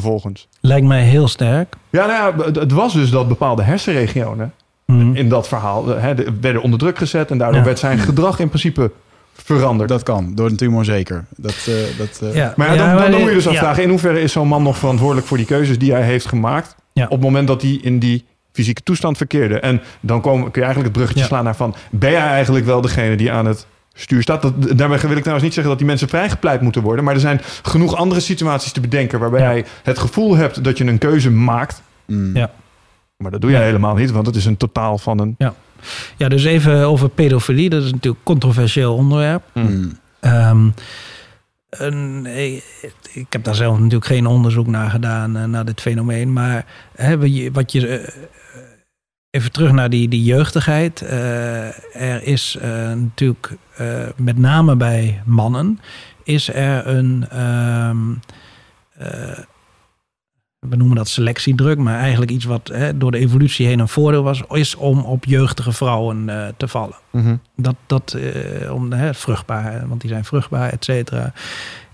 [0.00, 0.48] Vervolgens.
[0.60, 1.74] lijkt mij heel sterk.
[1.90, 4.52] Ja, nou ja, het- het was dus dat bepaalde hersenregionen
[4.86, 5.14] Mhm.
[5.16, 7.64] in dat verhaal eh, hè, de- werden onder druk gezet en daardoor Ja.
[7.64, 8.90] werd zijn gedrag in principe
[9.34, 9.88] veranderd.
[9.88, 11.24] Dat kan, door een tumor zeker.
[11.36, 13.50] Dat, eh, dat, eh, Ja, maar ja, dan, dan, dan moet je dus ja.
[13.50, 16.76] afvragen, in hoeverre is zo'n man nog verantwoordelijk voor die keuzes die hij heeft gemaakt
[16.92, 17.04] Ja.
[17.04, 19.60] op het moment dat hij in die fysieke toestand verkeerde.
[19.60, 21.26] En dan kom, kun je eigenlijk het bruggetje Ja.
[21.28, 23.66] slaan naar van, ben jij eigenlijk wel degene die aan het
[23.96, 24.42] stuur staat?
[24.42, 27.20] Dat, daarbij wil ik trouwens niet zeggen dat die mensen vrijgepleit moeten worden, maar er
[27.20, 29.52] zijn genoeg andere situaties te bedenken waarbij Ja.
[29.52, 31.82] jij het gevoel hebt dat je een keuze maakt.
[32.06, 32.36] mm.
[32.36, 32.50] Ja.
[33.16, 35.36] Maar dat doe jij helemaal niet, want het is een totaal van een...
[36.16, 37.68] Ja, dus even over pedofilie.
[37.70, 39.42] Dat is natuurlijk een controversieel onderwerp.
[39.52, 39.98] Mm.
[40.20, 40.68] Ehm,
[41.70, 42.64] een, ik,
[43.12, 46.32] ik heb daar zelf natuurlijk geen onderzoek naar gedaan, eh, naar dit fenomeen.
[46.32, 46.64] Maar
[46.96, 48.08] hè, wat je, wat je eh,
[49.30, 51.02] even terug naar die, die jeugdigheid.
[51.02, 51.66] Eh,
[52.12, 55.80] er is eh, natuurlijk eh, met name bij mannen
[56.22, 58.12] is er een ehm,
[58.92, 59.38] eh,
[60.58, 64.22] we noemen dat selectiedruk, maar eigenlijk iets wat hè, door de evolutie heen een voordeel
[64.22, 66.96] was, is om op jeugdige vrouwen eh, te vallen.
[67.10, 67.36] Mhm.
[67.56, 68.16] Dat, dat
[68.70, 71.32] om hè, vruchtbaar, want die zijn vruchtbaar, et cetera.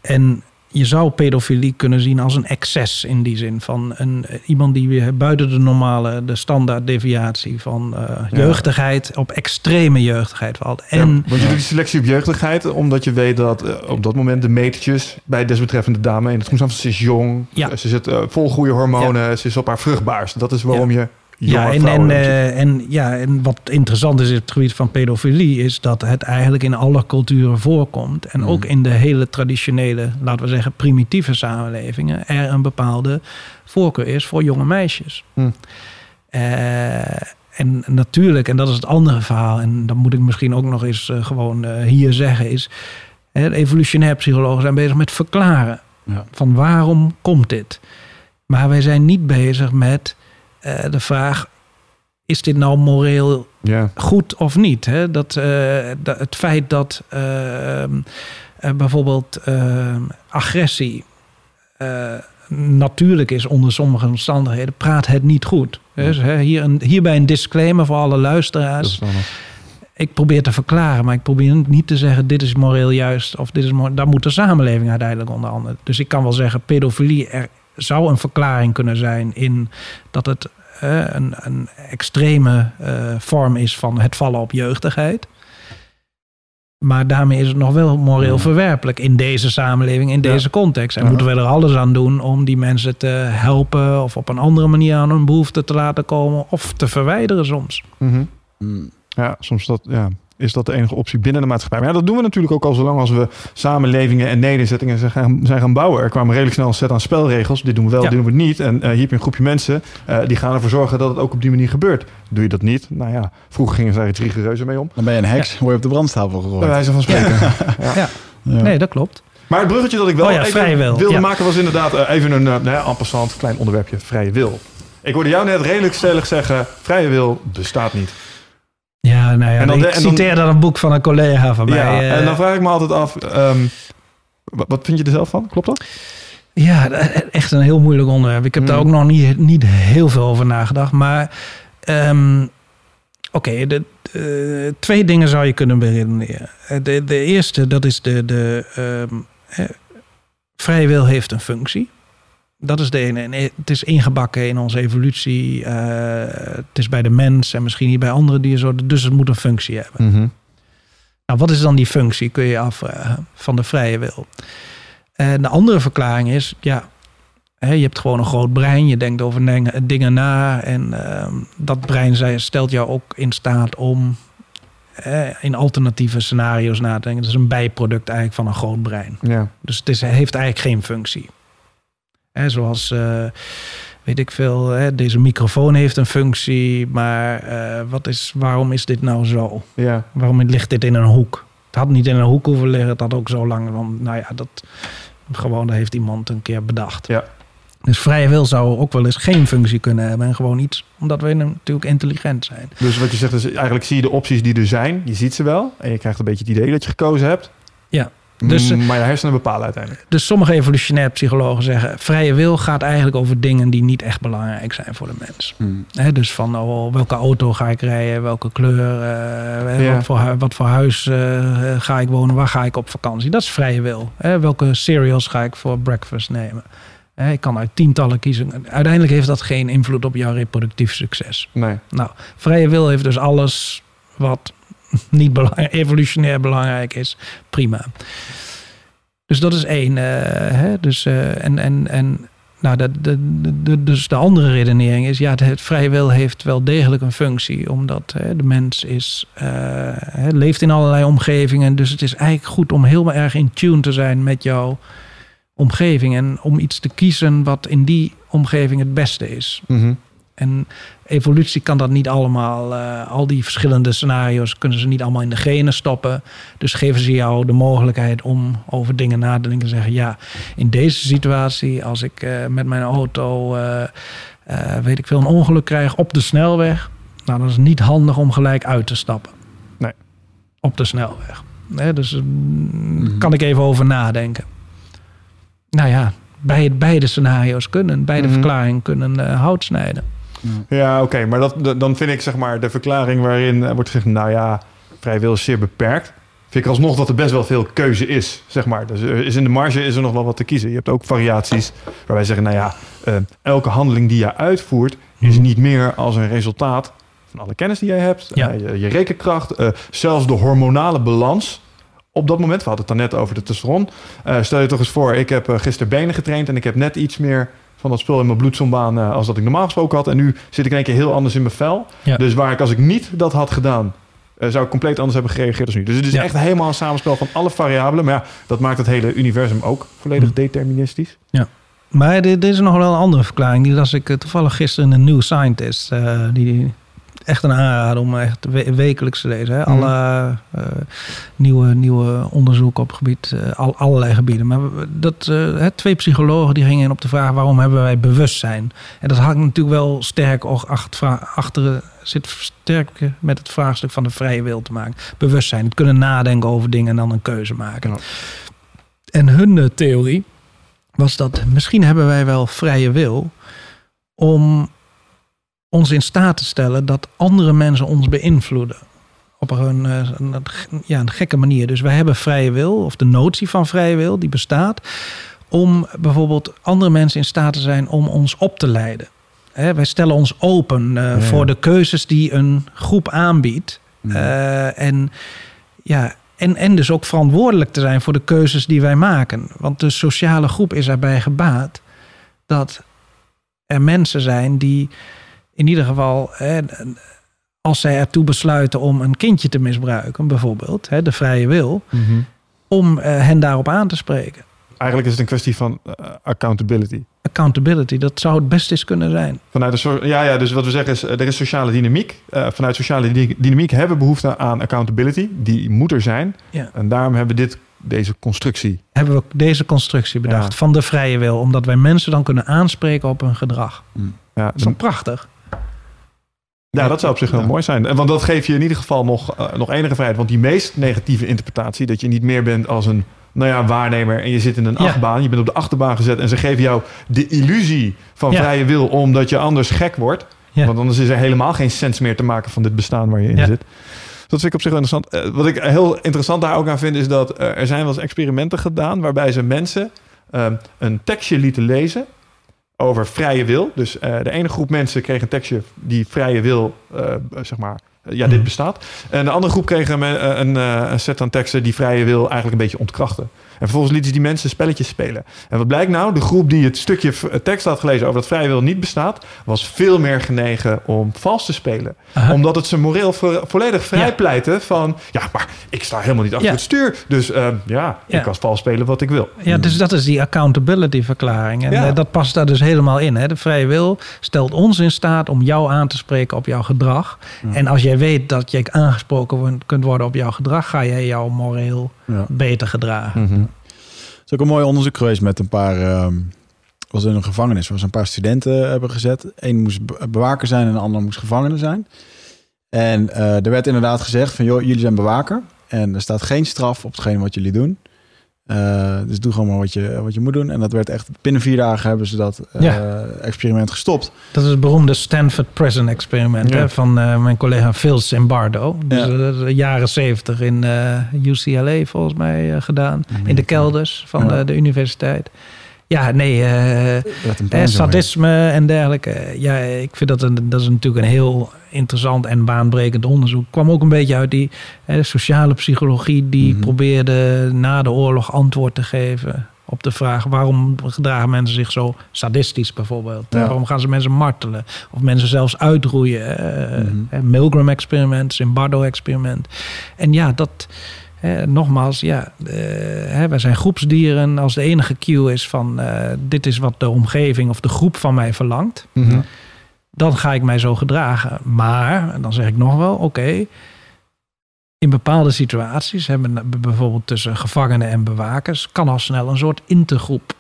[0.01, 0.43] En
[0.73, 4.75] je zou pedofilie kunnen zien als een excess in die zin van een, eh, iemand
[4.75, 8.37] die weer buiten de normale, de standaard deviatie van eh, Ja.
[8.37, 10.83] jeugdigheid op extreme jeugdigheid valt.
[10.89, 14.03] En Ja, want je doet die selectie op jeugdigheid, omdat je weet dat eh, op
[14.03, 17.77] dat moment de metertjes bij desbetreffende dame in het groen ze is jong, Ja.
[17.77, 20.39] ze zit vol goede hormonen, ze is op haar vruchtbaarst.
[20.39, 21.09] Dat is waarom je
[21.45, 25.59] Ja, en, en, eh, en, ja, en wat interessant is in het gebied van pedofilie,
[25.65, 28.25] is dat het eigenlijk in alle culturen voorkomt.
[28.27, 28.49] En Mhm.
[28.49, 33.21] ook in de hele traditionele, laten we zeggen, primitieve samenlevingen, er een bepaalde
[33.65, 35.25] voorkeur is voor jonge meisjes.
[35.35, 35.51] Hm.
[36.29, 37.23] Eh,
[37.57, 40.85] en natuurlijk, en dat is het andere verhaal, en dat moet ik misschien ook nog
[40.85, 42.71] eens eh, gewoon hier zeggen, is
[43.33, 46.25] evolutionair psychologen zijn bezig met verklaren Ja.
[46.33, 47.81] van waarom komt dit.
[48.47, 50.17] Maar wij zijn niet bezig met
[50.63, 51.47] eh, de vraag:
[52.27, 53.91] is dit nou moreel ja.
[53.95, 54.85] goed of niet?
[54.85, 55.11] Hè?
[55.11, 57.91] Dat, eh, dat, het feit dat eh, eh,
[58.77, 59.97] bijvoorbeeld eh,
[60.29, 61.05] agressie
[62.49, 65.81] natuurlijk is onder sommige omstandigheden, praat het niet goed.
[65.95, 69.01] Dus, hè, hier een, hierbij een disclaimer voor alle luisteraars.
[69.95, 73.51] Ik probeer te verklaren, maar ik probeer niet te zeggen: dit is moreel juist of
[73.51, 73.95] dit is moreel.
[73.95, 75.77] Daar moet de samenleving uiteindelijk onder andere.
[75.83, 79.69] Dus ik kan wel zeggen: pedofilie er zou een verklaring kunnen zijn in
[80.11, 80.49] dat het
[80.81, 85.27] eh, een, een extreme eh, vorm is van het vallen op jeugdigheid.
[86.79, 90.31] Maar daarmee is het nog wel moreel verwerpelijk in deze samenleving, in Ja.
[90.33, 90.97] deze context.
[90.97, 91.09] En Ja.
[91.09, 94.67] moeten we er alles aan doen om die mensen te helpen of op een andere
[94.67, 97.83] manier aan hun behoeften te laten komen of te verwijderen soms.
[97.99, 98.25] Mhm.
[98.59, 98.91] Mm.
[99.09, 100.09] Ja, soms dat, ja,
[100.43, 101.79] is dat de enige optie binnen de maatschappij.
[101.79, 105.11] Maar ja, dat doen we natuurlijk ook al zolang als we samenlevingen en nederzettingen zijn
[105.11, 106.03] gaan, zijn gaan bouwen.
[106.03, 107.63] Er kwamen redelijk snel een set aan spelregels.
[107.63, 108.09] Dit doen we wel, Ja.
[108.09, 108.61] dit doen we niet.
[108.61, 111.19] En eh, hier heb je een groepje mensen eh, die gaan ervoor zorgen dat het
[111.19, 112.05] ook op die manier gebeurt.
[112.31, 112.87] Doe je dat niet?
[112.89, 114.91] Nou ja, vroeger gingen ze daar iets rigoureuzer mee om.
[114.95, 116.61] Dan ben je een heks, word je op de brandstapel gegooid.
[116.61, 117.37] Bij wijze van spreken.
[117.95, 118.09] Ja.
[118.63, 119.23] Nee, dat klopt.
[119.47, 121.21] Maar het bruggetje dat ik wel Oh ja, even vrije wil, wilde ja.
[121.21, 123.99] maken was inderdaad eh, even een uh, en passant klein onderwerpje.
[123.99, 124.59] Vrije wil.
[125.03, 128.11] Ik hoorde jou net redelijk stellig zeggen, vrije wil bestaat niet.
[129.09, 131.01] Ja, nou ja, En dan ik de- en dan- citeer dan een boek van een
[131.01, 131.79] collega van mij.
[131.79, 133.67] ja, eh, en dan vraag ik me altijd af, ehm,
[134.45, 135.47] wat, vind je er zelf van?
[135.51, 135.85] Klopt dat?
[136.53, 136.91] Ja,
[137.31, 138.45] echt een heel moeilijk onderwerp.
[138.45, 138.87] Ik heb daar Hmm.
[138.87, 140.93] ook nog niet, niet heel veel over nagedacht.
[140.93, 141.31] Maar
[141.81, 142.47] ehm,
[143.33, 146.49] oké, de, de- twee dingen zou je kunnen beredeneren.
[146.69, 148.65] Eh, De, de eerste, dat is de, de
[149.49, 149.65] eh,
[150.57, 151.91] vrije wil heeft een functie.
[152.65, 153.21] Dat is de ene.
[153.21, 155.65] En het is ingebakken in onze evolutie.
[155.65, 158.89] eh, het is bij de mens en misschien niet bij andere dieren.
[158.89, 160.11] Dus het moet een functie hebben.
[161.27, 164.27] Nou, wat is dan die functie, kun je je afvragen, van de vrije wil?
[165.13, 166.89] En de andere verklaring is, ja,
[167.59, 171.81] hè, je hebt gewoon een groot brein, je denkt over dingen, na en ehm, dat
[171.81, 174.17] brein stelt jou ook in staat om
[174.93, 177.23] eh, in alternatieve scenario's na te denken.
[177.23, 179.19] Dat is een bijproduct eigenlijk van een groot brein.
[179.21, 179.51] Ja.
[179.61, 181.29] Dus het is, heeft eigenlijk geen functie.
[182.33, 183.25] Hè, zoals, eh,
[184.03, 188.85] weet ik veel, hè, deze microfoon heeft een functie, maar eh, wat is, waarom is
[188.85, 189.63] dit nou zo?
[189.75, 190.05] Ja.
[190.13, 191.45] Waarom ligt dit in een hoek?
[191.67, 193.71] Het had niet in een hoek hoeven liggen, het had ook zo lang.
[193.71, 194.65] Want nou ja, dat,
[195.33, 197.07] gewoon, dat heeft iemand een keer bedacht.
[197.07, 197.25] Ja.
[197.83, 200.27] Dus vrije wil zou ook wel eens geen functie kunnen hebben.
[200.27, 202.71] En gewoon iets, omdat we natuurlijk intelligent zijn.
[202.79, 205.03] Dus wat je zegt is, eigenlijk zie je de opties die er zijn.
[205.05, 205.75] Je ziet ze wel.
[205.79, 207.51] En je krijgt een beetje het idee dat je gekozen hebt.
[207.89, 208.11] Ja.
[208.49, 210.07] Dus, Mm, maar je hersenen bepalen uiteindelijk.
[210.09, 211.99] Dus sommige evolutionair psychologen zeggen...
[211.99, 215.55] vrije wil gaat eigenlijk over dingen die niet echt belangrijk zijn voor de mens.
[215.59, 215.87] Mm.
[216.13, 219.95] Dus van oh, welke auto ga ik rijden, welke kleur, eh, Ja.
[219.95, 223.31] wat, voor, wat voor huis eh, ga ik wonen, waar ga ik op vakantie.
[223.31, 224.13] Dat is vrije wil.
[224.17, 226.63] Welke cereals ga ik voor breakfast nemen.
[227.31, 228.53] Ik kan uit tientallen kiezen.
[228.69, 231.49] Uiteindelijk heeft dat geen invloed op jouw reproductief succes.
[231.53, 231.79] Nee.
[231.91, 233.83] Nou, vrije wil heeft dus alles
[234.17, 234.53] wat
[235.11, 237.17] niet belangrijk, evolutionair belangrijk is,
[237.51, 237.85] prima.
[239.27, 239.99] Dus dat is één.
[239.99, 240.05] eh,
[240.51, 240.81] hè?
[240.81, 242.29] Dus, eh, en, en, en
[242.61, 243.17] nou, de, de,
[243.63, 247.13] de, dus de andere redenering is, ja, het, het vrije wil heeft wel degelijk een
[247.13, 249.47] functie, omdat hè, de mens is, eh,
[249.97, 251.77] hè, leeft in allerlei omgevingen.
[251.77, 254.79] Dus het is eigenlijk goed om heel erg in tune te zijn met jouw
[255.55, 259.63] omgeving en om iets te kiezen wat in die omgeving het beste is.
[259.67, 259.93] Mhm.
[260.35, 260.67] En
[261.07, 265.31] evolutie kan dat niet allemaal, eh, al die verschillende scenario's kunnen ze niet allemaal in
[265.31, 266.23] de genen stoppen.
[266.59, 270.17] Dus geven ze jou de mogelijkheid om over dingen na te denken en zeggen: ja,
[270.57, 273.89] in deze situatie, als ik eh, met mijn auto, eh, eh,
[274.83, 276.91] weet ik veel, een ongeluk krijg op de snelweg,
[277.25, 279.33] nou, dan is het niet handig om gelijk uit te stappen.
[279.79, 279.93] Nee.
[280.61, 281.43] Op de snelweg.
[281.77, 284.45] Hè, dus mm, kan ik even over nadenken.
[285.71, 288.33] Nou ja, beide, beide scenario's kunnen, beide Mhm.
[288.33, 290.05] verklaringen kunnen hout snijden.
[290.69, 291.27] Ja, oké.
[291.27, 294.07] maar dat, dan vind ik zeg maar de verklaring waarin eh, wordt gezegd...
[294.07, 294.63] nou ja,
[295.01, 296.13] vrij wil is zeer beperkt.
[296.49, 298.87] Vind ik alsnog dat er best wel veel keuze is, zeg maar.
[298.87, 300.69] Dus er is in de marge is er nog wel wat te kiezen.
[300.69, 301.73] Je hebt ook variaties
[302.07, 302.45] waarbij zeggen...
[302.45, 302.75] nou ja,
[303.05, 304.97] eh, elke handeling die je uitvoert...
[305.19, 305.43] is Mhm.
[305.43, 306.93] niet meer als een resultaat
[307.31, 308.31] van alle kennis die jij hebt.
[308.35, 308.51] Ja.
[308.51, 309.55] eh, je, je rekenkracht,
[309.91, 311.61] zelfs de hormonale balans...
[312.15, 313.89] Op dat moment, we hadden het dan net over de testosteron.
[314.41, 317.19] Stel je toch eens voor, ik heb gisteren benen getraind en ik heb net iets
[317.19, 317.51] meer
[317.83, 320.09] van dat spul in mijn bloedzombaan eh, als dat ik normaal gesproken had.
[320.09, 321.87] En nu zit ik in één keer heel anders in mijn vel.
[322.03, 322.17] Ja.
[322.17, 323.93] Dus waar ik als ik niet dat had gedaan,
[324.39, 325.83] eh, zou ik compleet anders hebben gereageerd als nu.
[325.83, 326.23] Dus het is Ja.
[326.23, 328.05] echt helemaal een samenspel van alle variabelen.
[328.05, 330.35] Maar ja, dat maakt het hele universum ook volledig Hm.
[330.35, 331.17] deterministisch.
[331.89, 333.65] Maar er, er is nog wel een andere verklaring.
[333.65, 335.91] Die las ik eh, toevallig gisteren in een New Scientist.
[336.33, 336.73] die
[337.25, 339.55] echt een aanrader om echt we- wekelijks te lezen.
[339.55, 339.61] Hè?
[339.61, 339.71] Mhm.
[339.71, 340.65] Alle eh,
[341.37, 344.47] nieuwe, nieuwe onderzoeken op gebied, eh, al, allerlei gebieden.
[344.47, 344.59] Maar
[344.89, 348.73] dat, eh, twee psychologen die gingen in op de vraag waarom hebben wij bewustzijn?
[349.01, 350.45] En dat hangt natuurlijk wel sterk
[351.35, 354.95] achter, zit sterk met het vraagstuk van de vrije wil te maken.
[355.19, 357.91] Bewustzijn, het kunnen nadenken over dingen en dan een keuze maken.
[357.91, 357.97] Ja.
[359.11, 360.25] En hun theorie
[360.95, 363.31] was dat misschien hebben wij wel vrije wil
[364.15, 364.71] om
[365.73, 368.77] ons in staat te stellen dat andere mensen ons beïnvloeden.
[369.39, 370.35] Op een, eh, een,
[370.85, 371.67] ja, een gekke manier.
[371.67, 374.89] Dus wij hebben vrije wil, of de notie van vrije wil, die bestaat,
[375.49, 379.09] om bijvoorbeeld andere mensen in staat te zijn om ons op te leiden.
[379.53, 381.21] Hè, wij stellen ons open eh, Ja.
[381.21, 383.81] voor de keuzes die een groep aanbiedt.
[384.09, 385.13] Eh, en,
[385.83, 389.49] ja, en, en dus ook verantwoordelijk te zijn voor de keuzes die wij maken.
[389.57, 391.81] Want de sociale groep is erbij gebaat
[392.47, 392.83] dat
[393.67, 394.89] er mensen zijn die
[395.55, 396.61] in ieder geval, hè,
[397.61, 401.83] als zij ertoe besluiten om een kindje te misbruiken, bijvoorbeeld, hè, de vrije wil,
[402.69, 404.43] om eh, hen daarop aan te spreken.
[404.77, 405.93] Eigenlijk is het een kwestie van eh,
[406.23, 407.03] accountability.
[407.23, 409.41] Accountability, dat zou het best eens kunnen zijn.
[409.51, 412.23] Vanuit de so- ja, ja, dus wat we zeggen is, eh, er is sociale dynamiek.
[412.31, 415.29] Eh, vanuit sociale dy- dynamiek hebben we behoefte aan accountability.
[415.33, 416.37] Die moet er zijn.
[416.51, 416.71] Ja.
[416.75, 418.81] En daarom hebben we dit, deze constructie.
[418.93, 420.59] Hebben we deze constructie bedacht Ja.
[420.59, 423.85] van de vrije wil, omdat wij mensen dan kunnen aanspreken op hun gedrag.
[424.35, 425.29] Ja, Dat is toch prachtig?
[426.79, 427.47] Ja, dat zou op zich heel Ja.
[427.47, 427.87] mooi zijn.
[427.87, 430.17] En Want dat geeft je in ieder geval nog, eh, nog enige vrijheid.
[430.17, 434.23] Want die meest negatieve interpretatie, dat je niet meer bent als een nou ja, waarnemer
[434.23, 434.85] en je zit in een Ja.
[434.87, 435.23] achtbaan.
[435.23, 438.39] Je bent op de achterbaan gezet en ze geven jou de illusie van Ja.
[438.39, 440.27] vrije wil, omdat je anders gek wordt.
[440.53, 443.29] Want anders is er helemaal geen sens meer te maken van dit bestaan waar je
[443.29, 443.61] in zit.
[444.29, 445.09] Dat vind ik op zich wel interessant.
[445.09, 447.89] Eh, wat ik heel interessant daar ook aan vind, is dat eh, er zijn wel
[447.93, 449.91] eens experimenten gedaan waarbij ze mensen
[450.31, 452.05] ehm, een tekstje lieten lezen
[452.83, 453.71] over vrije wil.
[453.75, 457.79] Dus eh, de ene groep mensen kreeg een tekstje die vrije wil, eh, zeg maar,
[458.03, 458.45] eh, ja, dit Mhm.
[458.45, 458.85] bestaat.
[459.11, 460.03] En de andere groep kreeg een,
[460.41, 460.55] een,
[460.93, 463.29] een set aan teksten die vrije wil eigenlijk een beetje ontkrachten.
[463.63, 465.25] En vervolgens lieten ze die mensen spelletjes spelen.
[465.49, 466.15] En wat blijkt nou?
[466.15, 469.25] De groep die het stukje v- tekst had gelezen over dat vrije wil niet bestaat,
[469.45, 471.95] was veel meer genegen om vals te spelen.
[472.33, 474.15] Omdat het ze moreel vo- volledig vrij
[474.45, 474.61] Ja.
[474.61, 476.55] van, ja, maar ik sta helemaal niet achter Ja.
[476.55, 476.97] het stuur.
[477.09, 478.17] Dus eh, ja, Ja.
[478.19, 479.29] ik kan vals spelen wat ik wil.
[479.43, 481.65] Ja, dus dat is die accountability verklaring.
[481.65, 481.87] En Ja.
[481.87, 483.17] eh, dat past daar dus helemaal in.
[483.17, 483.29] Hè?
[483.29, 487.19] De vrije wil stelt ons in staat om jou aan te spreken op jouw gedrag.
[487.53, 491.31] En als jij weet dat je aangesproken kunt worden op jouw gedrag, ga jij jou
[491.31, 492.27] moreel Ja.
[492.29, 493.23] beter gedragen.
[493.23, 493.43] Mhm.
[494.25, 495.81] is ook een mooi onderzoek geweest met een paar.
[495.81, 496.15] ehm,
[496.91, 499.25] was in een gevangenis waar ze een paar studenten hebben gezet.
[499.37, 501.87] Eén moest be- bewaker zijn en de ander moest gevangene zijn.
[502.69, 505.43] En eh, er werd inderdaad gezegd van joh, jullie zijn bewaker.
[505.69, 507.79] En er staat geen straf op hetgeen wat jullie doen.
[508.47, 510.51] Eh, dus doe gewoon maar wat je, wat je moet doen.
[510.51, 513.05] En dat werd echt binnen vier dagen hebben ze dat eh, Ja.
[513.21, 514.13] experiment gestopt.
[514.33, 516.57] Dat is het beroemde Stanford Prison Experiment Ja.
[516.57, 518.77] hè, van eh, mijn collega Phil Zimbardo.
[518.87, 519.49] Dus Ja.
[519.49, 520.65] jaren zeventig in
[521.25, 523.03] UCLA volgens mij gedaan.
[523.25, 525.31] In de kelders van de universiteit.
[525.93, 527.03] Ja, nee, eh, eh,
[527.65, 529.35] sadisme en dergelijke.
[529.39, 533.45] Ja, ik vind dat, een, dat is natuurlijk een heel interessant en baanbrekend onderzoek.
[533.51, 534.51] kwam ook een beetje uit die
[534.85, 536.29] eh, sociale psychologie...
[536.29, 536.61] die Mhm.
[536.61, 540.25] probeerde na de oorlog antwoord te geven op de vraag...
[540.25, 543.25] waarom gedragen mensen zich zo sadistisch bijvoorbeeld?
[543.31, 543.39] Ja.
[543.39, 544.65] Waarom gaan ze mensen martelen?
[544.91, 546.39] Of mensen zelfs uitroeien?
[546.39, 549.49] eh, eh, Milgram-experiment, Zimbardo-experiment.
[549.97, 550.69] En ja, dat...
[551.23, 552.55] Hè, nogmaals, ja, eh,
[553.07, 554.39] hè, wij zijn groepsdieren.
[554.39, 557.97] Als de enige cue is van eh, dit is wat de omgeving of de groep
[557.97, 559.21] van mij verlangt, Mhm.
[559.91, 561.39] dan ga ik mij zo gedragen.
[561.43, 563.45] Maar, en dan zeg ik nog wel, oké,
[564.79, 570.35] in bepaalde situaties, hebben bijvoorbeeld tussen gevangenen en bewakers, kan al snel een soort intergroep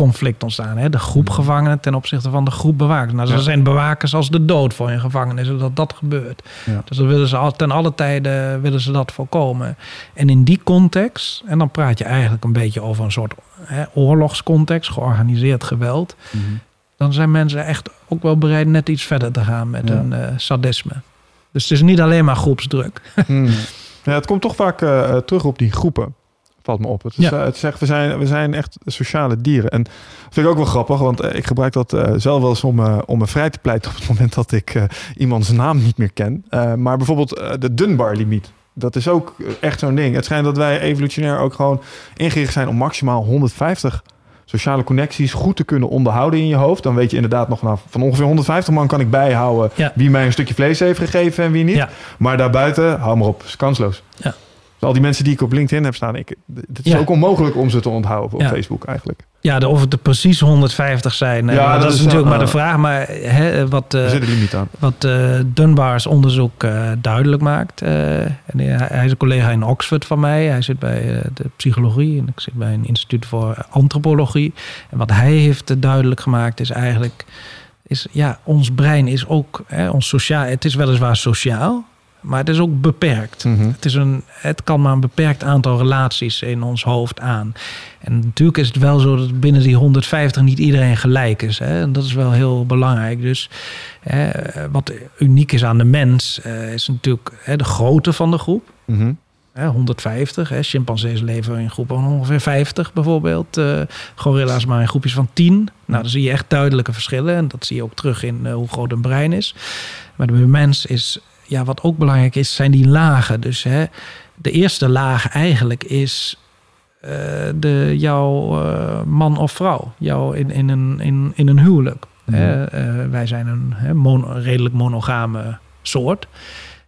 [0.00, 0.76] conflict ontstaan.
[0.76, 0.90] Hè?
[0.90, 3.12] De groep gevangenen ten opzichte van de groep bewakers.
[3.12, 3.34] Nou, Ja.
[3.34, 6.42] er zijn bewakers als de dood voor een gevangenis, dat dat gebeurt.
[6.66, 6.82] Ja.
[6.84, 9.76] Dus dan willen ze al, ten alle tijden willen ze dat voorkomen.
[10.14, 13.84] En in die context, en dan praat je eigenlijk een beetje over een soort hè,
[13.94, 16.16] oorlogscontext, georganiseerd geweld.
[16.30, 16.42] Mhm.
[16.96, 19.94] Dan zijn mensen echt ook wel bereid net iets verder te gaan met Ja.
[19.94, 20.92] hun eh, sadisme.
[21.52, 23.00] Dus het is niet alleen maar groepsdruk.
[23.26, 23.48] Hmm.
[24.02, 26.14] Ja, het komt toch vaak eh, terug op die groepen.
[26.66, 27.02] Valt me op.
[27.02, 27.30] Het, Ja.
[27.30, 29.70] eh, het zegt, we zijn, we zijn echt sociale dieren.
[29.70, 29.92] En dat
[30.30, 32.80] vind ik ook wel grappig, want eh, ik gebruik dat eh, zelf wel eens om,
[33.06, 34.82] om me vrij te pleiten op het moment dat ik
[35.16, 36.44] iemands naam niet meer ken.
[36.76, 37.28] Maar bijvoorbeeld
[37.58, 38.50] de Dunbar-limiet.
[38.74, 40.14] Dat is ook echt zo'n ding.
[40.14, 41.80] Het schijnt dat wij evolutionair ook gewoon
[42.16, 44.02] ingericht zijn om maximaal 150
[44.44, 46.82] sociale connecties goed te kunnen onderhouden in je hoofd.
[46.82, 49.92] Dan weet je inderdaad nog nou, van ongeveer 150 man kan ik bijhouden Ja.
[49.94, 51.76] wie mij een stukje vlees heeft gegeven en wie niet.
[51.76, 51.88] Ja.
[52.18, 54.02] Maar daarbuiten, hou maar op, is kansloos.
[54.16, 54.34] Ja.
[54.86, 56.98] Al die mensen die ik op LinkedIn heb staan, ik, het is Ja.
[56.98, 58.48] ook onmogelijk om ze te onthouden op Ja.
[58.48, 59.24] Facebook eigenlijk.
[59.40, 62.44] Ja, de, of het er precies 150 zijn, Ja, dat, dat is natuurlijk maar de
[62.44, 62.76] eh, vraag.
[62.76, 64.68] Maar hè, wat, zit een limiet aan.
[64.78, 66.66] wat eh, Dunbar's onderzoek
[67.00, 67.82] duidelijk maakt.
[67.82, 70.44] en hij, hij is een collega in Oxford van mij.
[70.46, 74.54] Hij zit bij de psychologie en ik zit bij een instituut voor antropologie.
[74.90, 77.24] En wat hij heeft duidelijk gemaakt is eigenlijk...
[77.88, 80.44] Is, ja, ons brein is ook hè, ons sociaal.
[80.44, 81.84] Het is weliswaar sociaal,
[82.20, 83.44] maar het is ook beperkt.
[83.44, 83.66] Mhm.
[83.66, 87.54] Het, is een, het kan maar een beperkt aantal relaties in ons hoofd aan.
[88.00, 91.58] En natuurlijk is het wel zo dat binnen die 150 niet iedereen gelijk is.
[91.58, 91.80] Hè?
[91.80, 93.20] En dat is wel heel belangrijk.
[93.20, 93.50] Dus
[94.00, 94.30] hè,
[94.70, 98.70] wat uniek is aan de mens, eh, is natuurlijk hè, de grootte van de groep.
[98.84, 99.12] Mhm.
[99.56, 100.48] Hè, 150.
[100.48, 100.62] Hè.
[100.62, 103.56] Chimpansees leven in groepen van ongeveer 50 bijvoorbeeld.
[103.56, 103.80] Eh,
[104.14, 105.68] gorilla's maar in groepjes van 10.
[105.84, 107.34] Nou, dan zie je echt duidelijke verschillen.
[107.34, 109.54] En dat zie je ook terug in eh, hoe groot een brein is.
[110.16, 111.18] Maar de mens is,
[111.48, 113.40] ja, wat ook belangrijk is, zijn die lagen.
[113.40, 113.84] Dus hè,
[114.34, 116.38] de eerste laag eigenlijk is
[117.00, 117.10] eh,
[117.54, 119.92] de, jouw eh, man of vrouw.
[119.98, 122.04] Jou in, in, een, in, in een huwelijk.
[122.30, 126.26] Hè, eh, wij zijn een hè, mono- redelijk monogame soort.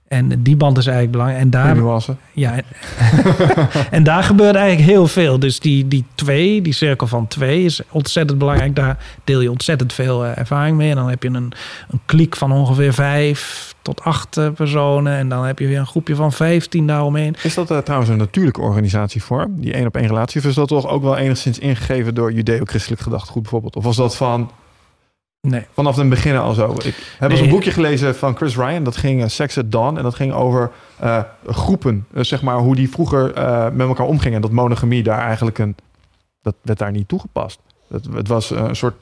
[0.09, 1.45] En die band is eigenlijk belangrijk.
[1.45, 1.77] En daar,
[2.33, 2.65] ja, en,
[3.91, 5.39] en daar gebeurt eigenlijk heel veel.
[5.39, 8.77] Dus die, die twee, die cirkel van twee, is ontzettend belangrijk.
[8.77, 10.91] Daar deel je ontzettend veel eh, ervaring mee.
[10.91, 11.53] En dan heb je een,
[11.91, 15.17] een kliek van ongeveer vijf tot acht eh, personen.
[15.17, 17.37] En dan heb je weer een groepje van vijftien daaromheen.
[17.43, 20.41] Is dat eh, trouwens een natuurlijke organisatievorm, die één op één relatie?
[20.41, 23.77] Of is dat toch ook wel enigszins ingegeven door judeo-christelijk gedachtegoed bijvoorbeeld?
[23.77, 24.51] Of was dat van
[25.51, 25.66] Nee.
[25.73, 26.73] vanaf het begin al zo?
[26.73, 27.49] Ik heb eens Nee.
[27.49, 29.97] een boekje gelezen van Chris Ryan, dat ging uh, Sex at Dawn.
[29.97, 33.25] En dat ging over eh, groepen, Eh, zeg maar hoe die vroeger
[33.73, 34.41] met elkaar omgingen.
[34.41, 35.77] Dat monogamie daar eigenlijk een,
[36.43, 37.59] dat werd daar niet toegepast.
[37.91, 38.95] Het, het was een soort,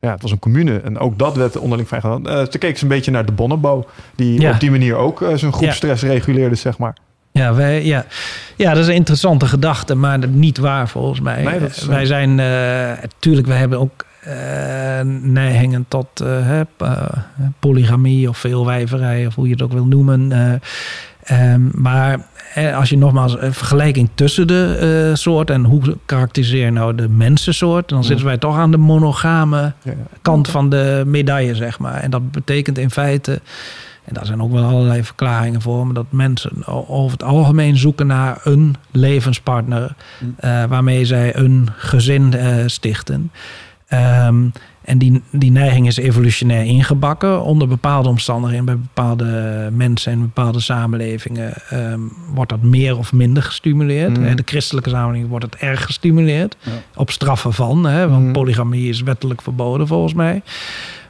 [0.00, 0.80] ja, het was een commune.
[0.80, 2.26] En ook dat werd onderling vrijgelaten.
[2.26, 4.52] Eh toen keek ze een beetje naar de Bonobo, die Ja.
[4.52, 6.96] op die manier ook zijn groepstress reguleerde, zeg maar.
[7.32, 8.04] Ja, wij, ja.
[8.56, 11.42] ja, dat is een interessante gedachte, maar niet waar volgens mij.
[11.42, 14.04] Nee, dat is, wij zijn, natuurlijk, wij hebben ook
[15.22, 16.66] neigingen tot eh, eh,
[17.58, 20.32] polygamie of veelwijverij, of hoe je het ook wil noemen.
[20.32, 22.30] eh, ehm, maar
[22.74, 24.76] als je nogmaals een vergelijking tussen de
[25.10, 28.76] eh soorten en hoe karakteriseer je nou de mensensoort, dan zitten wij toch aan de
[28.76, 29.72] monogame
[30.22, 31.94] kant van de medaille, zeg maar.
[31.94, 33.40] En dat betekent in feite,
[34.04, 38.06] en daar zijn ook wel allerlei verklaringen voor, maar dat mensen over het algemeen zoeken
[38.06, 39.94] naar een levenspartner
[40.36, 43.30] eh, waarmee zij een gezin eh, stichten.
[43.92, 44.44] Ehm,
[44.84, 47.42] en die, die neiging is evolutionair ingebakken.
[47.42, 52.00] Onder bepaalde omstandigheden, bij bepaalde mensen en bepaalde samenlevingen, ehm,
[52.34, 54.18] wordt dat meer of minder gestimuleerd.
[54.18, 54.24] Mm.
[54.24, 56.56] In de christelijke samenleving wordt het erg gestimuleerd.
[56.60, 56.70] Ja.
[56.94, 58.32] Op straffen van, hè, want Mm.
[58.32, 60.42] polygamie is wettelijk verboden volgens mij.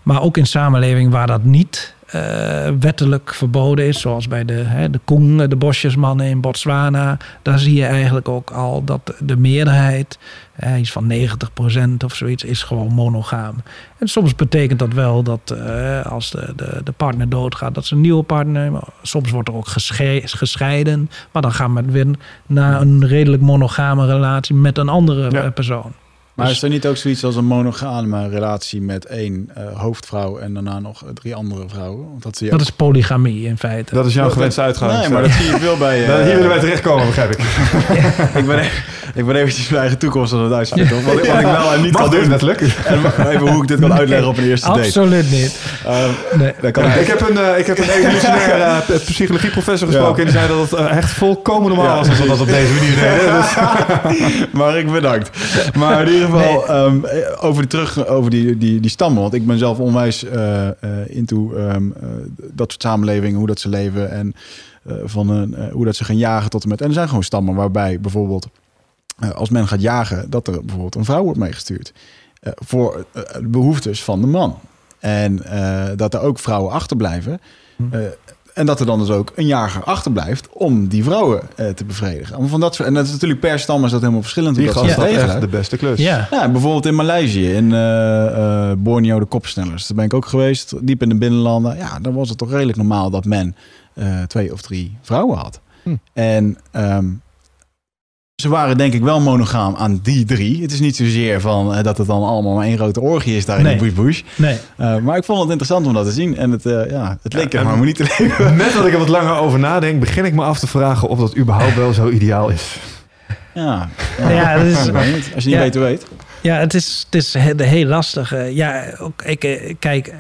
[0.03, 4.91] Maar ook in samenleving waar dat niet eh, wettelijk verboden is, zoals bij de, hè,
[4.91, 10.19] de Koen, de bosjesmannen in Botswana, daar zie je eigenlijk ook al dat de meerderheid,
[10.57, 13.55] eh, iets van 90% of zoiets, is gewoon monogaam.
[13.99, 17.95] En soms betekent dat wel dat eh, als de, de, de partner doodgaat, dat ze
[17.95, 18.81] een nieuwe partner nemen.
[19.03, 22.07] Soms wordt er ook gesche- gescheiden, maar dan gaan we weer
[22.47, 25.43] naar een redelijk monogame relatie met een andere Ja.
[25.43, 25.93] eh, persoon.
[26.35, 30.39] Maar Dus- is er niet ook zoiets als een monogame relatie met één eh, hoofdvrouw
[30.39, 32.09] en daarna nog drie andere vrouwen?
[32.11, 33.95] Want dat zie je Dat ook- is polygamie in feite.
[33.95, 34.93] Dat is jouw Dat- gewenste uitgang.
[34.93, 36.01] Nee, maar dat zie je veel bij...
[36.03, 37.39] eh, Nou, Hier willen wij terechtkomen, begrijp ik.
[38.41, 38.69] ik, ben, e-
[39.15, 40.91] ik ben eventjes mijn eigen toekomst aan het uitspreken.
[40.91, 41.05] toch?
[41.05, 42.37] Wat, ik- wat ik wel en niet Mag kan doen.
[42.47, 42.69] lukken?
[42.85, 42.99] En
[43.29, 44.81] even hoe ik dit kan uitleggen op een eerste date.
[44.81, 45.59] Absoluut niet.
[45.87, 46.05] Eh,
[46.39, 46.53] Nee.
[46.61, 50.19] dan kan Ja, ik, ik, heb een, eh, ik heb een evolutionair eh, psychologieprofessor gesproken
[50.19, 51.97] en die zei dat het eh, echt volkomen normaal Ja.
[51.97, 53.35] was als we dat op deze manier deden.
[53.37, 55.31] Dus, maar ik bedankt.
[55.77, 57.01] Maar in ieder geval, ehm,
[57.41, 59.23] over, die terug, over die, die, die stammen.
[59.23, 60.75] Want ik ben zelf onwijs eh eh,
[61.07, 62.09] into ehm, eh,
[62.53, 64.35] dat soort samenlevingen, hoe dat ze leven en
[65.05, 66.81] van een, hoe dat ze gaan jagen tot en met.
[66.81, 68.49] En er zijn gewoon stammen waarbij bijvoorbeeld,
[69.35, 71.93] als men gaat jagen, dat er bijvoorbeeld een vrouw wordt meegestuurd.
[72.55, 74.59] voor de behoeftes van de man.
[74.99, 75.43] En
[75.97, 77.41] dat er ook vrouwen achterblijven.
[77.91, 78.01] Eh,
[78.55, 82.41] en dat er dan dus ook een jager achterblijft om die vrouwen eh, te bevredigen.
[82.41, 84.57] Maar Van dat soort, en dat is natuurlijk per stam is dat helemaal verschillend.
[84.57, 85.31] die gast regelen.
[85.31, 85.99] echt de beste klus.
[85.99, 86.29] Ja.
[86.31, 89.87] Ja, bijvoorbeeld in Maleisië, in eh, eh, Borneo, de kopsnellers.
[89.87, 91.77] Daar ben ik ook geweest, diep in de binnenlanden.
[91.77, 93.57] Ja, dan was het toch redelijk normaal dat men
[93.95, 95.61] eh, twee of drie vrouwen had.
[95.83, 95.97] Hm.
[96.13, 97.07] En ehm,
[98.43, 100.63] ze waren denk ik wel monogaam aan die drie.
[100.63, 103.45] Het is niet zozeer van eh, dat het dan allemaal maar één grote orgie is
[103.45, 103.77] daar in Nee.
[103.77, 104.23] de bush bush.
[104.37, 104.57] Nee.
[104.77, 106.37] Eh, maar ik vond het interessant om dat te zien.
[106.37, 108.57] En het, eh, ja, het leek Ja, en- harmonie te leven.
[108.57, 111.19] Net dat ik er wat langer over nadenk, begin ik me af te vragen of
[111.19, 112.79] dat überhaupt wel zo ideaal is.
[113.55, 113.89] Ja,
[114.29, 114.77] Ja, dat is-.
[115.35, 115.81] Als je niet Ja.
[115.81, 116.07] weet.
[116.41, 118.35] Ja, het is, het is he- heel lastig.
[118.51, 120.13] Ja, ook, ik, kijk,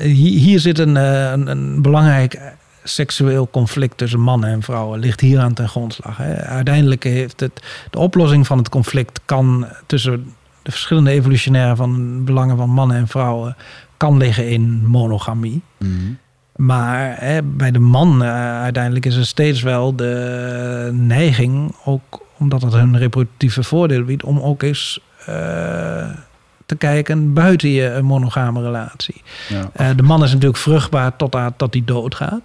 [0.00, 2.38] hier, hier zit een, een, een belangrijk
[2.88, 4.98] seksueel conflict tussen mannen en vrouwen.
[5.00, 6.16] Ligt hier aan ten grondslag.
[6.16, 6.34] Hè.
[6.34, 10.32] Uiteindelijk heeft het, de oplossing van het conflict kan tussen
[10.62, 13.56] de verschillende evolutionaire van belangen van mannen en vrouwen
[13.96, 15.62] kan liggen in monogamie.
[16.56, 22.62] Maar hè, bij de man eh, uiteindelijk is er steeds wel de neiging, ook omdat
[22.62, 26.06] het hun reproductieve voordeel biedt, om ook eens eh,
[26.66, 29.22] te kijken buiten je monogame relatie.
[29.48, 29.70] Ja.
[29.72, 32.42] Eh, de man is natuurlijk vruchtbaar tot aan- tot hij doodgaat.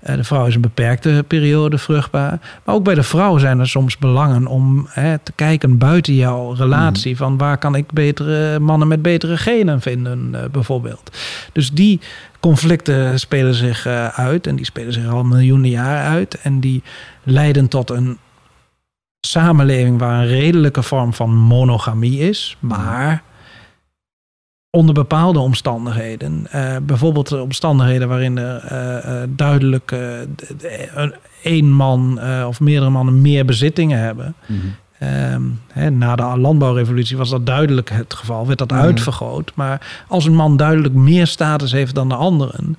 [0.00, 2.38] Eh, de vrouw is een beperkte periode vruchtbaar.
[2.64, 6.52] Maar ook bij de vrouw zijn er soms belangen om hè, te kijken buiten jouw
[6.52, 7.16] relatie.
[7.16, 11.18] Van waar kan ik betere mannen met betere genen vinden, eh, bijvoorbeeld.
[11.52, 12.00] Dus die
[12.40, 14.46] conflicten spelen zich eh, uit.
[14.46, 16.40] En die spelen zich al miljoenen jaren uit.
[16.40, 16.82] En die
[17.22, 18.18] leiden tot een
[19.20, 22.56] samenleving waar een redelijke vorm van monogamie is.
[22.58, 23.22] Maar
[24.70, 26.46] onder bepaalde omstandigheden.
[26.50, 29.94] eh, bijvoorbeeld de omstandigheden waarin er eh, eh, duidelijk
[31.42, 34.34] één man of meerdere mannen meer bezittingen hebben.
[34.98, 35.42] Ehm,
[35.72, 38.80] hè, na de landbouwrevolutie was dat duidelijk het geval, werd dat Mhm.
[38.80, 39.52] uitvergroot.
[39.54, 42.78] Maar als een man duidelijk meer status heeft dan de anderen,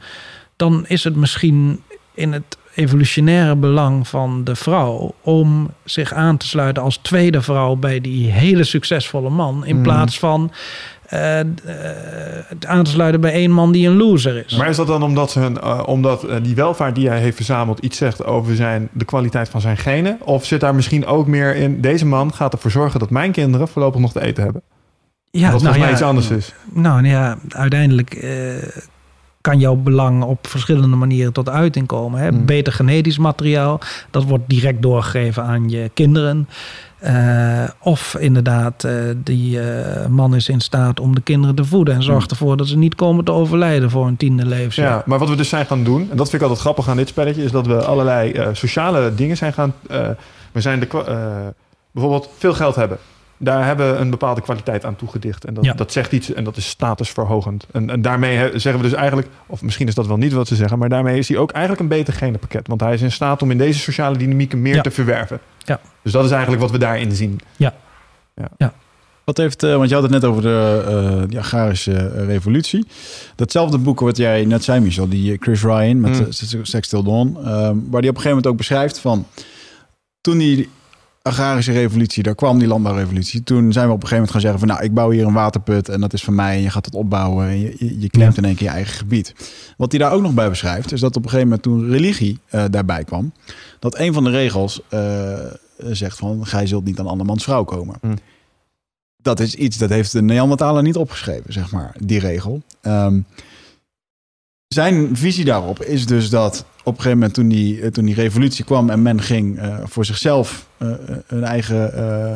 [0.55, 1.81] dan is het misschien
[2.13, 7.76] in het evolutionaire belang van de vrouw om zich aan te sluiten als tweede vrouw
[7.76, 9.84] bij die hele succesvolle man, in Mhm.
[9.84, 10.51] plaats van
[11.12, 11.40] eh,
[12.48, 14.58] het aan te sluiten bij één man die een loser is.
[14.58, 17.98] Maar is dat dan omdat, hun, eh, omdat die welvaart die hij heeft verzameld iets
[17.98, 20.18] zegt over zijn, de kwaliteit van zijn genen?
[20.24, 23.68] Of zit daar misschien ook meer in, deze man gaat ervoor zorgen dat mijn kinderen
[23.68, 24.62] voorlopig nog te eten hebben?
[25.32, 26.54] ja, wat volgens mij iets anders is.
[26.74, 28.16] Nou ja, uiteindelijk
[29.42, 32.20] kan jouw belang op verschillende manieren tot uiting komen.
[32.20, 32.28] Hè?
[32.28, 32.46] Hmm.
[32.46, 33.80] Beter genetisch materiaal,
[34.12, 36.48] dat wordt direct doorgegeven aan je kinderen.
[37.02, 41.94] Eh, of inderdaad, eh, die eh, man is in staat om de kinderen te voeden
[41.95, 44.90] en zorgt ervoor dat ze niet komen te overlijden voor een tiende levensjaar.
[44.90, 46.98] Ja, maar wat we dus zijn gaan doen, en dat vind ik altijd grappig aan
[46.98, 49.73] dit spelletje, is dat we allerlei sociale dingen zijn gaan.
[50.52, 50.88] we zijn de,
[51.91, 52.98] bijvoorbeeld veel geld hebben.
[53.38, 55.45] Daar hebben we een bepaalde kwaliteit aan toegedicht.
[55.45, 55.73] En dat, Ja.
[55.73, 57.65] dat zegt iets en dat is statusverhogend.
[57.72, 60.56] En, en daarmee zeggen we dus eigenlijk, of misschien is dat wel niet wat ze
[60.56, 62.68] zeggen, maar daarmee is hij ook eigenlijk een beter genenpakket.
[62.68, 64.82] Want hij is in staat om in deze sociale dynamieken meer Ja.
[64.82, 65.40] te verwerven.
[65.66, 65.80] Ja.
[66.04, 67.40] Dus dat is eigenlijk wat we daarin zien.
[69.24, 72.88] Wat heeft, eh, want je had het net over de, eh, die agrarische eh, revolutie.
[73.36, 76.32] Datzelfde boek wat jij net zei, Michel, die Chris Ryan met Mm.
[76.64, 79.26] Sex- Till Dawn, ehm, waar die op een gegeven moment ook beschrijft van
[80.22, 80.70] toen die
[81.22, 84.60] agrarische revolutie, daar kwam die landbouwrevolutie, toen zijn we op een gegeven moment gaan zeggen
[84.60, 86.85] van nou, ik bouw hier een waterput en dat is van mij en je gaat
[86.85, 89.34] het opbouwen en je, je, je klemt in één keer je eigen gebied.
[89.77, 92.39] Wat hij daar ook nog bij beschrijft, is dat op een gegeven moment toen religie
[92.49, 93.34] eh, daarbij kwam,
[93.80, 95.39] dat een van de regels eh,
[95.77, 97.95] zegt van gij zult niet aan andermans vrouw komen.
[98.02, 98.18] Mm.
[99.18, 102.61] Dat is iets dat heeft de Neandertaler niet opgeschreven, zeg maar, die regel.
[102.81, 103.19] Ehm,
[104.73, 108.15] zijn visie daarop is dus dat op een gegeven moment toen die, eh, toen die
[108.15, 110.88] revolutie kwam en men ging eh, voor zichzelf eh,
[111.27, 112.35] een eigen eh,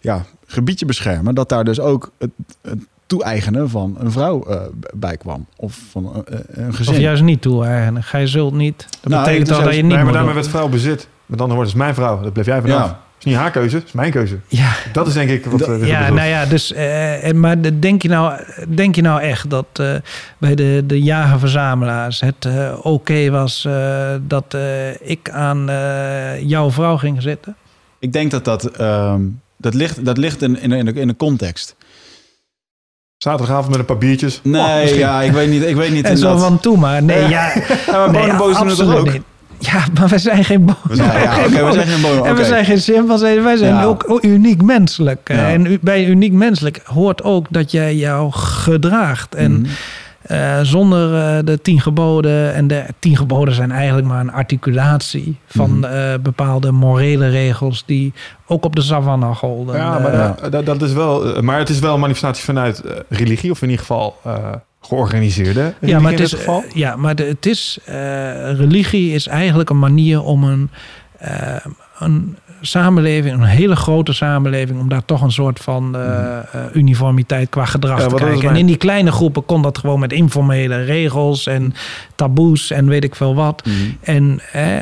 [0.00, 2.30] ja, gebiedje beschermen, dat daar dus ook het,
[2.62, 4.60] het toe-eigenen van een vrouw eh,
[4.94, 5.46] bij kwam.
[5.56, 6.94] Of van een gezin.
[6.94, 8.06] Of juist niet toe eigenlijk.
[8.06, 8.86] Gij zult niet.
[9.00, 11.08] Dat Nou, betekent het al dat je niet nee, maar daarmee werd vrouw bezit.
[11.26, 12.20] Met andere woorden, is mijn vrouw.
[12.20, 12.86] Dat bleef jij vanaf.
[12.88, 13.00] Ja.
[13.20, 14.38] Is niet haar keuze, het is mijn keuze.
[14.48, 15.60] Ja, Dat is denk ik wat...
[15.60, 16.18] eh, ja, bedoelt.
[16.18, 19.66] nou ja, dus, eh, en, maar de- denk je, nou, denk je nou echt dat
[19.72, 19.94] eh,
[20.38, 26.70] bij de, de jager-verzamelaars het eh, oké was eh, dat eh, ik aan eh, jouw
[26.70, 27.56] vrouw ging zitten?
[27.98, 29.20] Ik denk dat dat, ehm,
[29.56, 31.76] dat ligt, dat ligt in, in, in, de, in de context.
[33.16, 34.40] Zaterdagavond met een paar biertjes.
[34.42, 34.98] Nee, Oh, misschien.
[35.00, 35.62] ja, ik weet niet.
[35.62, 36.48] Ik weet niet En zo inderdaad.
[36.48, 37.02] van toe maar.
[37.02, 37.52] Nee, ja,
[37.86, 39.12] Ja, maar nee, toch absoluut ook?
[39.12, 39.22] niet.
[39.62, 40.96] Ja, maar we zijn geen boos.
[40.96, 42.24] Ja, ja, oké, we zijn geen bonen.
[42.24, 43.20] En we zijn geen simpels.
[43.20, 43.84] Wij zijn Ja.
[43.84, 45.20] ook uniek menselijk.
[45.32, 45.48] Ja.
[45.50, 49.34] En bij uniek menselijk hoort ook dat jij jou gedraagt.
[49.34, 49.70] En Mhm.
[50.22, 52.54] eh, zonder eh, de tien geboden.
[52.54, 55.84] En de tien geboden zijn eigenlijk maar een articulatie van Mhm.
[55.84, 58.12] eh, bepaalde morele regels die
[58.46, 59.76] ook op de savanne golden.
[59.76, 63.50] Ja, maar dat, dat, dat is wel, maar het is wel een manifestatie vanuit religie,
[63.50, 64.34] of in ieder geval eh,
[64.90, 66.62] georganiseerde ja, maar het is, geval.
[66.68, 67.94] eh, ja, maar de- het is, eh,
[68.52, 70.70] religie is eigenlijk een manier om een,
[71.18, 71.56] eh,
[71.98, 76.38] een samenleving, een hele grote samenleving, om daar toch een soort van eh,
[76.72, 78.10] uniformiteit qua gedrag Mhm.
[78.10, 78.48] Ja, te kijken.
[78.48, 81.74] En in die kleine groepen kon dat gewoon met informele regels en
[82.14, 83.66] taboes en weet ik veel wat.
[83.66, 83.74] Mhm.
[84.02, 84.76] En, eh,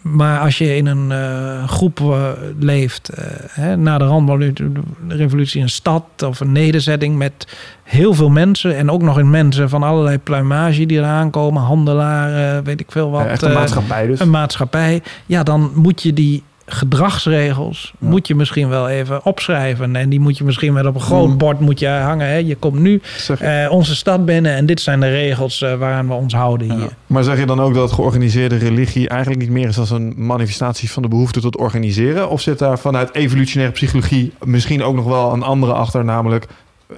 [0.00, 2.28] maar als je in een eh, groep eh,
[2.58, 7.46] leeft, eh, hè, na de Randbalrevolutie, een stad of een nederzetting met
[7.82, 12.64] heel veel mensen en ook nog in mensen van allerlei pluimage die eraan komen, handelaren,
[12.64, 13.22] weet ik veel wat.
[13.22, 14.20] Ja, echt een maatschappij dus.
[14.20, 15.02] een maatschappij.
[15.26, 18.08] Ja, dan moet je die gedragsregels Ja.
[18.08, 21.28] moet je misschien wel even opschrijven en die moet je misschien wel op een groot
[21.28, 21.38] Mm.
[21.38, 22.26] bord moet je hangen.
[22.26, 22.34] Hè.
[22.36, 23.00] Je komt nu
[23.38, 26.74] eh, onze stad binnen en dit zijn de regels eh, waaraan we ons houden Ja.
[26.76, 26.88] hier.
[27.06, 30.90] maar zeg je dan ook dat georganiseerde religie eigenlijk niet meer is als een manifestatie
[30.90, 32.28] van de behoefte tot organiseren?
[32.30, 36.46] Of zit daar vanuit evolutionaire psychologie misschien ook nog wel een andere achter, namelijk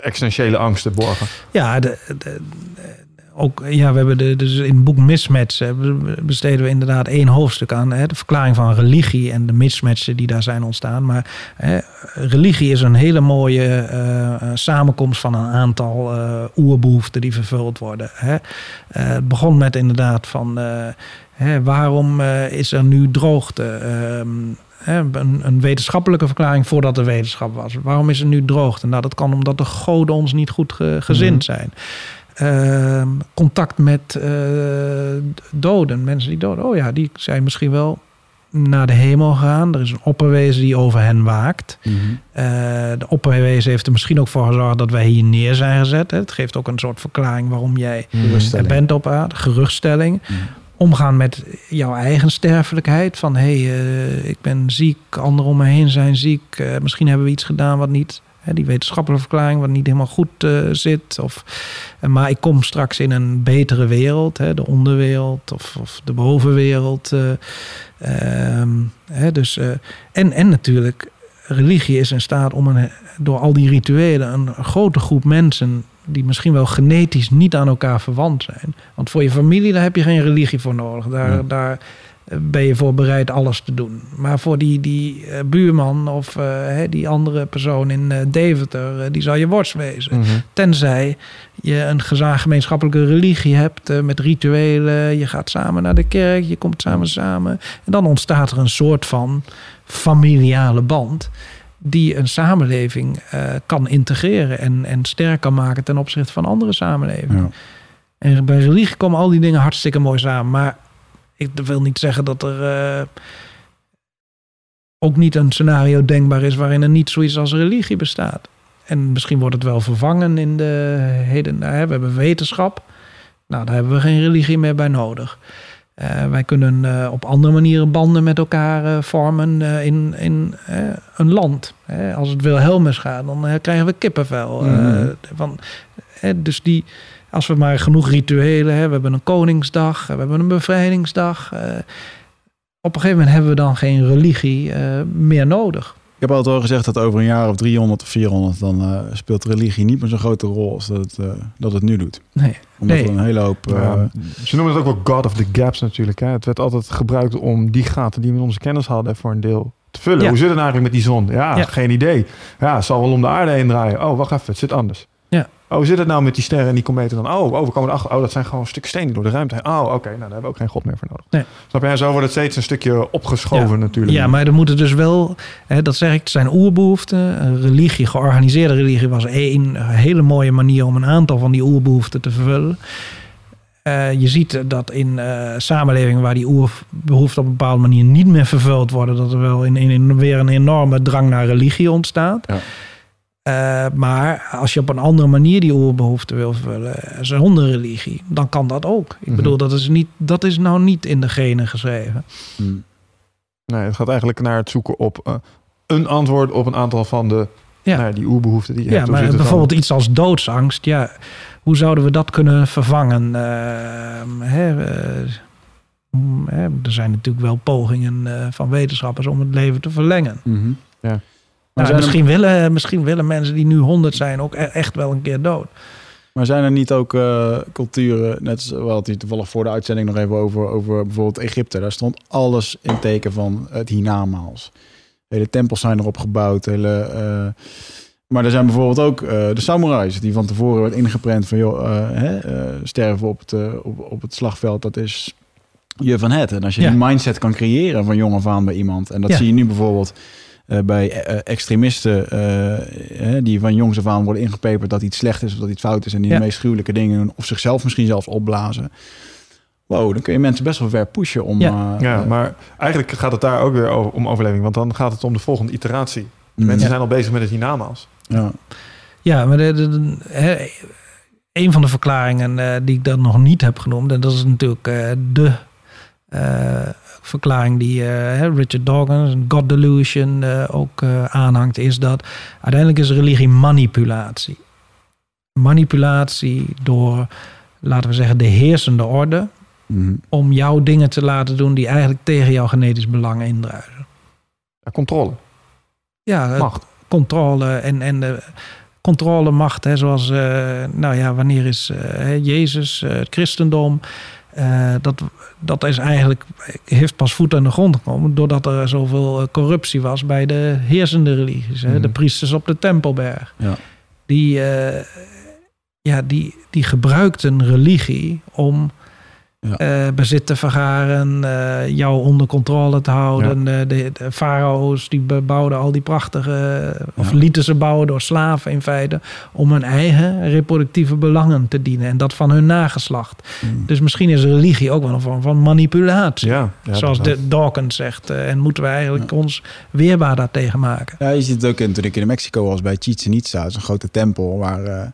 [0.02, 1.26] existentiële angsten borgen?
[1.50, 2.40] Ja, de, de- de-
[3.34, 7.28] ook, ja, we hebben de, dus in het boek Mismatch be- besteden we inderdaad één
[7.28, 7.92] hoofdstuk aan.
[7.92, 11.04] Hè, de verklaring van religie en de mismatchen die daar zijn ontstaan.
[11.04, 11.26] Maar
[11.56, 11.78] hè,
[12.14, 17.78] religie is een hele mooie eh, eh, samenkomst van een aantal eh, oerbehoeften die vervuld
[17.78, 18.10] worden.
[18.14, 18.36] Hè.
[18.92, 20.58] Het begon met inderdaad van
[21.32, 23.64] hè, waarom is er nu droogte?
[23.64, 24.28] Ehm,
[24.84, 27.74] een, een wetenschappelijke verklaring voordat er wetenschap was.
[27.82, 28.86] Waarom is er nu droogte?
[28.86, 31.56] Nou, dat kan omdat de goden ons niet goed ge- gezind Mhm.
[31.58, 31.72] zijn.
[32.34, 34.30] Ehm, contact met eh,
[35.50, 36.64] doden, mensen die doden.
[36.64, 37.98] Oh ja, die zijn misschien wel
[38.50, 39.74] naar de hemel gegaan.
[39.74, 41.78] Er is een opperwezen die over hen waakt.
[41.82, 41.96] Mhm.
[42.32, 42.44] Eh,
[42.98, 46.10] de opperwezen heeft er misschien ook voor gezorgd dat wij hier neer zijn gezet.
[46.10, 46.18] Hè.
[46.18, 48.06] Het geeft ook een soort verklaring waarom jij
[48.52, 49.34] er bent op aarde.
[49.34, 50.20] Geruststelling.
[50.22, 50.32] Mhm.
[50.76, 53.18] Omgaan met jouw eigen sterfelijkheid.
[53.18, 56.64] Van hé, hey, eh, ik ben ziek, anderen om me heen zijn ziek.
[56.82, 58.22] misschien hebben we iets gedaan wat niet...
[58.42, 61.18] Hè, die wetenschappelijke verklaring wat niet helemaal goed eh, zit.
[61.20, 61.44] Of,
[62.00, 64.38] eh, maar ik kom straks in een betere wereld.
[64.38, 67.12] Hè, de onderwereld of, of de bovenwereld.
[67.12, 68.68] eh, ehm,
[69.12, 69.58] hè, dus,
[70.12, 71.10] en, en natuurlijk,
[71.46, 74.32] religie is in staat om een, door al die rituelen...
[74.32, 78.74] een grote groep mensen die misschien wel genetisch niet aan elkaar verwant zijn.
[78.94, 81.06] Want voor je familie, daar heb je geen religie voor nodig.
[81.06, 81.42] Daar, Ja.
[81.42, 81.78] daar
[82.24, 84.02] ben je voor bereid alles te doen.
[84.16, 89.12] Maar voor die, die eh, buurman of eh, hè, die andere persoon in eh, Deventer,
[89.12, 90.18] die zal je worst wezen.
[90.18, 90.28] Mhm.
[90.52, 91.16] Tenzij
[91.62, 92.00] je een
[92.38, 95.18] gemeenschappelijke religie hebt met rituelen.
[95.18, 97.52] Je gaat samen naar de kerk, je komt samen samen.
[97.84, 99.42] En dan ontstaat er een soort van
[99.84, 101.30] familiale band
[101.78, 103.18] die een samenleving
[103.66, 107.42] kan integreren en, en sterk kan maken ten opzichte van andere samenlevingen.
[107.42, 107.50] Ja.
[108.18, 110.50] En bij religie komen al die dingen hartstikke mooi samen.
[110.50, 110.76] Maar
[111.42, 113.06] ik wil niet zeggen dat er eh,
[114.98, 118.48] ook niet een scenario denkbaar is waarin er niet zoiets als religie bestaat.
[118.84, 121.58] En misschien wordt het wel vervangen in de heden.
[121.58, 122.82] Nou, hè, we hebben wetenschap.
[123.46, 125.38] Nou, daar hebben we geen religie meer bij nodig.
[125.94, 130.54] Eh, wij kunnen eh, op andere manieren banden met elkaar vormen in, in
[131.16, 131.74] een land.
[132.16, 134.62] Als het Wilhelmus gaat, dan krijgen we kippenvel.
[134.62, 135.12] Mhm.
[135.34, 135.58] van,
[136.20, 136.84] hè, dus die,
[137.32, 141.52] als we maar genoeg rituelen hebben, we hebben een Koningsdag, we hebben een bevrijdingsdag.
[141.52, 141.60] eh,
[142.80, 145.96] op een gegeven moment hebben we dan geen religie eh, meer nodig.
[146.14, 148.60] Ik heb altijd al gezegd dat over een jaar of 300 of 400...
[148.60, 151.26] dan eh, speelt religie niet meer zo'n grote rol als dat het, eh,
[151.58, 152.20] dat het nu doet.
[152.32, 152.56] Nee.
[152.78, 153.04] Omdat Nee.
[153.06, 153.66] er een hele hoop...
[153.66, 154.08] eh, Ja,
[154.44, 156.18] ze noemen het ook wel God of the Gaps natuurlijk.
[156.20, 156.26] Hè?
[156.26, 159.40] Het werd altijd gebruikt om die gaten die we in onze kennis hadden voor een
[159.40, 160.22] deel te vullen.
[160.22, 160.28] Ja.
[160.28, 161.26] Hoe zit het nou eigenlijk met die zon?
[161.30, 161.64] Ja, Ja.
[161.64, 162.26] geen idee.
[162.60, 164.04] Ja, het zal wel om de aarde heen draaien.
[164.08, 165.06] Oh, wacht even, het zit anders.
[165.72, 167.32] Oh, hoe zit het nou met die sterren en die kometen dan?
[167.32, 168.10] Oh, oh, we komen erachter.
[168.10, 169.66] Oh, dat zijn gewoon stukken steen die door de ruimte heen.
[169.66, 171.24] Oh, oké, nou, daar hebben we ook geen God meer voor nodig.
[171.30, 171.44] Nee.
[171.68, 171.88] Snap je?
[171.88, 174.16] En zo wordt het steeds een stukje opgeschoven natuurlijk.
[174.16, 175.36] Ja, maar er moeten dus wel,
[175.66, 177.44] hè, dat zeg ik, het zijn oerbehoeften.
[177.44, 182.20] Een religie, georganiseerde religie was één hele mooie manier om een aantal van die oerbehoeften
[182.20, 182.78] te vervullen.
[183.82, 188.26] Eh, je ziet dat in eh, samenlevingen waar die oerbehoeften op een bepaalde manier niet
[188.26, 191.90] meer vervuld worden, dat er wel in, in, in weer een enorme drang naar religie
[191.90, 192.44] ontstaat.
[192.46, 192.58] Ja.
[193.42, 198.22] Eh, maar als je op een andere manier die oerbehoeften wil vervullen, eh, zonder religie,
[198.28, 199.16] dan kan dat ook.
[199.20, 199.36] Ik Mhm.
[199.36, 202.24] bedoel, dat is, niet, dat is nou niet in de genen geschreven.
[202.56, 202.82] Hmm.
[203.66, 205.34] Nee, het gaat eigenlijk naar het zoeken op eh,
[205.86, 207.46] een antwoord op een aantal van de
[207.82, 207.96] Ja.
[207.96, 209.10] nou die oerbehoeften die je Ja, hebt.
[209.10, 209.36] Maar dan?
[209.36, 211.10] bijvoorbeeld iets als doodsangst, ja,
[211.62, 213.34] hoe zouden we dat kunnen vervangen?
[213.34, 215.28] Ehm, hè, eh,
[216.10, 220.40] mm, hè, er zijn natuurlijk wel pogingen van wetenschappers om het leven te verlengen.
[220.44, 220.70] Mhm.
[221.00, 221.20] Ja.
[221.74, 224.94] Maar, Nou, er, misschien, willen, misschien willen mensen die nu 100 zijn ook e- echt
[224.96, 225.66] wel een keer dood.
[226.32, 230.08] maar zijn er niet ook eh, culturen, net als we hadden toevallig voor de uitzending
[230.08, 231.80] nog even over, over bijvoorbeeld Egypte.
[231.80, 234.72] Daar stond alles in teken van het hiernamaals.
[235.28, 236.64] Hele tempels zijn erop gebouwd.
[236.64, 237.62] Hele, eh,
[238.26, 241.82] maar er zijn bijvoorbeeld ook eh, de samurais die van tevoren werd ingeprent van joh,
[242.12, 242.38] hè,
[242.86, 245.34] sterven op het, op, op het slagveld, dat is
[245.96, 246.52] je van het.
[246.52, 246.90] En als je Ja.
[246.90, 249.10] die mindset kan creëren van jong af aan bij iemand.
[249.10, 249.36] En dat Ja.
[249.36, 250.12] zie je nu bijvoorbeeld
[250.84, 255.42] bij eh, extremisten eh, hè, die van jongs af aan worden ingepeperd dat iets slecht
[255.42, 256.38] is of dat iets fout is en die Ja.
[256.38, 258.92] de meest gruwelijke dingen doen of zichzelf misschien zelfs opblazen.
[259.86, 261.60] Wow, dan kun je mensen best wel ver pushen om.
[261.60, 261.94] Ja.
[261.94, 264.62] eh, Ja, eh, maar eigenlijk gaat het daar ook weer over, om overleving.
[264.62, 266.22] Want dan gaat het om de volgende iteratie.
[266.22, 266.30] mm,
[266.66, 266.88] Mensen Ja.
[266.88, 268.08] zijn al bezig met het hiernamaals.
[268.28, 268.50] ja.
[269.24, 270.56] Ja, maar de, de- de- hè,
[271.52, 274.44] een van de verklaringen eh, die ik dan nog niet heb genoemd, en dat is
[274.44, 275.52] natuurlijk eh, de
[276.28, 276.88] eh,
[277.22, 282.26] verklaring die eh, Richard Dawkins, God Delusion, eh, ook eh, aanhangt, is dat
[282.60, 284.58] uiteindelijk is religie manipulatie.
[285.52, 287.26] Manipulatie door,
[287.80, 289.48] laten we zeggen, de heersende orde,
[289.86, 290.14] Mhm.
[290.28, 294.06] om jou dingen te laten doen die eigenlijk tegen jouw genetisch belang indruisen.
[294.80, 295.32] Ja, controle,
[296.22, 296.86] Ja, macht.
[297.08, 298.42] controle en, en de
[299.00, 300.28] controle macht, hè, zoals,
[300.92, 301.92] nou ja, wanneer is
[302.42, 304.00] Jezus, het christendom,
[304.54, 305.22] eh, dat,
[305.58, 306.44] dat is eigenlijk,
[306.84, 310.76] heeft pas voet aan de grond gekomen doordat er zoveel eh, corruptie was bij de
[310.80, 312.00] heersende religies, hè, Mhm.
[312.02, 313.54] de priesters op de Tempelberg.
[313.56, 313.76] Ja.
[314.26, 315.04] Die, eh,
[316.02, 318.90] ja, die, die gebruikten religie om
[319.68, 319.76] Ja.
[319.76, 323.68] eh, bezit te vergaren, eh, jou onder controle te houden.
[323.68, 327.36] Eh, de, de farao's die bouwden al die prachtige, of Ja.
[327.38, 329.20] lieten ze bouwen door slaven in feite,
[329.52, 333.48] om hun eigen reproductieve belangen te dienen en dat van hun nageslacht.
[333.60, 333.86] Mm.
[333.86, 336.48] Dus misschien is religie ook wel een vorm van manipulatie.
[336.48, 338.30] Ja, ja, Zoals de Dawkins zegt.
[338.30, 341.16] en moeten we eigenlijk ons weerbaar daartegen maken.
[341.18, 343.70] Ja, je ziet het ook in, toen ik in Mexico was bij Chichen Itza, dat
[343.70, 345.06] is een grote tempel waar eh,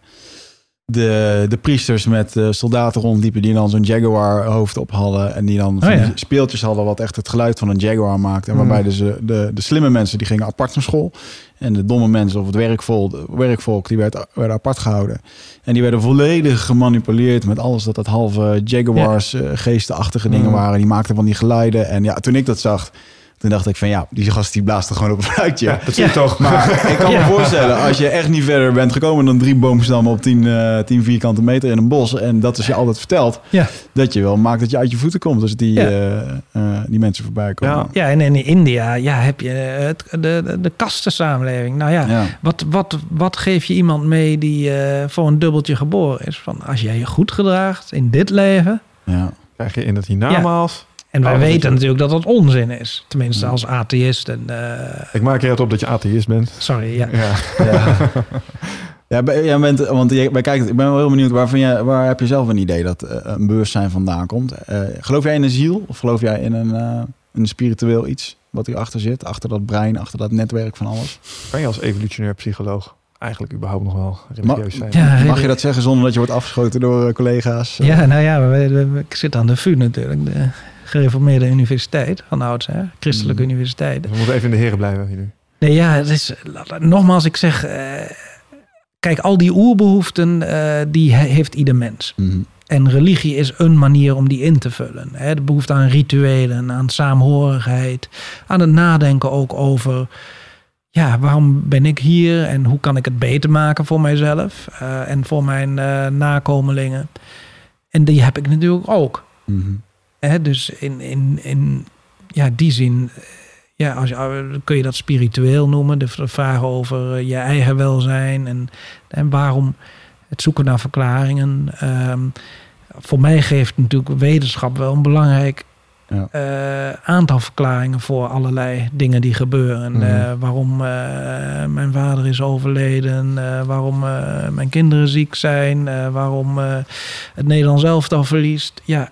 [0.92, 5.44] de, de priesters met eh, soldaten rondliepen die dan zo'n jaguar hoofd op hadden en
[5.46, 6.12] die dan Oh ja.
[6.14, 8.52] speeltjes hadden wat echt het geluid van een jaguar maakten.
[8.52, 8.66] En Mm.
[8.68, 11.12] waarbij dus de, de, de slimme mensen die gingen apart naar school
[11.58, 15.20] en de domme mensen of het werkvolk, werkvolk die werd, werden apart gehouden.
[15.64, 20.52] En die werden volledig gemanipuleerd met alles dat dat halve jaguars, eh, geestenachtige dingen Mm.
[20.52, 20.78] waren.
[20.78, 21.88] Die maakten van die geluiden.
[21.88, 22.90] En ja, toen ik dat zag,
[23.38, 25.66] toen dacht ik van ja, die gast die blaast er gewoon op een fluitje.
[25.66, 26.38] ja, dat je toch.
[26.38, 27.18] Maar ik kan Ja.
[27.18, 30.78] me voorstellen, als je echt niet verder bent gekomen dan drie boomstammen op 10, eh
[30.78, 32.20] 10 vierkante meter in een bos.
[32.20, 33.40] En dat is je altijd verteld.
[33.48, 33.66] Ja.
[33.92, 35.86] Dat je wel maakt dat je uit je voeten komt als die, Ja.
[35.86, 36.18] eh,
[36.52, 37.74] eh, die mensen voorbij komen.
[37.76, 37.86] Ja.
[37.92, 41.76] Ja, en in India ja, heb je het, de, de, de kastensamenleving.
[41.76, 42.24] Nou ja, Ja.
[42.40, 46.38] Wat, wat, wat geef je iemand mee die eh, voor een dubbeltje geboren is?
[46.38, 48.80] Van als jij je goed gedraagt in dit leven.
[49.04, 49.30] Ja.
[49.56, 50.86] Krijg je in het hiernamaals.
[51.18, 53.04] En wij Oh, weten je- natuurlijk dat dat onzin is.
[53.08, 53.50] Tenminste, Ja.
[53.50, 54.28] als atheïst.
[54.28, 56.52] En, eh, Ik maak er het op dat je atheïst bent.
[56.58, 57.08] sorry, ja.
[57.12, 57.32] Ja.
[57.58, 57.96] Ja.
[59.08, 62.06] Ja, jij bent, want jij, wij kijken, ik ben wel heel benieuwd, waar, jij, waar
[62.06, 64.52] heb je zelf een idee dat eh, een bewustzijn vandaan komt?
[64.52, 67.00] Eh, geloof jij in een ziel of geloof jij in een, eh,
[67.32, 69.24] een spiritueel iets wat hierachter zit?
[69.24, 71.18] Achter dat brein, achter dat netwerk van alles?
[71.50, 74.90] Kan je als evolutionair psycholoog eigenlijk überhaupt nog wel religieus zijn?
[74.92, 77.76] Ja, Mag je dat zeggen zonder dat je wordt afgeschoten door collega's?
[77.82, 80.24] Ja, nou ja, we, we- ik zit aan de VU natuurlijk.
[80.24, 80.48] De
[80.88, 82.90] gereformeerde universiteit van oudsher.
[83.00, 83.50] Christelijke Mhm.
[83.50, 84.02] universiteit.
[84.02, 85.30] Dus we moeten even in de heren blijven hier.
[85.58, 86.32] Nee, ja, het is,
[86.78, 87.64] nogmaals, ik zeg...
[87.64, 87.92] eh,
[89.00, 92.12] kijk, al die oerbehoeften, eh, die he- heeft ieder mens.
[92.16, 92.38] Mhm.
[92.66, 95.08] En religie is een manier om die in te vullen.
[95.12, 95.34] Hè?
[95.34, 98.08] De behoefte aan rituelen, aan saamhorigheid,
[98.46, 100.06] aan het nadenken ook over,
[100.90, 105.08] ja, waarom ben ik hier en hoe kan ik het beter maken voor mijzelf eh,
[105.10, 105.74] en voor mijn
[106.18, 107.08] nakomelingen.
[107.90, 109.24] En die heb ik natuurlijk ook.
[109.44, 109.70] Mhm.
[110.18, 110.42] Hè?
[110.42, 111.86] Dus in, in, in
[112.26, 113.22] ja, die zin eh,
[113.74, 115.98] ja, als je, eh, kun je dat spiritueel noemen.
[115.98, 118.68] De v- vraag over eh, je eigen welzijn en,
[119.08, 119.74] en waarom
[120.28, 121.68] het zoeken naar verklaringen.
[121.78, 122.20] Ehm,
[122.98, 125.64] voor mij geeft natuurlijk wetenschap wel een belangrijk
[126.08, 126.98] Ja.
[127.04, 129.92] aantal verklaringen voor allerlei dingen die gebeuren.
[129.92, 130.38] Mhm.
[130.38, 130.76] Waarom
[131.74, 133.34] mijn vader is overleden,
[133.66, 133.98] waarom
[134.50, 136.58] mijn kinderen ziek zijn, waarom
[137.34, 138.80] het Nederlands elftal verliest.
[138.84, 139.08] Ja,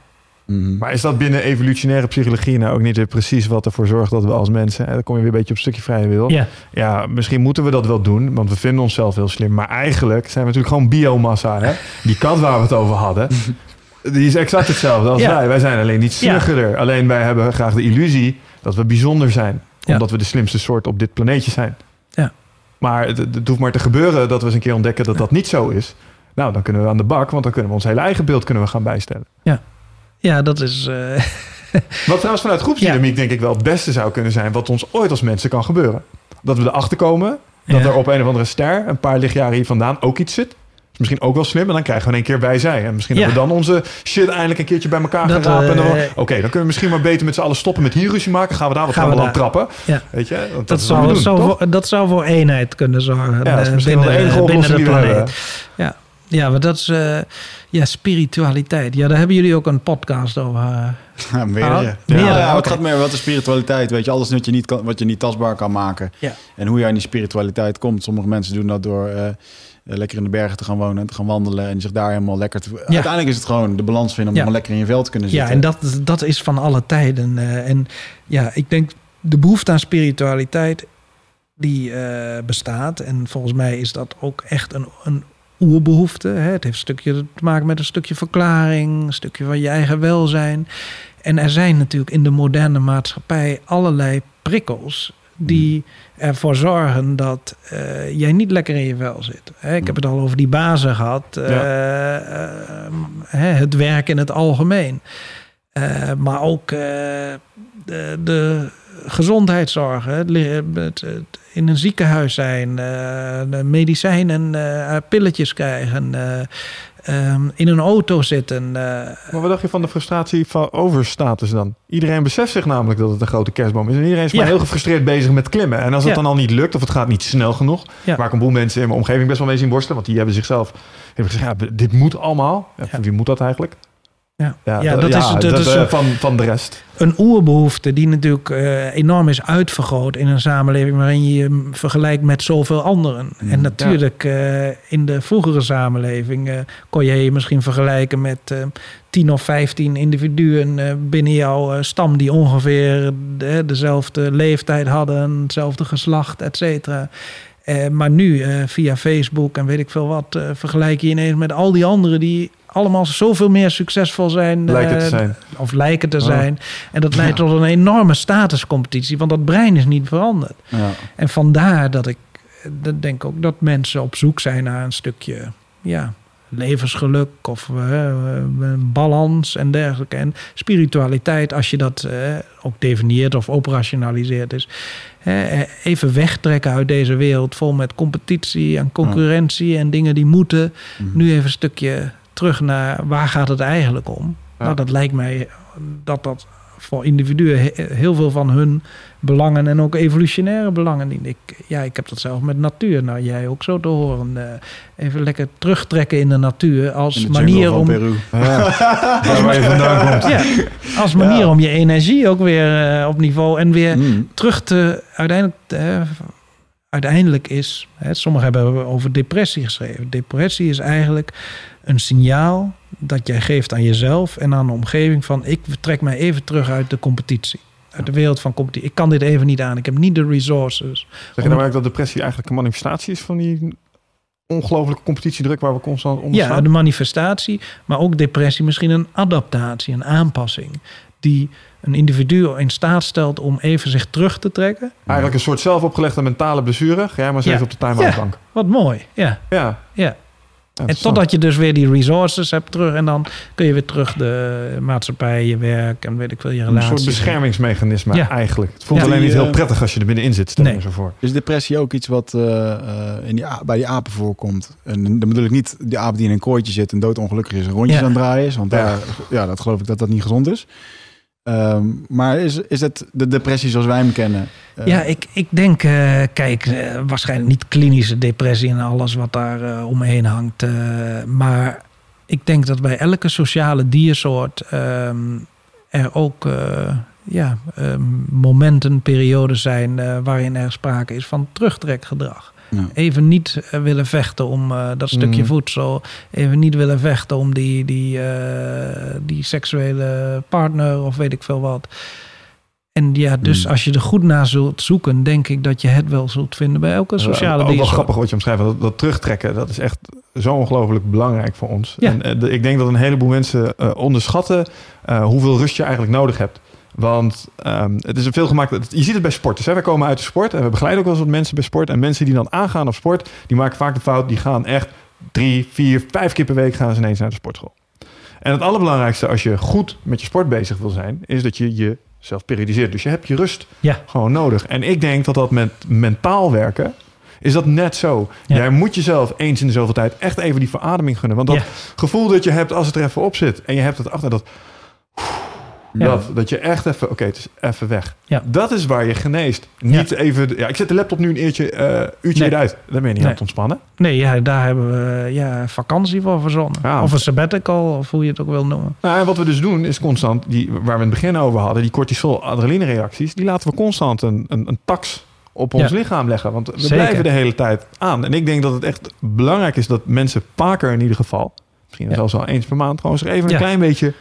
[0.46, 0.76] Mhm.
[0.78, 4.24] Maar is dat binnen evolutionaire psychologie nou ook niet weer precies wat ervoor zorgt dat
[4.24, 6.30] we als mensen, hè, dan kom je weer een beetje op een stukje vrije wil.
[6.30, 9.54] ja, Ja, misschien moeten we dat wel doen, want we vinden onszelf heel slim.
[9.54, 11.60] Maar eigenlijk zijn we natuurlijk gewoon biomassa.
[11.60, 11.72] Hè?
[12.02, 13.28] Die kat waar we het over hadden,
[14.12, 15.34] die is exact hetzelfde als Ja.
[15.34, 15.48] wij.
[15.48, 16.30] Wij zijn alleen niet Ja.
[16.30, 16.76] snuggerder.
[16.76, 19.62] Alleen wij hebben graag de illusie dat we bijzonder zijn.
[19.80, 19.92] Ja.
[19.92, 21.76] Omdat we de slimste soort op dit planeetje zijn.
[22.10, 22.32] Ja.
[22.78, 25.30] Maar het, het hoeft maar te gebeuren dat we eens een keer ontdekken dat dat
[25.30, 25.94] niet zo is.
[26.34, 28.44] Nou, dan kunnen we aan de bak, want dan kunnen we ons hele eigen beeld
[28.44, 29.26] kunnen we gaan bijstellen.
[29.42, 29.60] ja,
[30.42, 30.86] dat is.
[30.86, 31.22] eh,
[32.06, 34.52] Wat trouwens vanuit groepsdynamiek denk ik wel het beste zou kunnen zijn...
[34.52, 36.02] wat ons ooit als mensen kan gebeuren.
[36.42, 37.86] Dat we erachter komen dat Ja.
[37.86, 38.84] er op een of andere ster...
[38.88, 40.46] een paar lichtjaren hier vandaan ook iets zit.
[40.92, 41.66] is misschien ook wel slim.
[41.68, 42.84] En dan krijgen we in één keer wij zij.
[42.84, 43.22] En misschien Ja.
[43.24, 45.68] dat we dan onze shit eindelijk een keertje bij elkaar gaan Dat, rapen.
[45.70, 47.94] en dan- eh, Oké, dan kunnen we misschien maar beter met z'n allen stoppen met
[47.94, 48.56] hier ruzie maken.
[48.56, 49.66] Gaan we daar wat Gaan we aan daar- trappen.
[49.84, 50.02] Ja.
[50.10, 50.48] Weet je?
[50.54, 53.32] Dat, dat, zou, doen, zou voor, dat zou voor eenheid kunnen zorgen.
[53.36, 55.16] Ja, dat is eh, misschien wel de binnen, enige binnen de oplossing die we planeet.
[55.16, 55.34] hebben.
[55.74, 55.96] Ja,
[56.28, 56.88] ja, maar dat is
[57.70, 58.94] ja, spiritualiteit.
[58.94, 60.60] Ja, daar hebben jullie ook een podcast over.
[60.60, 60.88] eh.
[61.32, 61.42] Ja.
[61.44, 62.68] Oh, ja, meerdere, ja, het oké.
[62.68, 65.18] gaat meer wat de spiritualiteit, weet je, alles wat je niet, kan, wat je niet
[65.18, 66.12] tastbaar kan maken.
[66.18, 66.34] Ja.
[66.56, 68.02] En hoe je aan die spiritualiteit komt.
[68.02, 69.34] Sommige mensen doen dat door eh, eh,
[69.84, 72.38] lekker in de bergen te gaan wonen en te gaan wandelen en zich daar helemaal
[72.38, 72.70] lekker te...
[72.86, 74.50] Uiteindelijk is het gewoon de balans vinden om Ja.
[74.50, 75.54] lekker in je vel te kunnen Ja, zitten.
[75.54, 77.38] en dat, dat is van alle tijden.
[77.38, 77.86] eh, en
[78.26, 78.90] ja, ik denk
[79.20, 80.86] de behoefte aan spiritualiteit
[81.54, 83.00] die eh, bestaat.
[83.00, 85.24] En volgens mij is dat ook echt een, een
[85.60, 86.28] oerbehoefte.
[86.28, 86.50] Hè?
[86.50, 90.00] Het heeft een stukje te maken met een stukje verklaring, een stukje van je eigen
[90.00, 90.68] welzijn.
[91.22, 95.84] En er zijn natuurlijk in de moderne maatschappij allerlei prikkels die
[96.16, 99.52] ervoor zorgen dat eh, jij niet lekker in je vel zit.
[99.56, 101.36] Hè, ik heb het al over die bazen gehad.
[101.36, 102.92] eh, eh,
[103.26, 105.00] hè, het werk in het algemeen.
[106.16, 107.38] Maar ook de,
[108.24, 108.68] de
[109.06, 110.04] gezondheidszorg.
[110.04, 110.22] hè,
[110.74, 111.04] het,
[111.52, 112.78] in een ziekenhuis zijn.
[112.78, 116.14] eh, medicijnen, eh, pilletjes krijgen.
[116.14, 116.40] eh,
[117.02, 118.62] ehm, in een auto zitten.
[118.66, 118.72] eh,
[119.32, 121.74] Maar wat dacht je van de frustratie van overstatus dan?
[121.86, 123.94] Iedereen beseft zich namelijk dat het een grote kerstboom is.
[123.96, 124.50] En iedereen is maar Ja.
[124.50, 125.78] heel gefrustreerd bezig met klimmen.
[125.78, 126.22] En als het Ja.
[126.22, 127.84] dan al niet lukt of het gaat niet snel genoeg...
[128.04, 128.16] Ja.
[128.16, 129.94] waar ik een boel mensen in mijn omgeving best wel mee zien worstelen...
[129.94, 130.72] want die hebben zichzelf
[131.14, 132.72] hebben gezegd, ja, dit moet allemaal.
[133.00, 133.74] Wie moet dat eigenlijk?
[134.38, 134.56] Ja.
[134.64, 136.84] ja, Ja, dat, dat is- dat is eh, een- van, van de rest.
[136.96, 142.22] een oerbehoefte die natuurlijk eh, enorm is uitvergroot in een samenleving waarin je je vergelijkt
[142.22, 143.28] met zoveel anderen.
[143.40, 146.50] Mm, en natuurlijk eh, in de vroegere samenleving
[146.90, 148.38] kon je je misschien vergelijken met
[149.10, 156.42] 10 of 15 individuen binnen jouw stam die ongeveer de- dezelfde leeftijd hadden, hetzelfde geslacht,
[156.42, 157.08] et cetera.
[157.90, 161.84] Maar nu via Facebook en weet ik veel wat, vergelijk je ineens met al die
[161.84, 164.70] anderen die allemaal zoveel meer succesvol zijn.
[164.70, 165.36] Lijkt het te eh, zijn.
[165.56, 166.58] Of lijken te zijn.
[166.92, 170.54] En dat leidt tot een enorme statuscompetitie, want dat brein is niet veranderd.
[170.68, 170.90] Ja.
[171.14, 172.16] En vandaar dat ik
[172.62, 176.12] eh, dat denk ook dat mensen op zoek zijn naar een stukje ja,
[176.48, 178.14] levensgeluk of eh,
[178.78, 180.16] balans en dergelijke.
[180.16, 182.08] En spiritualiteit, als je dat
[182.62, 184.68] ook definieert of operationaliseert, is
[185.84, 190.72] even wegtrekken uit deze wereld vol met competitie en concurrentie en dingen die moeten.
[190.98, 191.18] Mhm.
[191.18, 194.36] Nu even een stukje terug naar waar gaat het eigenlijk om?
[194.58, 194.64] Ja.
[194.64, 195.48] Nou, dat lijkt mij
[196.04, 196.46] dat dat
[196.78, 198.82] voor individuen he- heel veel van hun
[199.20, 201.26] belangen en ook evolutionaire belangen dient.
[201.26, 201.36] Ik,
[201.66, 203.02] ja, ik heb dat zelf met natuur.
[203.04, 204.30] Nou, jij ook zo te horen.
[204.34, 208.12] Eh, even lekker terugtrekken in de natuur als In de jungle manier van om Peru.
[208.30, 210.32] Daar waar je vandaan komt.
[210.32, 210.42] ja,
[211.02, 214.28] als manier om je energie ook weer eh, op niveau en weer Mm.
[214.34, 216.00] terug te uiteindelijk eh,
[216.88, 220.10] uiteindelijk is hè, sommigen hebben over depressie geschreven.
[220.10, 221.32] Depressie is eigenlijk
[221.84, 226.16] een signaal dat jij geeft aan jezelf en aan de omgeving van ik trek mij
[226.16, 227.60] even terug uit de competitie.
[227.90, 228.88] Uit de wereld van competitie.
[228.88, 229.76] Ik kan dit even niet aan.
[229.76, 233.20] Ik heb niet de resources Zeg je nou eigenlijk dat depressie eigenlijk een manifestatie is
[233.20, 233.76] van die
[234.46, 236.62] ongelofelijke competitiedruk waar we constant onder ja staan?
[236.62, 240.80] de manifestatie maar ook depressie misschien een adaptatie een aanpassing
[241.28, 241.48] die
[241.80, 246.22] een individu in staat stelt om even zich terug te trekken Eigenlijk een soort zelfopgelegde
[246.22, 247.08] mentale blessure.
[247.08, 247.52] Ga jij maar eens Ja.
[247.52, 248.16] even op de time-out Ja.
[248.20, 248.38] bank.
[248.52, 249.78] wat mooi ja Ja.
[249.92, 250.16] Ja.
[250.86, 252.94] En totdat je dus weer die resources hebt terug.
[252.94, 256.60] En dan kun je weer terug de maatschappij, je werk en weet ik veel, je
[256.60, 256.88] Een relaties.
[256.88, 258.28] soort beschermingsmechanisme Ja.
[258.30, 258.72] eigenlijk.
[258.72, 259.06] Het voelt Ja.
[259.06, 260.50] alleen Die, niet heel eh, prettig als je er binnenin zit.
[260.50, 260.80] Stel Nee.
[260.80, 261.12] zo voor.
[261.18, 264.76] Is depressie ook iets wat eh, eh, in die, bij die apen voorkomt?
[264.84, 267.66] En dan bedoel ik niet die aap die in een kooitje zit en doodongelukkig is
[267.66, 268.04] en rondjes Ja.
[268.04, 268.56] aan het draaien is.
[268.56, 268.84] Want Ja.
[268.84, 268.98] daar,
[269.30, 270.66] ja, dat geloof ik dat dat niet gezond is.
[271.46, 274.48] Ehm, maar is, is het de depressie zoals wij hem kennen?
[274.74, 279.32] Eh, Ja, ik, ik denk, eh, kijk, eh, waarschijnlijk niet klinische depressie en alles wat
[279.32, 280.66] daar omheen hangt.
[281.26, 281.82] maar
[282.26, 285.38] ik denk dat bij elke sociale diersoort ehm,
[285.88, 286.46] er ook
[287.28, 287.94] ja, eh,
[288.30, 292.54] momenten, perioden zijn waarin er sprake is van terugtrekgedrag.
[292.76, 292.88] Ja.
[292.94, 295.46] Even niet eh, willen vechten om eh, dat stukje Mhm.
[295.46, 296.02] voedsel.
[296.30, 301.60] Even niet willen vechten om die, die, eh, die seksuele partner of weet ik veel
[301.60, 301.88] wat.
[302.92, 303.70] En ja, dus Mhm.
[303.70, 306.80] als je er goed naar zult zoeken, denk ik dat je het wel zult vinden
[306.80, 308.62] bij elke sociale ook wel grappig wat je omschrijft.
[308.62, 309.98] Dat, dat terugtrekken, dat is echt
[310.34, 311.94] zo ongelooflijk belangrijk voor ons.
[311.98, 312.14] Ja.
[312.20, 314.66] En ik denk dat een heleboel mensen onderschatten
[315.22, 316.60] hoeveel rust je eigenlijk nodig hebt.
[316.96, 318.70] Want ehm, het is een veel gemaakt.
[318.92, 319.66] Je ziet het bij sporters.
[319.66, 319.72] Hè?
[319.72, 321.90] Wij komen uit de sport en we begeleiden ook wel eens wat mensen bij sport.
[321.90, 324.28] En mensen die dan aangaan op sport, die maken vaak de fout.
[324.28, 324.88] Die gaan echt
[325.32, 327.74] drie, vier, vijf keer per week gaan ze ineens naar de sportschool.
[328.40, 331.74] En het allerbelangrijkste als je goed met je sport bezig wil zijn, is dat je
[331.74, 332.92] jezelf periodiseert.
[332.92, 334.02] Dus je hebt je rust Ja.
[334.06, 334.66] gewoon nodig.
[334.66, 336.94] En ik denk dat dat met mentaal werken,
[337.40, 338.28] is dat net zo.
[338.46, 338.56] Ja.
[338.56, 341.36] Jij moet jezelf eens in de zoveel tijd echt even die verademing gunnen.
[341.36, 341.64] Want dat Ja.
[341.96, 344.30] gevoel dat je hebt als het er even op zit en je hebt het achter
[344.30, 344.44] dat.
[345.98, 348.14] Dat, dat je echt even, oké, het is even weg.
[348.24, 348.42] Ja.
[348.44, 349.68] Dat is waar je geneest.
[349.78, 352.52] Niet even, ja, ik zet de laptop nu een uurtje, eh uurtje Nee.
[352.52, 352.70] eruit.
[352.70, 353.24] Dan ben je niet Nee.
[353.24, 353.78] aan het ontspannen.
[353.96, 356.80] Nee, ja, daar hebben we ja, vakantie voor verzonnen.
[356.82, 357.02] Ja.
[357.02, 358.96] Of een sabbatical, of hoe je het ook wil noemen.
[359.00, 361.60] Nou, en wat we dus doen is constant, die, waar we in het begin over
[361.60, 365.96] hadden, die cortisol-adrenaline-reacties, die laten we constant een, een, een tax op ons Ja.
[365.96, 366.52] lichaam leggen.
[366.52, 366.96] Want we Zeker.
[366.96, 368.24] blijven de hele tijd aan.
[368.24, 371.54] En ik denk dat het echt belangrijk is dat mensen vaker in ieder geval,
[371.86, 372.14] misschien Ja.
[372.14, 374.12] zelfs wel eens per maand, gewoon zich even een klein beetje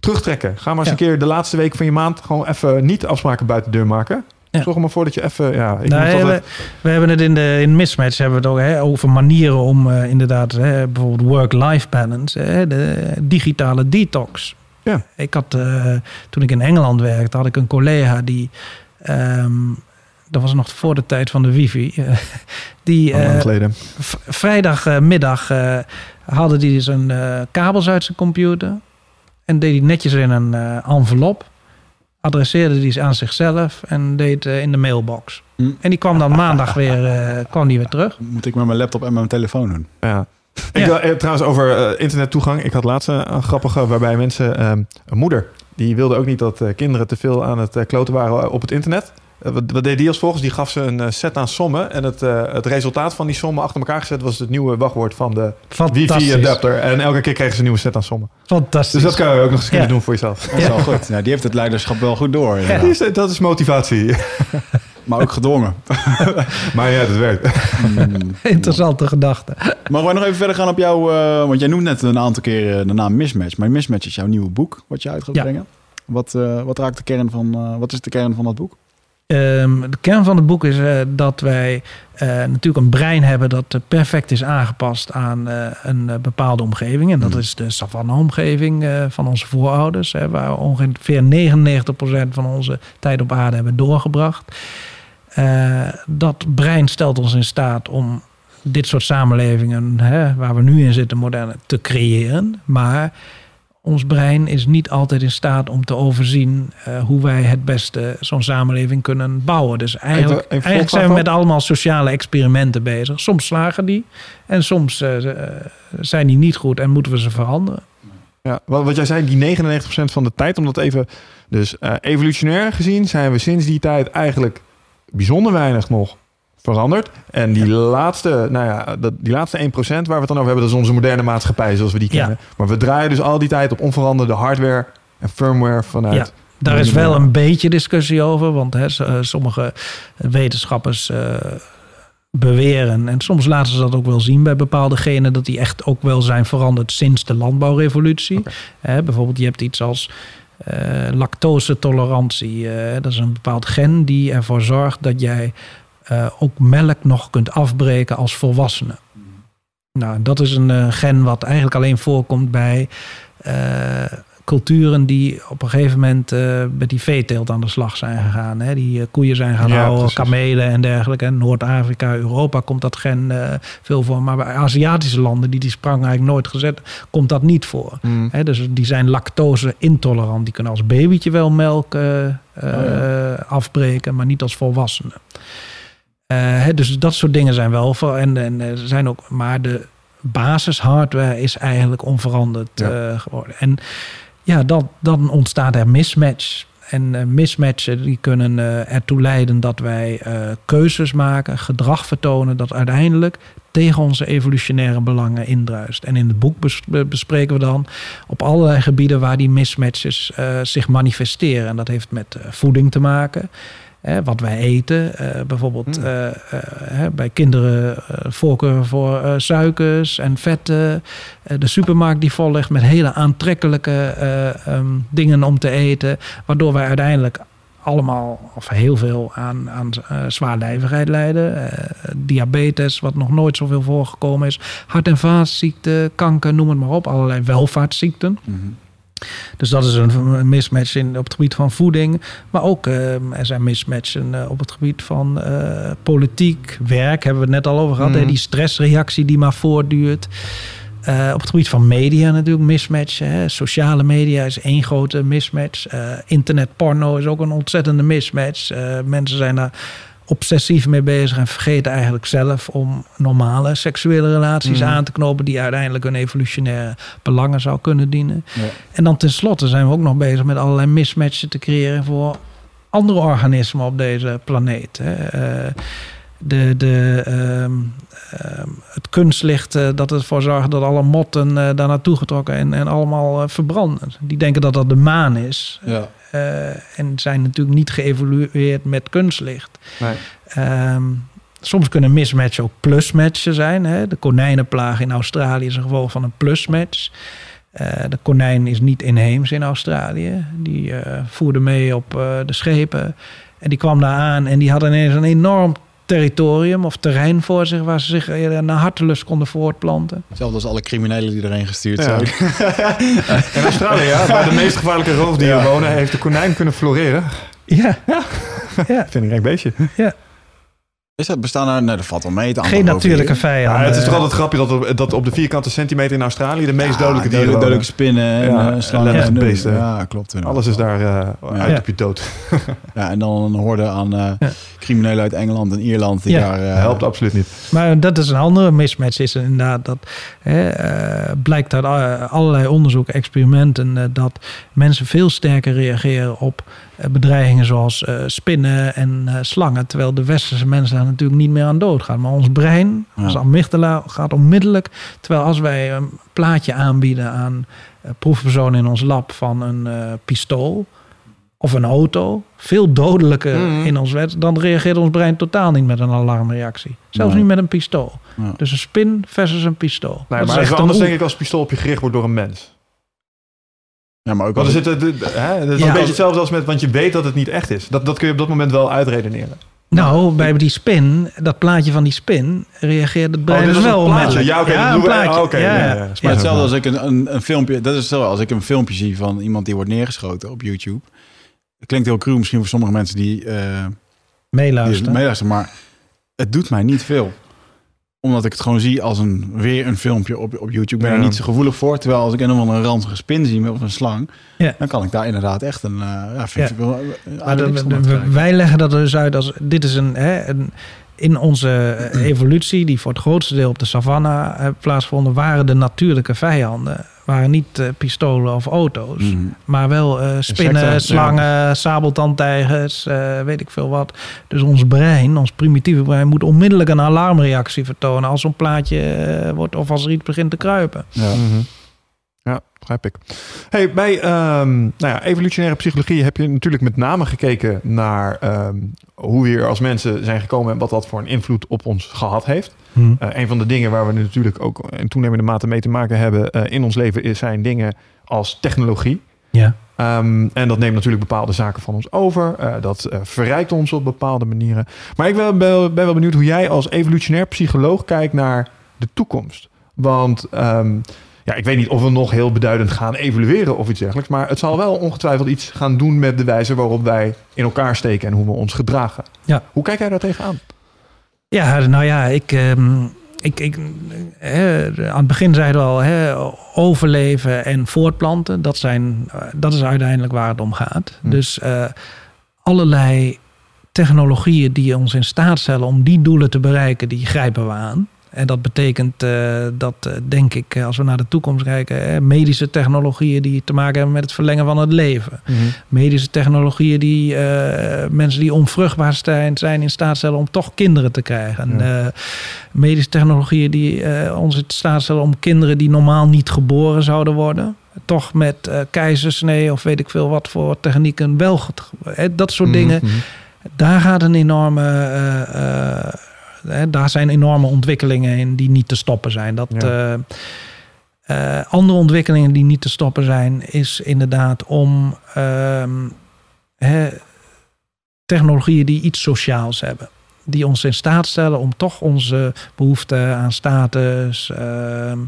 [0.00, 0.54] terugtrekken.
[0.56, 0.92] Ga maar eens Ja.
[0.92, 3.86] een keer de laatste week van je maand gewoon even niet afspraken buiten de deur
[3.86, 4.24] maken.
[4.50, 4.62] Ja.
[4.62, 6.40] Zorg er maar voor dat je even, ja, ik Nou,
[6.80, 9.90] we, hebben het in de in Mismatch hebben we het ook hè, over manieren om
[9.90, 14.54] eh, inderdaad hè, bijvoorbeeld work-life balance, hè, de digitale detox.
[14.82, 15.02] Ja.
[15.16, 15.94] Ik had eh,
[16.30, 18.50] toen ik in Engeland werkte, had ik een collega die
[19.02, 19.52] ehm,
[20.30, 21.94] dat was nog voor de tijd van de wifi.
[22.82, 23.14] die
[23.98, 25.50] v- vrijdagmiddag
[26.24, 28.72] hadden die zijn eh, kabels uit zijn computer.
[29.46, 31.44] En deed hij netjes in een eh, envelop.
[32.20, 35.42] Adresseerde die ze aan zichzelf en deed eh, in de mailbox.
[35.56, 35.70] Hm.
[35.80, 38.16] En die kwam dan maandag weer, eh, kwam die weer terug.
[38.20, 39.86] Moet ik met mijn laptop en mijn telefoon doen?
[40.00, 40.26] Ja.
[40.72, 41.00] Ik Ja.
[41.00, 42.62] wil, trouwens over eh, internettoegang.
[42.62, 44.56] Ik had laatst een, grappige waarbij mensen...
[44.58, 48.14] ehm, een moeder, die wilde ook niet dat eh, kinderen te veel aan het kloten
[48.14, 49.12] waren op het internet.
[49.38, 50.42] Eh, wat, wat deed die als volgens?
[50.42, 51.92] Die gaf ze een eh, set aan sommen.
[51.92, 54.22] En het, eh, het resultaat van die sommen achter elkaar gezet...
[54.22, 55.52] was het nieuwe wachtwoord van de
[55.92, 56.78] wifi-adapter.
[56.78, 58.28] En elke keer kregen ze een nieuwe set aan sommen.
[58.46, 58.92] Fantastisch.
[58.92, 59.86] Dus dat kan je ook nog eens Ja.
[59.86, 60.46] doen voor jezelf.
[60.46, 61.06] Dat is wel goed.
[61.08, 62.58] Ja, die heeft het leiderschap wel goed door.
[62.80, 64.14] Die is- dat is motivatie.
[65.04, 65.74] Maar ook gedwongen.
[66.76, 67.48] maar ja, dat werkt.
[67.82, 68.16] Mm.
[68.42, 69.54] Interessante gedachte.
[69.90, 71.10] Mogen wij nog even verder gaan op jouw...
[71.10, 73.56] eh, want jij noemt net een aantal keer eh, de naam Mismatch.
[73.56, 75.42] Maar Mismatch is jouw nieuwe boek wat je uit gaat Ja.
[75.42, 75.66] brengen.
[76.04, 77.54] Wat, eh, wat raakt de kern van...
[77.54, 78.76] eh, wat is de kern van dat boek?
[79.26, 81.82] Ehm, de kern van het boek is eh, dat wij
[82.12, 85.46] eh, natuurlijk een brein hebben dat eh, perfect is aangepast aan
[85.82, 87.12] een bepaalde omgeving.
[87.12, 87.38] En dat Mm.
[87.38, 93.32] is de savanne-omgeving van onze voorouders, hè, waar we ongeveer 99% van onze tijd op
[93.32, 94.56] aarde hebben doorgebracht.
[96.06, 98.22] Dat brein stelt ons in staat om
[98.62, 102.60] dit soort samenlevingen, hè, waar we nu in zitten, moderne, te creëren.
[102.64, 103.12] Maar
[103.86, 108.16] ons brein is niet altijd in staat om te overzien eh, hoe wij het beste
[108.20, 109.78] zo'n samenleving kunnen bouwen.
[109.78, 113.20] Dus eigenlijk, Even- even eigenlijk zijn we met allemaal sociale experimenten bezig.
[113.20, 114.04] Soms slagen die
[114.46, 115.50] en soms eh, eh,
[116.00, 117.82] zijn die niet goed en moeten we ze veranderen.
[118.42, 119.60] Ja, wat, wat jij zei, die 99%
[120.04, 121.06] van de tijd, omdat even...
[121.48, 124.60] Dus evolutionair gezien zijn we sinds die tijd eigenlijk
[125.12, 126.16] bijzonder weinig nog
[126.72, 127.10] veranderd.
[127.30, 130.60] En die laatste, nou ja, dat, die laatste 1% waar we het dan over hebben,
[130.62, 132.18] dat is onze moderne maatschappij zoals we die Ja.
[132.18, 132.38] kennen.
[132.56, 134.86] Maar we draaien dus al die tijd op onveranderde hardware
[135.18, 136.14] en firmware vanuit...
[136.14, 136.26] Ja.
[136.58, 139.72] Daar is wel een beetje discussie over, want hè, eh, sommige
[140.16, 141.34] wetenschappers eh,
[142.30, 145.84] beweren, en soms laten ze dat ook wel zien bij bepaalde genen, dat die echt
[145.84, 148.42] ook wel zijn veranderd sinds de landbouwrevolutie.
[148.80, 150.10] Hè, bijvoorbeeld, je hebt iets als
[150.56, 152.68] eh lactose-tolerantie.
[153.00, 155.52] dat is een bepaald gen die ervoor zorgt dat jij
[156.06, 158.94] eh, ook melk nog kunt afbreken als volwassene.
[159.92, 162.88] Nou, dat is een eh, gen wat eigenlijk alleen voorkomt bij
[163.36, 163.54] eh,
[164.44, 166.30] culturen die op een gegeven moment
[166.78, 168.60] met die veeteelt aan de slag zijn gegaan.
[168.60, 168.74] Hè?
[168.74, 170.16] Die koeien zijn gaan Ja, houden, precies.
[170.16, 171.30] kamelen en dergelijke.
[171.30, 173.32] Noord-Afrika, Europa komt dat gen
[173.82, 174.22] veel voor.
[174.22, 176.80] Maar bij Aziatische landen die die sprang eigenlijk nooit gezet,
[177.10, 177.98] komt dat niet voor.
[178.02, 178.28] Mm.
[178.32, 180.44] Hè, dus die zijn lactose intolerant.
[180.44, 183.34] Die kunnen als babytje wel melk ja.
[183.48, 185.12] afbreken, maar niet als volwassene.
[186.26, 188.16] Eh, hè, dus dat soort dingen zijn wel voor.
[188.16, 189.86] En, en er zijn ook, maar de
[190.20, 192.90] basishardware is eigenlijk onveranderd Ja.
[193.10, 193.54] eh, geworden.
[193.58, 193.76] En
[194.42, 196.64] ja, dat, dan ontstaat er mismatch.
[196.90, 202.56] en eh, mismatchen die kunnen eh, ertoe leiden dat wij eh, keuzes maken, gedrag vertonen
[202.56, 203.36] dat uiteindelijk
[203.70, 206.04] tegen onze evolutionaire belangen indruist.
[206.04, 207.86] En in het boek bes- be- bespreken we dan
[208.26, 211.68] op allerlei gebieden waar die mismatches eh, zich manifesteren.
[211.68, 213.50] En dat heeft met eh, voeding te maken.
[214.06, 216.04] Hè, wat wij eten, eh, bijvoorbeeld Hmm.
[216.04, 216.32] eh, eh,
[216.84, 217.96] hè, bij kinderen
[218.28, 221.02] voorkeur voor suikers en vetten.
[221.58, 226.18] De supermarkt die vol ligt met hele aantrekkelijke eh, ehm, dingen om te eten.
[226.44, 227.38] Waardoor wij uiteindelijk
[227.82, 229.90] allemaal, of heel veel, aan, aan
[230.28, 231.70] zwaarlijvigheid lijden.
[232.16, 234.60] Diabetes, wat nog nooit zoveel voorgekomen is.
[234.86, 237.06] Hart- en vaatziekten, kanker, noem het maar op.
[237.06, 238.38] Allerlei welvaartsziekten.
[238.44, 238.56] Mhm.
[239.56, 242.20] Dus dat is een mismatch in, op het gebied van voeding.
[242.50, 247.24] Maar ook eh, er zijn mismatchen eh, op het gebied van eh, politiek, werk.
[247.24, 248.10] Hebben we het net al over gehad.
[248.10, 248.20] Mhm.
[248.20, 248.26] Hè?
[248.26, 250.28] Die stressreactie die maar voortduurt.
[251.34, 253.30] Op het gebied van media natuurlijk mismatchen.
[253.30, 253.48] Hè?
[253.48, 255.86] Sociale media is één grote mismatch.
[256.26, 258.70] Internetporno is ook een ontzettende mismatch.
[259.04, 259.72] Mensen zijn daar
[260.26, 264.88] obsessief mee bezig en vergeten eigenlijk zelf om normale seksuele relaties Mhm.
[264.88, 268.44] aan te knopen die uiteindelijk hun evolutionaire belangen zou kunnen dienen.
[268.54, 268.62] Ja.
[268.92, 272.36] En dan tenslotte zijn we ook nog bezig met allerlei mismatchen te creëren voor
[272.90, 274.98] andere organismen op deze planeet.
[275.02, 275.14] Hè.
[275.14, 275.72] Eh,
[276.38, 277.72] de, de, ehm,
[278.30, 282.74] ehm, het kunstlicht eh, dat ervoor zorgt dat alle motten eh, daar naartoe getrokken en,
[282.74, 284.08] en allemaal verbranden.
[284.20, 285.80] Die denken dat dat de maan is.
[285.84, 286.08] Ja.
[286.30, 289.78] Eh, en zijn natuurlijk niet geëvolueerd met kunstlicht.
[289.98, 290.14] Nee.
[290.46, 291.02] Ehm,
[291.60, 293.84] soms kunnen mismatchen ook plusmatchen zijn.
[293.84, 294.06] Hè?
[294.06, 297.10] De konijnenplaag in Australië is een gevolg van een plusmatch.
[297.70, 300.44] Eh, de konijn is niet inheems in Australië.
[300.56, 302.10] Die eh, voerde mee op
[302.46, 303.14] de schepen.
[303.58, 305.74] En die kwam daar aan en die had ineens een enorm
[306.06, 307.82] territorium of terrein voor zich...
[307.82, 310.22] waar ze zich eh, naar hartelust konden voortplanten.
[310.28, 312.04] Hetzelfde als alle criminelen die erheen gestuurd Ja.
[312.04, 312.20] zijn.
[313.54, 315.64] In Australië, ja, waar de meest gevaarlijke roofdieren Ja.
[315.64, 317.24] wonen, heeft de konijn kunnen floreren.
[317.64, 317.98] Ja,
[318.86, 319.72] Vind ik een gek beestje.
[321.14, 321.82] Is dat bestaan er?
[321.82, 322.54] Nee, dat valt wel mee.
[322.60, 323.36] Geen natuurlijke roofdieren.
[323.36, 323.78] vijand.
[323.78, 326.66] Ja, het is toch altijd grappig dat op, dat op de vierkante centimeter in Australië
[326.66, 327.60] de meest Ja, dodelijke dieren wonen.
[327.60, 329.22] dodelijke spinnen en Ja, eh, slangen.
[329.22, 329.72] en, beesten.
[329.72, 330.34] Ja, klopt.
[330.34, 330.54] inderdaad.
[330.56, 331.28] Alles is daar eh,
[331.60, 331.76] uit Ja.
[331.76, 332.22] op je dood.
[332.94, 334.48] Ja, en dan een horde aan eh, Ja.
[334.86, 336.40] Criminelen uit Engeland en Ierland die Ja.
[336.40, 336.58] daar...
[336.60, 337.68] eh, Helpt absoluut niet.
[337.70, 339.18] Maar dat is een andere mismatch.
[339.18, 339.98] Is inderdaad dat
[340.40, 344.38] hè, eh, blijkt uit eh, allerlei onderzoeken, experimenten, eh, dat
[344.72, 346.62] mensen veel sterker reageren op
[346.96, 349.86] eh, bedreigingen zoals eh, spinnen en eh, slangen.
[349.86, 352.20] Terwijl de westerse mensen daar natuurlijk niet meer aan doodgaan.
[352.20, 353.22] Maar ons brein, Ja.
[353.22, 354.88] ons amygdala, gaat onmiddellijk.
[355.20, 357.66] Terwijl als wij een plaatje aanbieden aan
[358.00, 360.86] eh, proefpersonen in ons lab van een eh, pistool
[361.58, 363.86] of een auto, veel dodelijker Mhm.
[363.86, 366.96] in ons wet, dan reageert ons brein totaal niet met een alarmreactie.
[367.10, 367.42] Zelfs Nee.
[367.42, 368.12] niet met een pistool.
[368.36, 368.52] Ja.
[368.56, 370.24] Dus een spin versus een pistool.
[370.28, 372.14] Nee, Dat maar is het anders denk ik als het pistool op je gericht wordt
[372.14, 372.74] door een mens.
[374.22, 375.86] Ja, maar ook Want als de- hè, dat is Ja.
[375.86, 377.88] een beetje hetzelfde als met, want je weet dat het niet echt is.
[377.88, 379.58] Dat, dat kun je op dat moment wel uitredeneren.
[379.88, 384.00] Nou, bij die spin, dat plaatje van die spin, reageert het brein dus was wel
[384.06, 384.44] een plaatje.
[384.44, 385.94] Ja, oké, dat doen we- oh, ja, ja, ja, ja.
[385.94, 385.98] ja.
[385.98, 386.28] Maar Ja.
[386.30, 389.16] hetzelfde als ik een, een, een filmpje, dat is zo, als ik een filmpje zie
[389.16, 391.00] van iemand die wordt neergeschoten op YouTube.
[391.86, 393.94] Klinkt heel cruel misschien voor sommige mensen die, eh die
[394.50, 395.46] Meeluisteren.
[395.46, 395.70] maar
[396.36, 397.32] het doet mij niet veel.
[398.20, 400.94] Omdat ik het gewoon zie als een, weer een filmpje op, op YouTube.
[400.94, 401.16] Ik ben Ja.
[401.16, 401.98] er niet zo gevoelig voor.
[401.98, 404.74] Terwijl als ik een of andere ranzige spin zie of een slang, Ja.
[404.78, 407.00] dan kan ik daar inderdaad echt een, eh ja, vind ik wel,
[407.44, 408.32] Maar de- de- kijken.
[408.32, 410.70] wij leggen dat er dus uit als dit is een, hè, een
[411.14, 415.66] in onze eh, evolutie, die voor het grootste deel op de savanna eh, plaatsvonden, waren
[415.66, 417.04] de natuurlijke vijanden.
[417.26, 419.36] Waren niet eh, pistolen of auto's, Mhm.
[419.64, 420.98] maar wel eh, spinnen, Insecten, ja.
[420.98, 424.12] slangen, sabeltandtijgers, eh, weet ik veel wat.
[424.48, 429.76] Dus ons brein, ons primitieve brein, moet onmiddellijk een alarmreactie vertonen als zo'n plaatje wordt
[429.76, 431.04] of als er iets begint te kruipen.
[431.08, 431.28] Ja.
[431.34, 431.60] Mhm.
[432.46, 433.14] Ja, begrijp ik.
[433.68, 438.76] Hey, bij ehm, nou ja, evolutionaire psychologie heb je natuurlijk met name gekeken naar ehm,
[439.14, 442.06] hoe we hier als mensen zijn gekomen en wat dat voor een invloed op ons
[442.06, 442.74] gehad heeft.
[442.94, 446.18] Eh, een van de dingen waar we natuurlijk ook in toenemende mate mee te maken
[446.18, 447.94] hebben eh, in ons leven is, zijn dingen
[448.24, 449.22] als technologie.
[449.50, 449.74] Ja.
[449.96, 452.54] Ehm, en dat neemt natuurlijk bepaalde zaken van ons over.
[452.58, 454.86] Eh, dat verrijkt ons op bepaalde manieren.
[455.16, 459.68] Maar ik ben, ben, wel benieuwd hoe jij als evolutionair psycholoog kijkt naar de toekomst.
[459.94, 460.46] Want
[461.46, 464.30] ja, ik weet niet of we nog heel beduidend gaan evolueren of iets dergelijks.
[464.30, 467.96] Maar het zal wel ongetwijfeld iets gaan doen met de wijze waarop wij in elkaar
[467.96, 469.24] steken en hoe we ons gedragen.
[469.44, 469.62] Ja.
[469.72, 470.58] Hoe kijk jij daar tegenaan?
[471.48, 473.04] Ja, nou ja, ik, ehm,
[473.40, 473.78] ik, ik,
[474.98, 480.32] aan het begin zeiden we al, overleven en voortplanten, dat, zijn, eh, dat is uiteindelijk
[480.32, 481.18] waar het om gaat.
[481.22, 481.30] Hm.
[481.30, 481.84] Dus eh,
[482.62, 483.38] allerlei
[483.92, 488.08] technologieën die ons in staat stellen om die doelen te bereiken, die grijpen we aan.
[488.36, 492.08] En dat betekent eh, dat, eh, denk ik, eh, als we naar de toekomst kijken,
[492.08, 495.40] hè, medische technologieën die te maken hebben met het verlengen van het leven.
[495.88, 497.36] Medische technologieën die
[498.10, 501.82] mensen die onvruchtbaar zijn, zijn in staat stellen om toch kinderen te krijgen.
[502.70, 504.04] Medische technologieën die
[504.34, 507.76] ons in staat stellen om kinderen die normaal niet geboren zouden worden.
[508.04, 511.60] Toch met keizersnee of weet ik veel wat voor technieken wel.
[512.04, 513.00] hè, dat soort dingen.
[513.02, 513.12] Mhm.
[513.76, 514.84] Daar gaat een enorme.
[516.68, 519.54] Hè, daar zijn enorme ontwikkelingen in die niet te stoppen zijn.
[519.54, 519.80] Dat, Ja.
[519.80, 526.08] eh, eh, andere ontwikkelingen die niet te stoppen zijn, is inderdaad om ehm,
[526.76, 527.08] hè,
[528.26, 530.08] technologieën die iets sociaals hebben.
[530.44, 535.18] Die ons in staat stellen om toch onze behoefte aan status, ehm,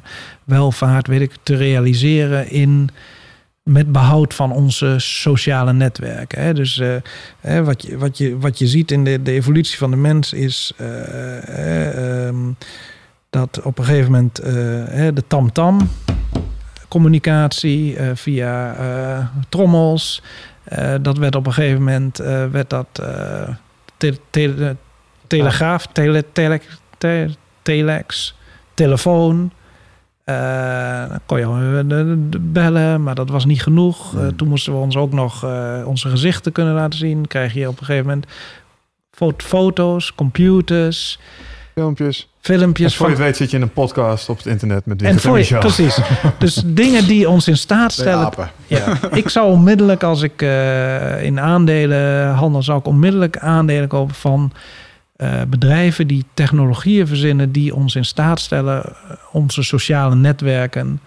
[0.45, 2.89] welvaart, weet ik, te realiseren in
[3.69, 6.43] met behoud van onze sociale netwerken.
[6.43, 6.55] Hè.
[6.55, 6.79] Dus
[7.41, 10.33] eh, wat, je, wat, je, wat je ziet in de, de evolutie van de mens
[10.33, 12.37] is eh, eh, ehm,
[13.31, 14.53] dat op een gegeven moment eh,
[15.15, 15.91] de tam-tam
[16.89, 18.77] communicatie eh, via
[19.49, 20.23] trommels.
[21.01, 22.17] dat werd op een gegeven moment
[22.51, 22.89] werd dat
[23.97, 24.77] te- te-
[25.27, 26.61] telegraaf, tele, tele,
[26.99, 27.31] te-
[27.63, 28.35] telex,
[28.75, 29.53] telefoon.
[30.29, 34.15] Eh, dan kon je eh, bellen, maar dat was niet genoeg.
[34.15, 34.37] Eh, Hmm.
[34.37, 35.47] toen moesten we ons ook nog
[35.85, 37.27] onze gezichten kunnen laten zien.
[37.27, 38.27] Krijg je op een gegeven moment
[39.11, 41.19] fo- foto's, computers,
[41.75, 42.29] Filmpjes.
[42.41, 45.23] filmpjes voor je van weet zit je in een podcast op het internet met Wigert
[45.25, 45.99] en voor je, precies.
[46.39, 48.31] Dus dingen die ons in staat stellen.
[48.67, 50.43] Ja, ik zou onmiddellijk, als ik
[51.23, 54.53] in aandelen handel, zou ik onmiddellijk aandelen kopen van
[55.19, 58.93] eh, bedrijven die technologieën verzinnen die ons in staat stellen eh,
[59.33, 61.01] onze sociale netwerken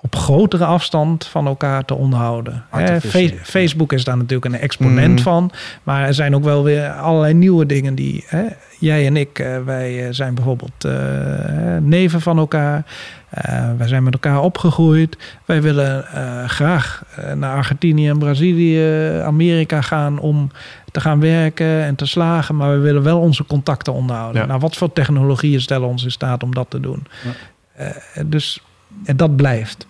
[0.00, 2.64] op grotere afstand van elkaar te onderhouden.
[2.70, 3.00] Hè,
[3.42, 5.22] Facebook is daar natuurlijk een exponent Mhm.
[5.22, 5.50] van,
[5.82, 8.44] maar er zijn ook wel weer allerlei nieuwe dingen die hè,
[8.78, 10.88] jij en ik, eh, wij zijn bijvoorbeeld
[11.80, 12.84] neven van elkaar.
[13.28, 15.16] Eh, wij zijn met elkaar opgegroeid.
[15.44, 16.04] Wij willen
[16.46, 20.50] graag naar Argentinië en Brazilië, Amerika gaan om
[20.96, 22.56] te gaan werken en te slagen.
[22.56, 24.40] Maar we willen wel onze contacten onderhouden.
[24.40, 24.46] Ja.
[24.46, 27.06] Nou, wat voor technologieën stellen ons in staat om dat te doen?
[27.72, 27.86] Eh,
[28.26, 28.62] dus
[29.04, 29.86] en dat blijft.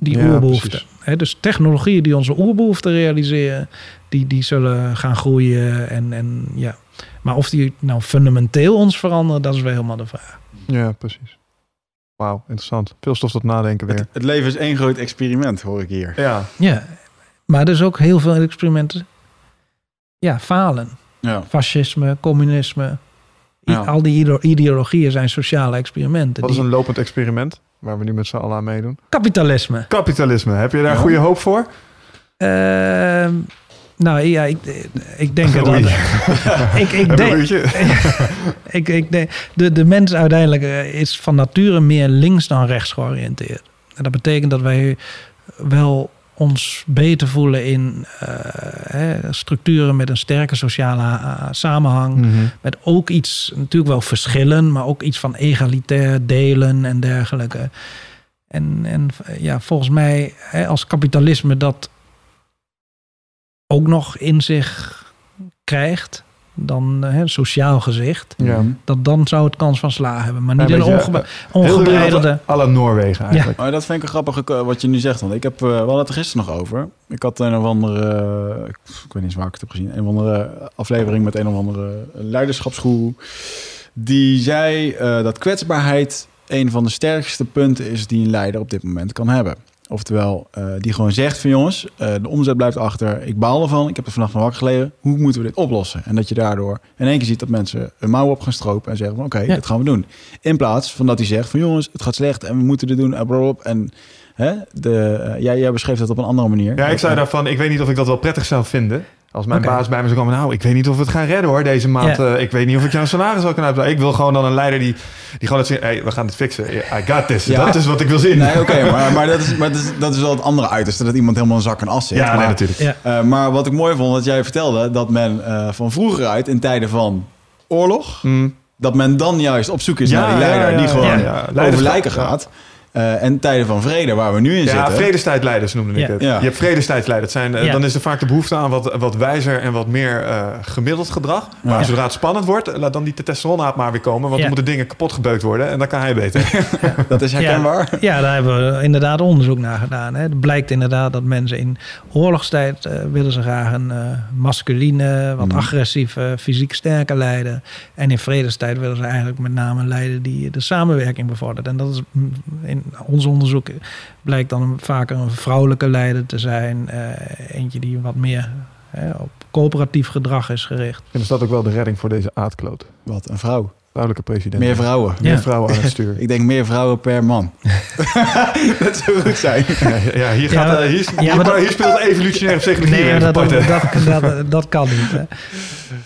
[0.00, 0.68] Die Ja, oerbehoefte.
[0.68, 0.86] precies.
[1.00, 3.68] Hè, dus technologieën die onze oerbehoeften realiseren,
[4.08, 5.88] die, die zullen gaan groeien.
[5.88, 6.76] En, en, ja.
[7.22, 10.38] Maar of die nou fundamenteel ons veranderen, dat is wel helemaal de vraag.
[10.66, 11.38] Ja, precies.
[12.16, 12.94] Wauw, interessant.
[13.00, 13.96] Veel stof tot nadenken weer.
[13.96, 16.12] Het, het leven is één groot experiment, hoor ik hier.
[16.16, 16.84] Ja, Ja,
[17.44, 19.06] maar er is ook heel veel experimenten.
[20.18, 20.88] Ja, falen.
[21.20, 21.42] Ja.
[21.48, 22.96] Fascisme, communisme.
[23.60, 23.78] Ja.
[23.78, 26.42] Al die ideo- ideologieën zijn sociale experimenten.
[26.42, 28.98] wat is een lopend experiment waar we nu met z'n allen aan meedoen?
[29.08, 29.84] Kapitalisme.
[29.88, 30.52] Kapitalisme.
[30.52, 31.00] Heb je daar Ja.
[31.00, 31.66] goede hoop voor?
[32.36, 33.32] Ehm,
[33.96, 34.58] nou ja, ik,
[35.16, 35.66] ik denk dat...
[36.82, 37.48] Ik, ik denk,
[38.70, 42.92] ik, ik denk, de, de mens uiteindelijk eh, is van nature meer links dan rechts
[42.92, 43.62] georiënteerd.
[43.94, 44.96] En dat betekent dat wij
[45.56, 48.28] wel ons beter voelen in eh,
[48.82, 52.16] hè, structuren met een sterke sociale eh, samenhang.
[52.16, 52.46] Mhm.
[52.60, 57.70] Met ook iets, natuurlijk wel verschillen, maar ook iets van egalitair delen en dergelijke.
[58.48, 59.08] En, en
[59.38, 61.90] ja, volgens mij, hè, als kapitalisme dat
[63.66, 65.04] ook nog in zich
[65.64, 66.24] krijgt,
[66.58, 68.62] dan eh, hè, sociaal gezicht, Ja.
[68.84, 70.44] Dat dan zou het kans van slagen hebben.
[70.44, 72.38] Maar Ja, niet een een ongebreidelde.
[72.48, 73.58] à la Noorwegen eigenlijk.
[73.58, 75.20] Maar dat vind ik een grappig eh, wat je nu zegt.
[75.20, 76.88] Want ik heb, eh, we hadden het er gisteren nog over.
[77.08, 79.96] Ik had een of andere, eh, ik, weet niet eens waar ik het heb gezien,
[79.96, 83.14] een of andere aflevering met een of andere leiderschapsgoeroe.
[83.92, 88.70] Die zei eh, dat kwetsbaarheid een van de sterkste punten is die een leider op
[88.70, 89.54] dit moment kan hebben.
[89.88, 93.22] Oftewel, eh, die gewoon zegt van jongens, eh, de omzet blijft achter.
[93.22, 94.92] Ik baal ervan, ik heb er vannacht van wakker gelegen.
[95.00, 96.02] Hoe moeten we dit oplossen?
[96.04, 98.90] En dat je daardoor in één keer ziet dat mensen een mouw op gaan stropen
[98.90, 99.54] en zeggen van oké, Ja.
[99.54, 100.06] dat gaan we doen.
[100.40, 102.96] In plaats van dat hij zegt van jongens, het gaat slecht en we moeten dit
[102.96, 103.64] doen en blablabla.
[103.70, 103.90] En
[104.34, 106.76] hè, de, eh, jij, jij beschreef dat op een andere manier.
[106.76, 109.04] Ja, ik zei daarvan, ik weet niet of ik dat wel prettig zou vinden.
[109.36, 111.26] Als mijn baas bij me zou komen, nou, ik weet niet of we het gaan
[111.26, 112.18] redden hoor, deze maand.
[112.18, 113.94] Eh, ik weet niet of ik jouw salaris zal kunnen uitbetalen.
[113.96, 114.94] Ik wil gewoon dan een leider die,
[115.38, 116.74] die gewoon het zien, hey, we gaan het fixen.
[116.74, 117.44] I got this.
[117.44, 117.64] Ja.
[117.64, 118.38] Dat is wat ik wil zien.
[118.38, 121.04] Nee, oké, maar, maar, dat, is, maar dat, is, dat is wel het andere uiterste.
[121.04, 122.18] Dat iemand helemaal in zak en as zit.
[122.18, 122.78] ja, nee, maar, natuurlijk.
[122.78, 122.94] Ja.
[123.02, 126.48] eh, maar wat ik mooi vond, dat jij vertelde dat men eh, van vroeger uit,
[126.48, 127.26] in tijden van
[127.68, 128.54] oorlog, Mm.
[128.76, 131.18] dat men dan juist op zoek is Ja, naar die ja, leider ja, die gewoon
[131.18, 131.66] ja, ja.
[131.66, 132.16] over lijken ja.
[132.26, 132.48] gaat.
[132.96, 134.92] Eh, en tijden van vrede, waar we nu in Ja, zitten.
[134.94, 136.12] vredestijdleiders noemde ik Ja.
[136.12, 136.22] het.
[136.22, 136.36] Ja.
[136.38, 137.32] Je hebt vredestijdleiders.
[137.32, 137.72] Zijn, eh, Ja.
[137.72, 141.10] Dan is er vaak de behoefte aan wat, wat wijzer en wat meer eh, gemiddeld
[141.10, 141.48] gedrag.
[141.60, 141.84] Maar Ja.
[141.84, 144.22] zodra het spannend wordt, laat dan die testosteronaap maar weer komen.
[144.22, 144.38] Want Ja.
[144.38, 145.68] dan moeten dingen kapot gebeukt worden.
[145.70, 146.64] En dan kan hij beter.
[147.08, 147.88] Dat is herkenbaar.
[148.00, 150.14] Ja, daar hebben we inderdaad onderzoek naar gedaan.
[150.14, 150.22] Hè.
[150.22, 151.76] Het blijkt inderdaad dat mensen in
[152.12, 153.96] oorlogstijd willen ze graag een eh
[154.36, 155.56] masculine, wat Mhm.
[155.56, 157.60] agressieve, fysiek sterke leider.
[157.94, 161.66] En in vredestijd willen ze eigenlijk met name een leider die de samenwerking bevordert.
[161.66, 162.32] En dat is mm,
[162.64, 163.68] in ons onderzoek
[164.22, 166.88] blijkt dan vaker een vrouwelijke leider te zijn.
[166.88, 167.10] eh,
[167.56, 168.50] eentje die wat meer
[168.90, 171.02] hè, op coöperatief gedrag is gericht.
[171.10, 172.86] En is dat ook wel de redding voor deze aardkloot?
[173.02, 173.72] Wat, een vrouw.
[173.90, 174.62] Vrouwelijke president.
[174.62, 175.14] Meer vrouwen.
[175.22, 176.18] Meer vrouwen aan het stuur.
[176.20, 177.52] Ik denk meer vrouwen per man.
[178.78, 179.64] dat zou goed zijn.
[179.80, 183.04] Ja, ja, hier, gaat, Ja, eh, hier, ja, hier, maar dat- hier speelt evolutionaire psychologie
[183.04, 183.34] Nee, dat,
[184.20, 185.10] dat, dat kan niet.
[185.10, 185.22] Hè.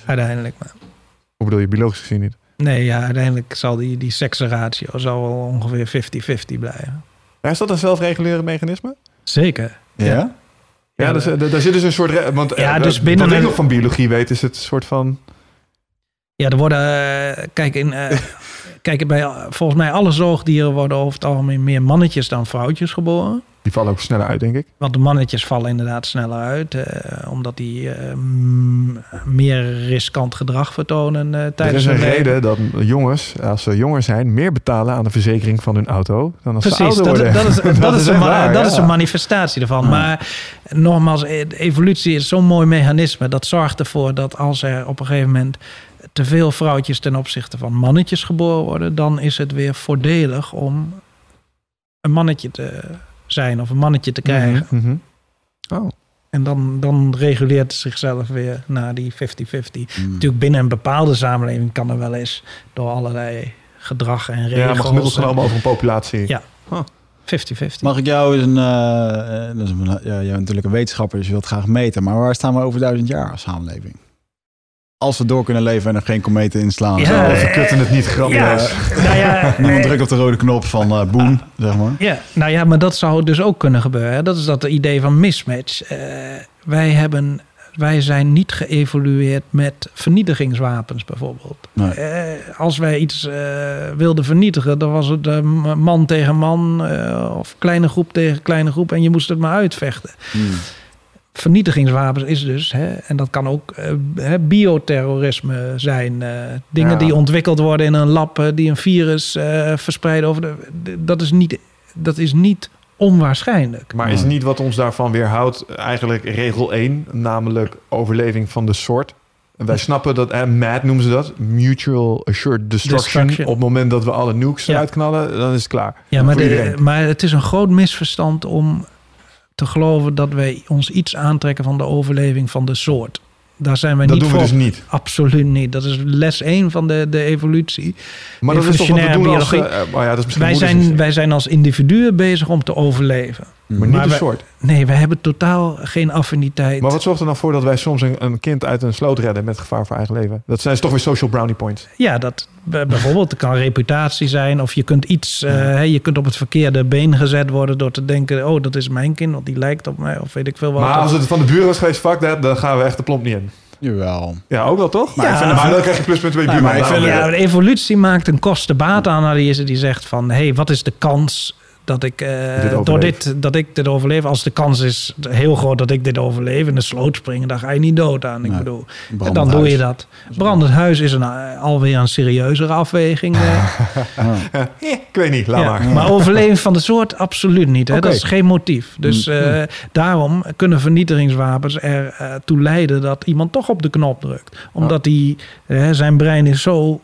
[0.07, 0.55] Uiteindelijk.
[0.59, 0.71] Maar.
[1.37, 2.37] Hoe bedoel je, biologisch gezien niet?
[2.61, 6.03] Nee, ja, uiteindelijk zal die, die seksratio zal wel ongeveer
[6.57, 7.05] 50-50 blijven.
[7.41, 8.97] Maar is dat een zelfregulerend mechanisme?
[9.23, 9.79] Zeker.
[9.97, 10.07] Ja?
[10.07, 10.35] Ja.
[10.95, 12.33] Ja, Ja, dus, eh, daar zit dus een soort...
[12.33, 14.85] Want, Ja, eh, dus binnen Wat ik nog van biologie weet, is het een soort
[14.85, 15.19] van...
[16.41, 18.19] Ja, er worden, eh, kijk, in, eh,
[18.83, 23.43] kijk bij, volgens mij alle zoogdieren worden over het algemeen meer mannetjes dan vrouwtjes geboren.
[23.63, 24.67] Die vallen ook sneller uit, denk ik.
[24.77, 30.73] Want de mannetjes vallen inderdaad sneller uit, eh, omdat die eh, m- meer riskant gedrag
[30.73, 35.05] vertonen Er tijdens is een reden dat jongens, als ze jonger zijn, meer betalen aan
[35.05, 37.33] de verzekering van hun auto dan als ze Precies, ouder dat, worden.
[37.33, 38.71] dat, is, dat, is, is een, waar, dat ja.
[38.71, 39.83] is een manifestatie ervan.
[39.85, 39.89] Ja.
[39.91, 40.29] Maar
[40.69, 43.29] nogmaals, de evolutie is zo'n mooi mechanisme.
[43.29, 45.57] Dat zorgt ervoor dat als er op een gegeven moment
[46.13, 50.95] te veel vrouwtjes ten opzichte van mannetjes geboren worden, dan is het weer voordelig om
[52.01, 52.81] een mannetje te
[53.33, 54.67] zijn of een mannetje te krijgen.
[54.71, 54.97] Mhm, mhm.
[55.75, 55.89] Oh,
[56.31, 59.17] En dan, dan reguleert het zichzelf weer naar die 50-50.
[59.17, 60.13] Mm.
[60.13, 62.43] Natuurlijk binnen een bepaalde samenleving kan er wel eens
[62.73, 64.59] door allerlei gedrag en regels.
[64.59, 66.29] ja, maar gemiddeld genomen over een populatie.
[66.29, 66.43] Ja.
[67.25, 67.81] 50-50.
[67.81, 68.57] Mag ik jou eens een...
[68.57, 71.67] eh, eh, dat is een ja, jij bent natuurlijk een wetenschapper, dus je wilt graag
[71.67, 72.03] meten.
[72.03, 73.97] Maar waar staan we over duizend jaar als samenleving?
[75.03, 76.99] Als we door kunnen leven en er geen kometen inslaan.
[76.99, 77.13] Ja, zo.
[77.13, 78.37] We eh, verkutten het niet grappig.
[78.37, 78.57] Ja,
[79.03, 81.93] nou ja, Niemand eh, drukt op de rode knop van eh boem, zeg maar.
[81.99, 84.25] Ja, nou ja, maar dat zou dus ook kunnen gebeuren.
[84.25, 85.83] Dat is dat idee van mismatch.
[85.83, 85.99] Eh,
[86.65, 87.41] wij, hebben,
[87.75, 91.69] wij zijn niet geëvolueerd met vernietigingswapens bijvoorbeeld.
[91.73, 91.91] Nee.
[91.91, 93.35] Eh, als wij iets eh,
[93.97, 95.41] wilden vernietigen, dan was het eh,
[95.75, 99.55] man tegen man eh, of kleine groep tegen kleine groep en je moest het maar
[99.55, 100.11] uitvechten.
[100.31, 100.51] Hmm.
[101.33, 106.23] Vernietigingswapens is dus, hè, en dat kan ook eh, hè, bioterrorisme zijn.
[106.23, 106.31] eh,
[106.69, 106.97] dingen Ja.
[106.97, 110.55] die ontwikkeld worden in een lab, eh, die een virus eh, verspreiden over de.
[111.05, 111.59] Dat is niet,
[111.95, 113.95] dat is niet onwaarschijnlijk.
[113.95, 119.15] Maar is niet wat ons daarvan weerhoudt eigenlijk regel 1, namelijk overleving van de soort?
[119.57, 123.27] En wij snappen dat, eh, MAD noemen ze dat, Mutual Assured Destruction.
[123.27, 123.47] Destruction.
[123.47, 124.73] Op het moment dat we alle nukes Ja.
[124.73, 125.95] eruit knallen, dan is het klaar.
[126.09, 128.85] Ja, maar, de- maar het is een groot misverstand om
[129.61, 133.21] te geloven dat wij ons iets aantrekken van de overleving van de soort.
[133.57, 134.57] Daar zijn wij Dat niet doen we voor.
[134.57, 134.83] dus niet.
[134.87, 135.73] Absoluut niet.
[135.73, 137.95] Dat is les 1 van de, de evolutie.
[138.41, 139.53] Maar dat is toch wat we doen als...
[139.53, 143.45] eh, oh ja, dat is Wij zijn, wij zijn als individuen bezig om te overleven.
[143.79, 144.45] Maar niet maar de wij- soort.
[144.59, 146.81] Nee, we hebben totaal geen affiniteit.
[146.81, 149.19] Maar wat zorgt er dan voor dat wij soms een, een kind uit een sloot
[149.19, 150.43] redden met gevaar voor eigen leven?
[150.47, 151.89] Dat zijn toch weer social brownie points.
[151.97, 154.63] Ja, dat bijvoorbeeld het kan reputatie zijn.
[154.63, 158.05] Of je kunt iets, eh, je kunt op het verkeerde been gezet worden door te
[158.05, 160.19] denken: oh, dat is mijn kind, want die lijkt op mij.
[160.19, 160.83] Of weet ik veel wat.
[160.83, 163.03] Maar als het van de buren was geweest, fuck that, dan gaan we echt de
[163.03, 163.51] plomp niet in.
[163.79, 164.37] Jawel.
[164.49, 165.17] Ja, ook wel toch?
[165.17, 166.81] Maar ik vind maar dan krijg je pluspunten bij je buurman.
[166.81, 170.31] maar ik vind Ja, de evolutie maakt een kosten-baat-analyse die zegt van...
[170.31, 171.59] hé, hey, wat is de kans
[171.91, 174.25] dat ik, eh, Dit door dit, dat ik dit overleef?
[174.25, 176.67] Als de kans is heel groot dat ik dit overleef...
[176.67, 178.45] in de sloot springen, dan ga je niet dood aan.
[178.45, 178.59] Ik Nee.
[178.59, 178.85] bedoel,
[179.25, 180.07] en dan doe je dat.
[180.37, 183.37] Brandend huis is een, eh, alweer een serieuzere afweging.
[183.37, 183.65] eh.
[184.53, 184.69] Ja.
[184.81, 185.89] ik weet niet, laat Ja, maar.
[185.89, 187.89] maar overleving van de soort absoluut niet.
[187.89, 188.01] Hè?
[188.01, 188.97] Dat is geen motief.
[188.99, 189.33] Dus Mm.
[189.35, 189.63] eh,
[189.93, 194.57] daarom kunnen vernietigingswapens ertoe leiden dat iemand toch op de knop drukt.
[194.73, 195.37] Omdat die,
[195.91, 197.01] zijn brein is zo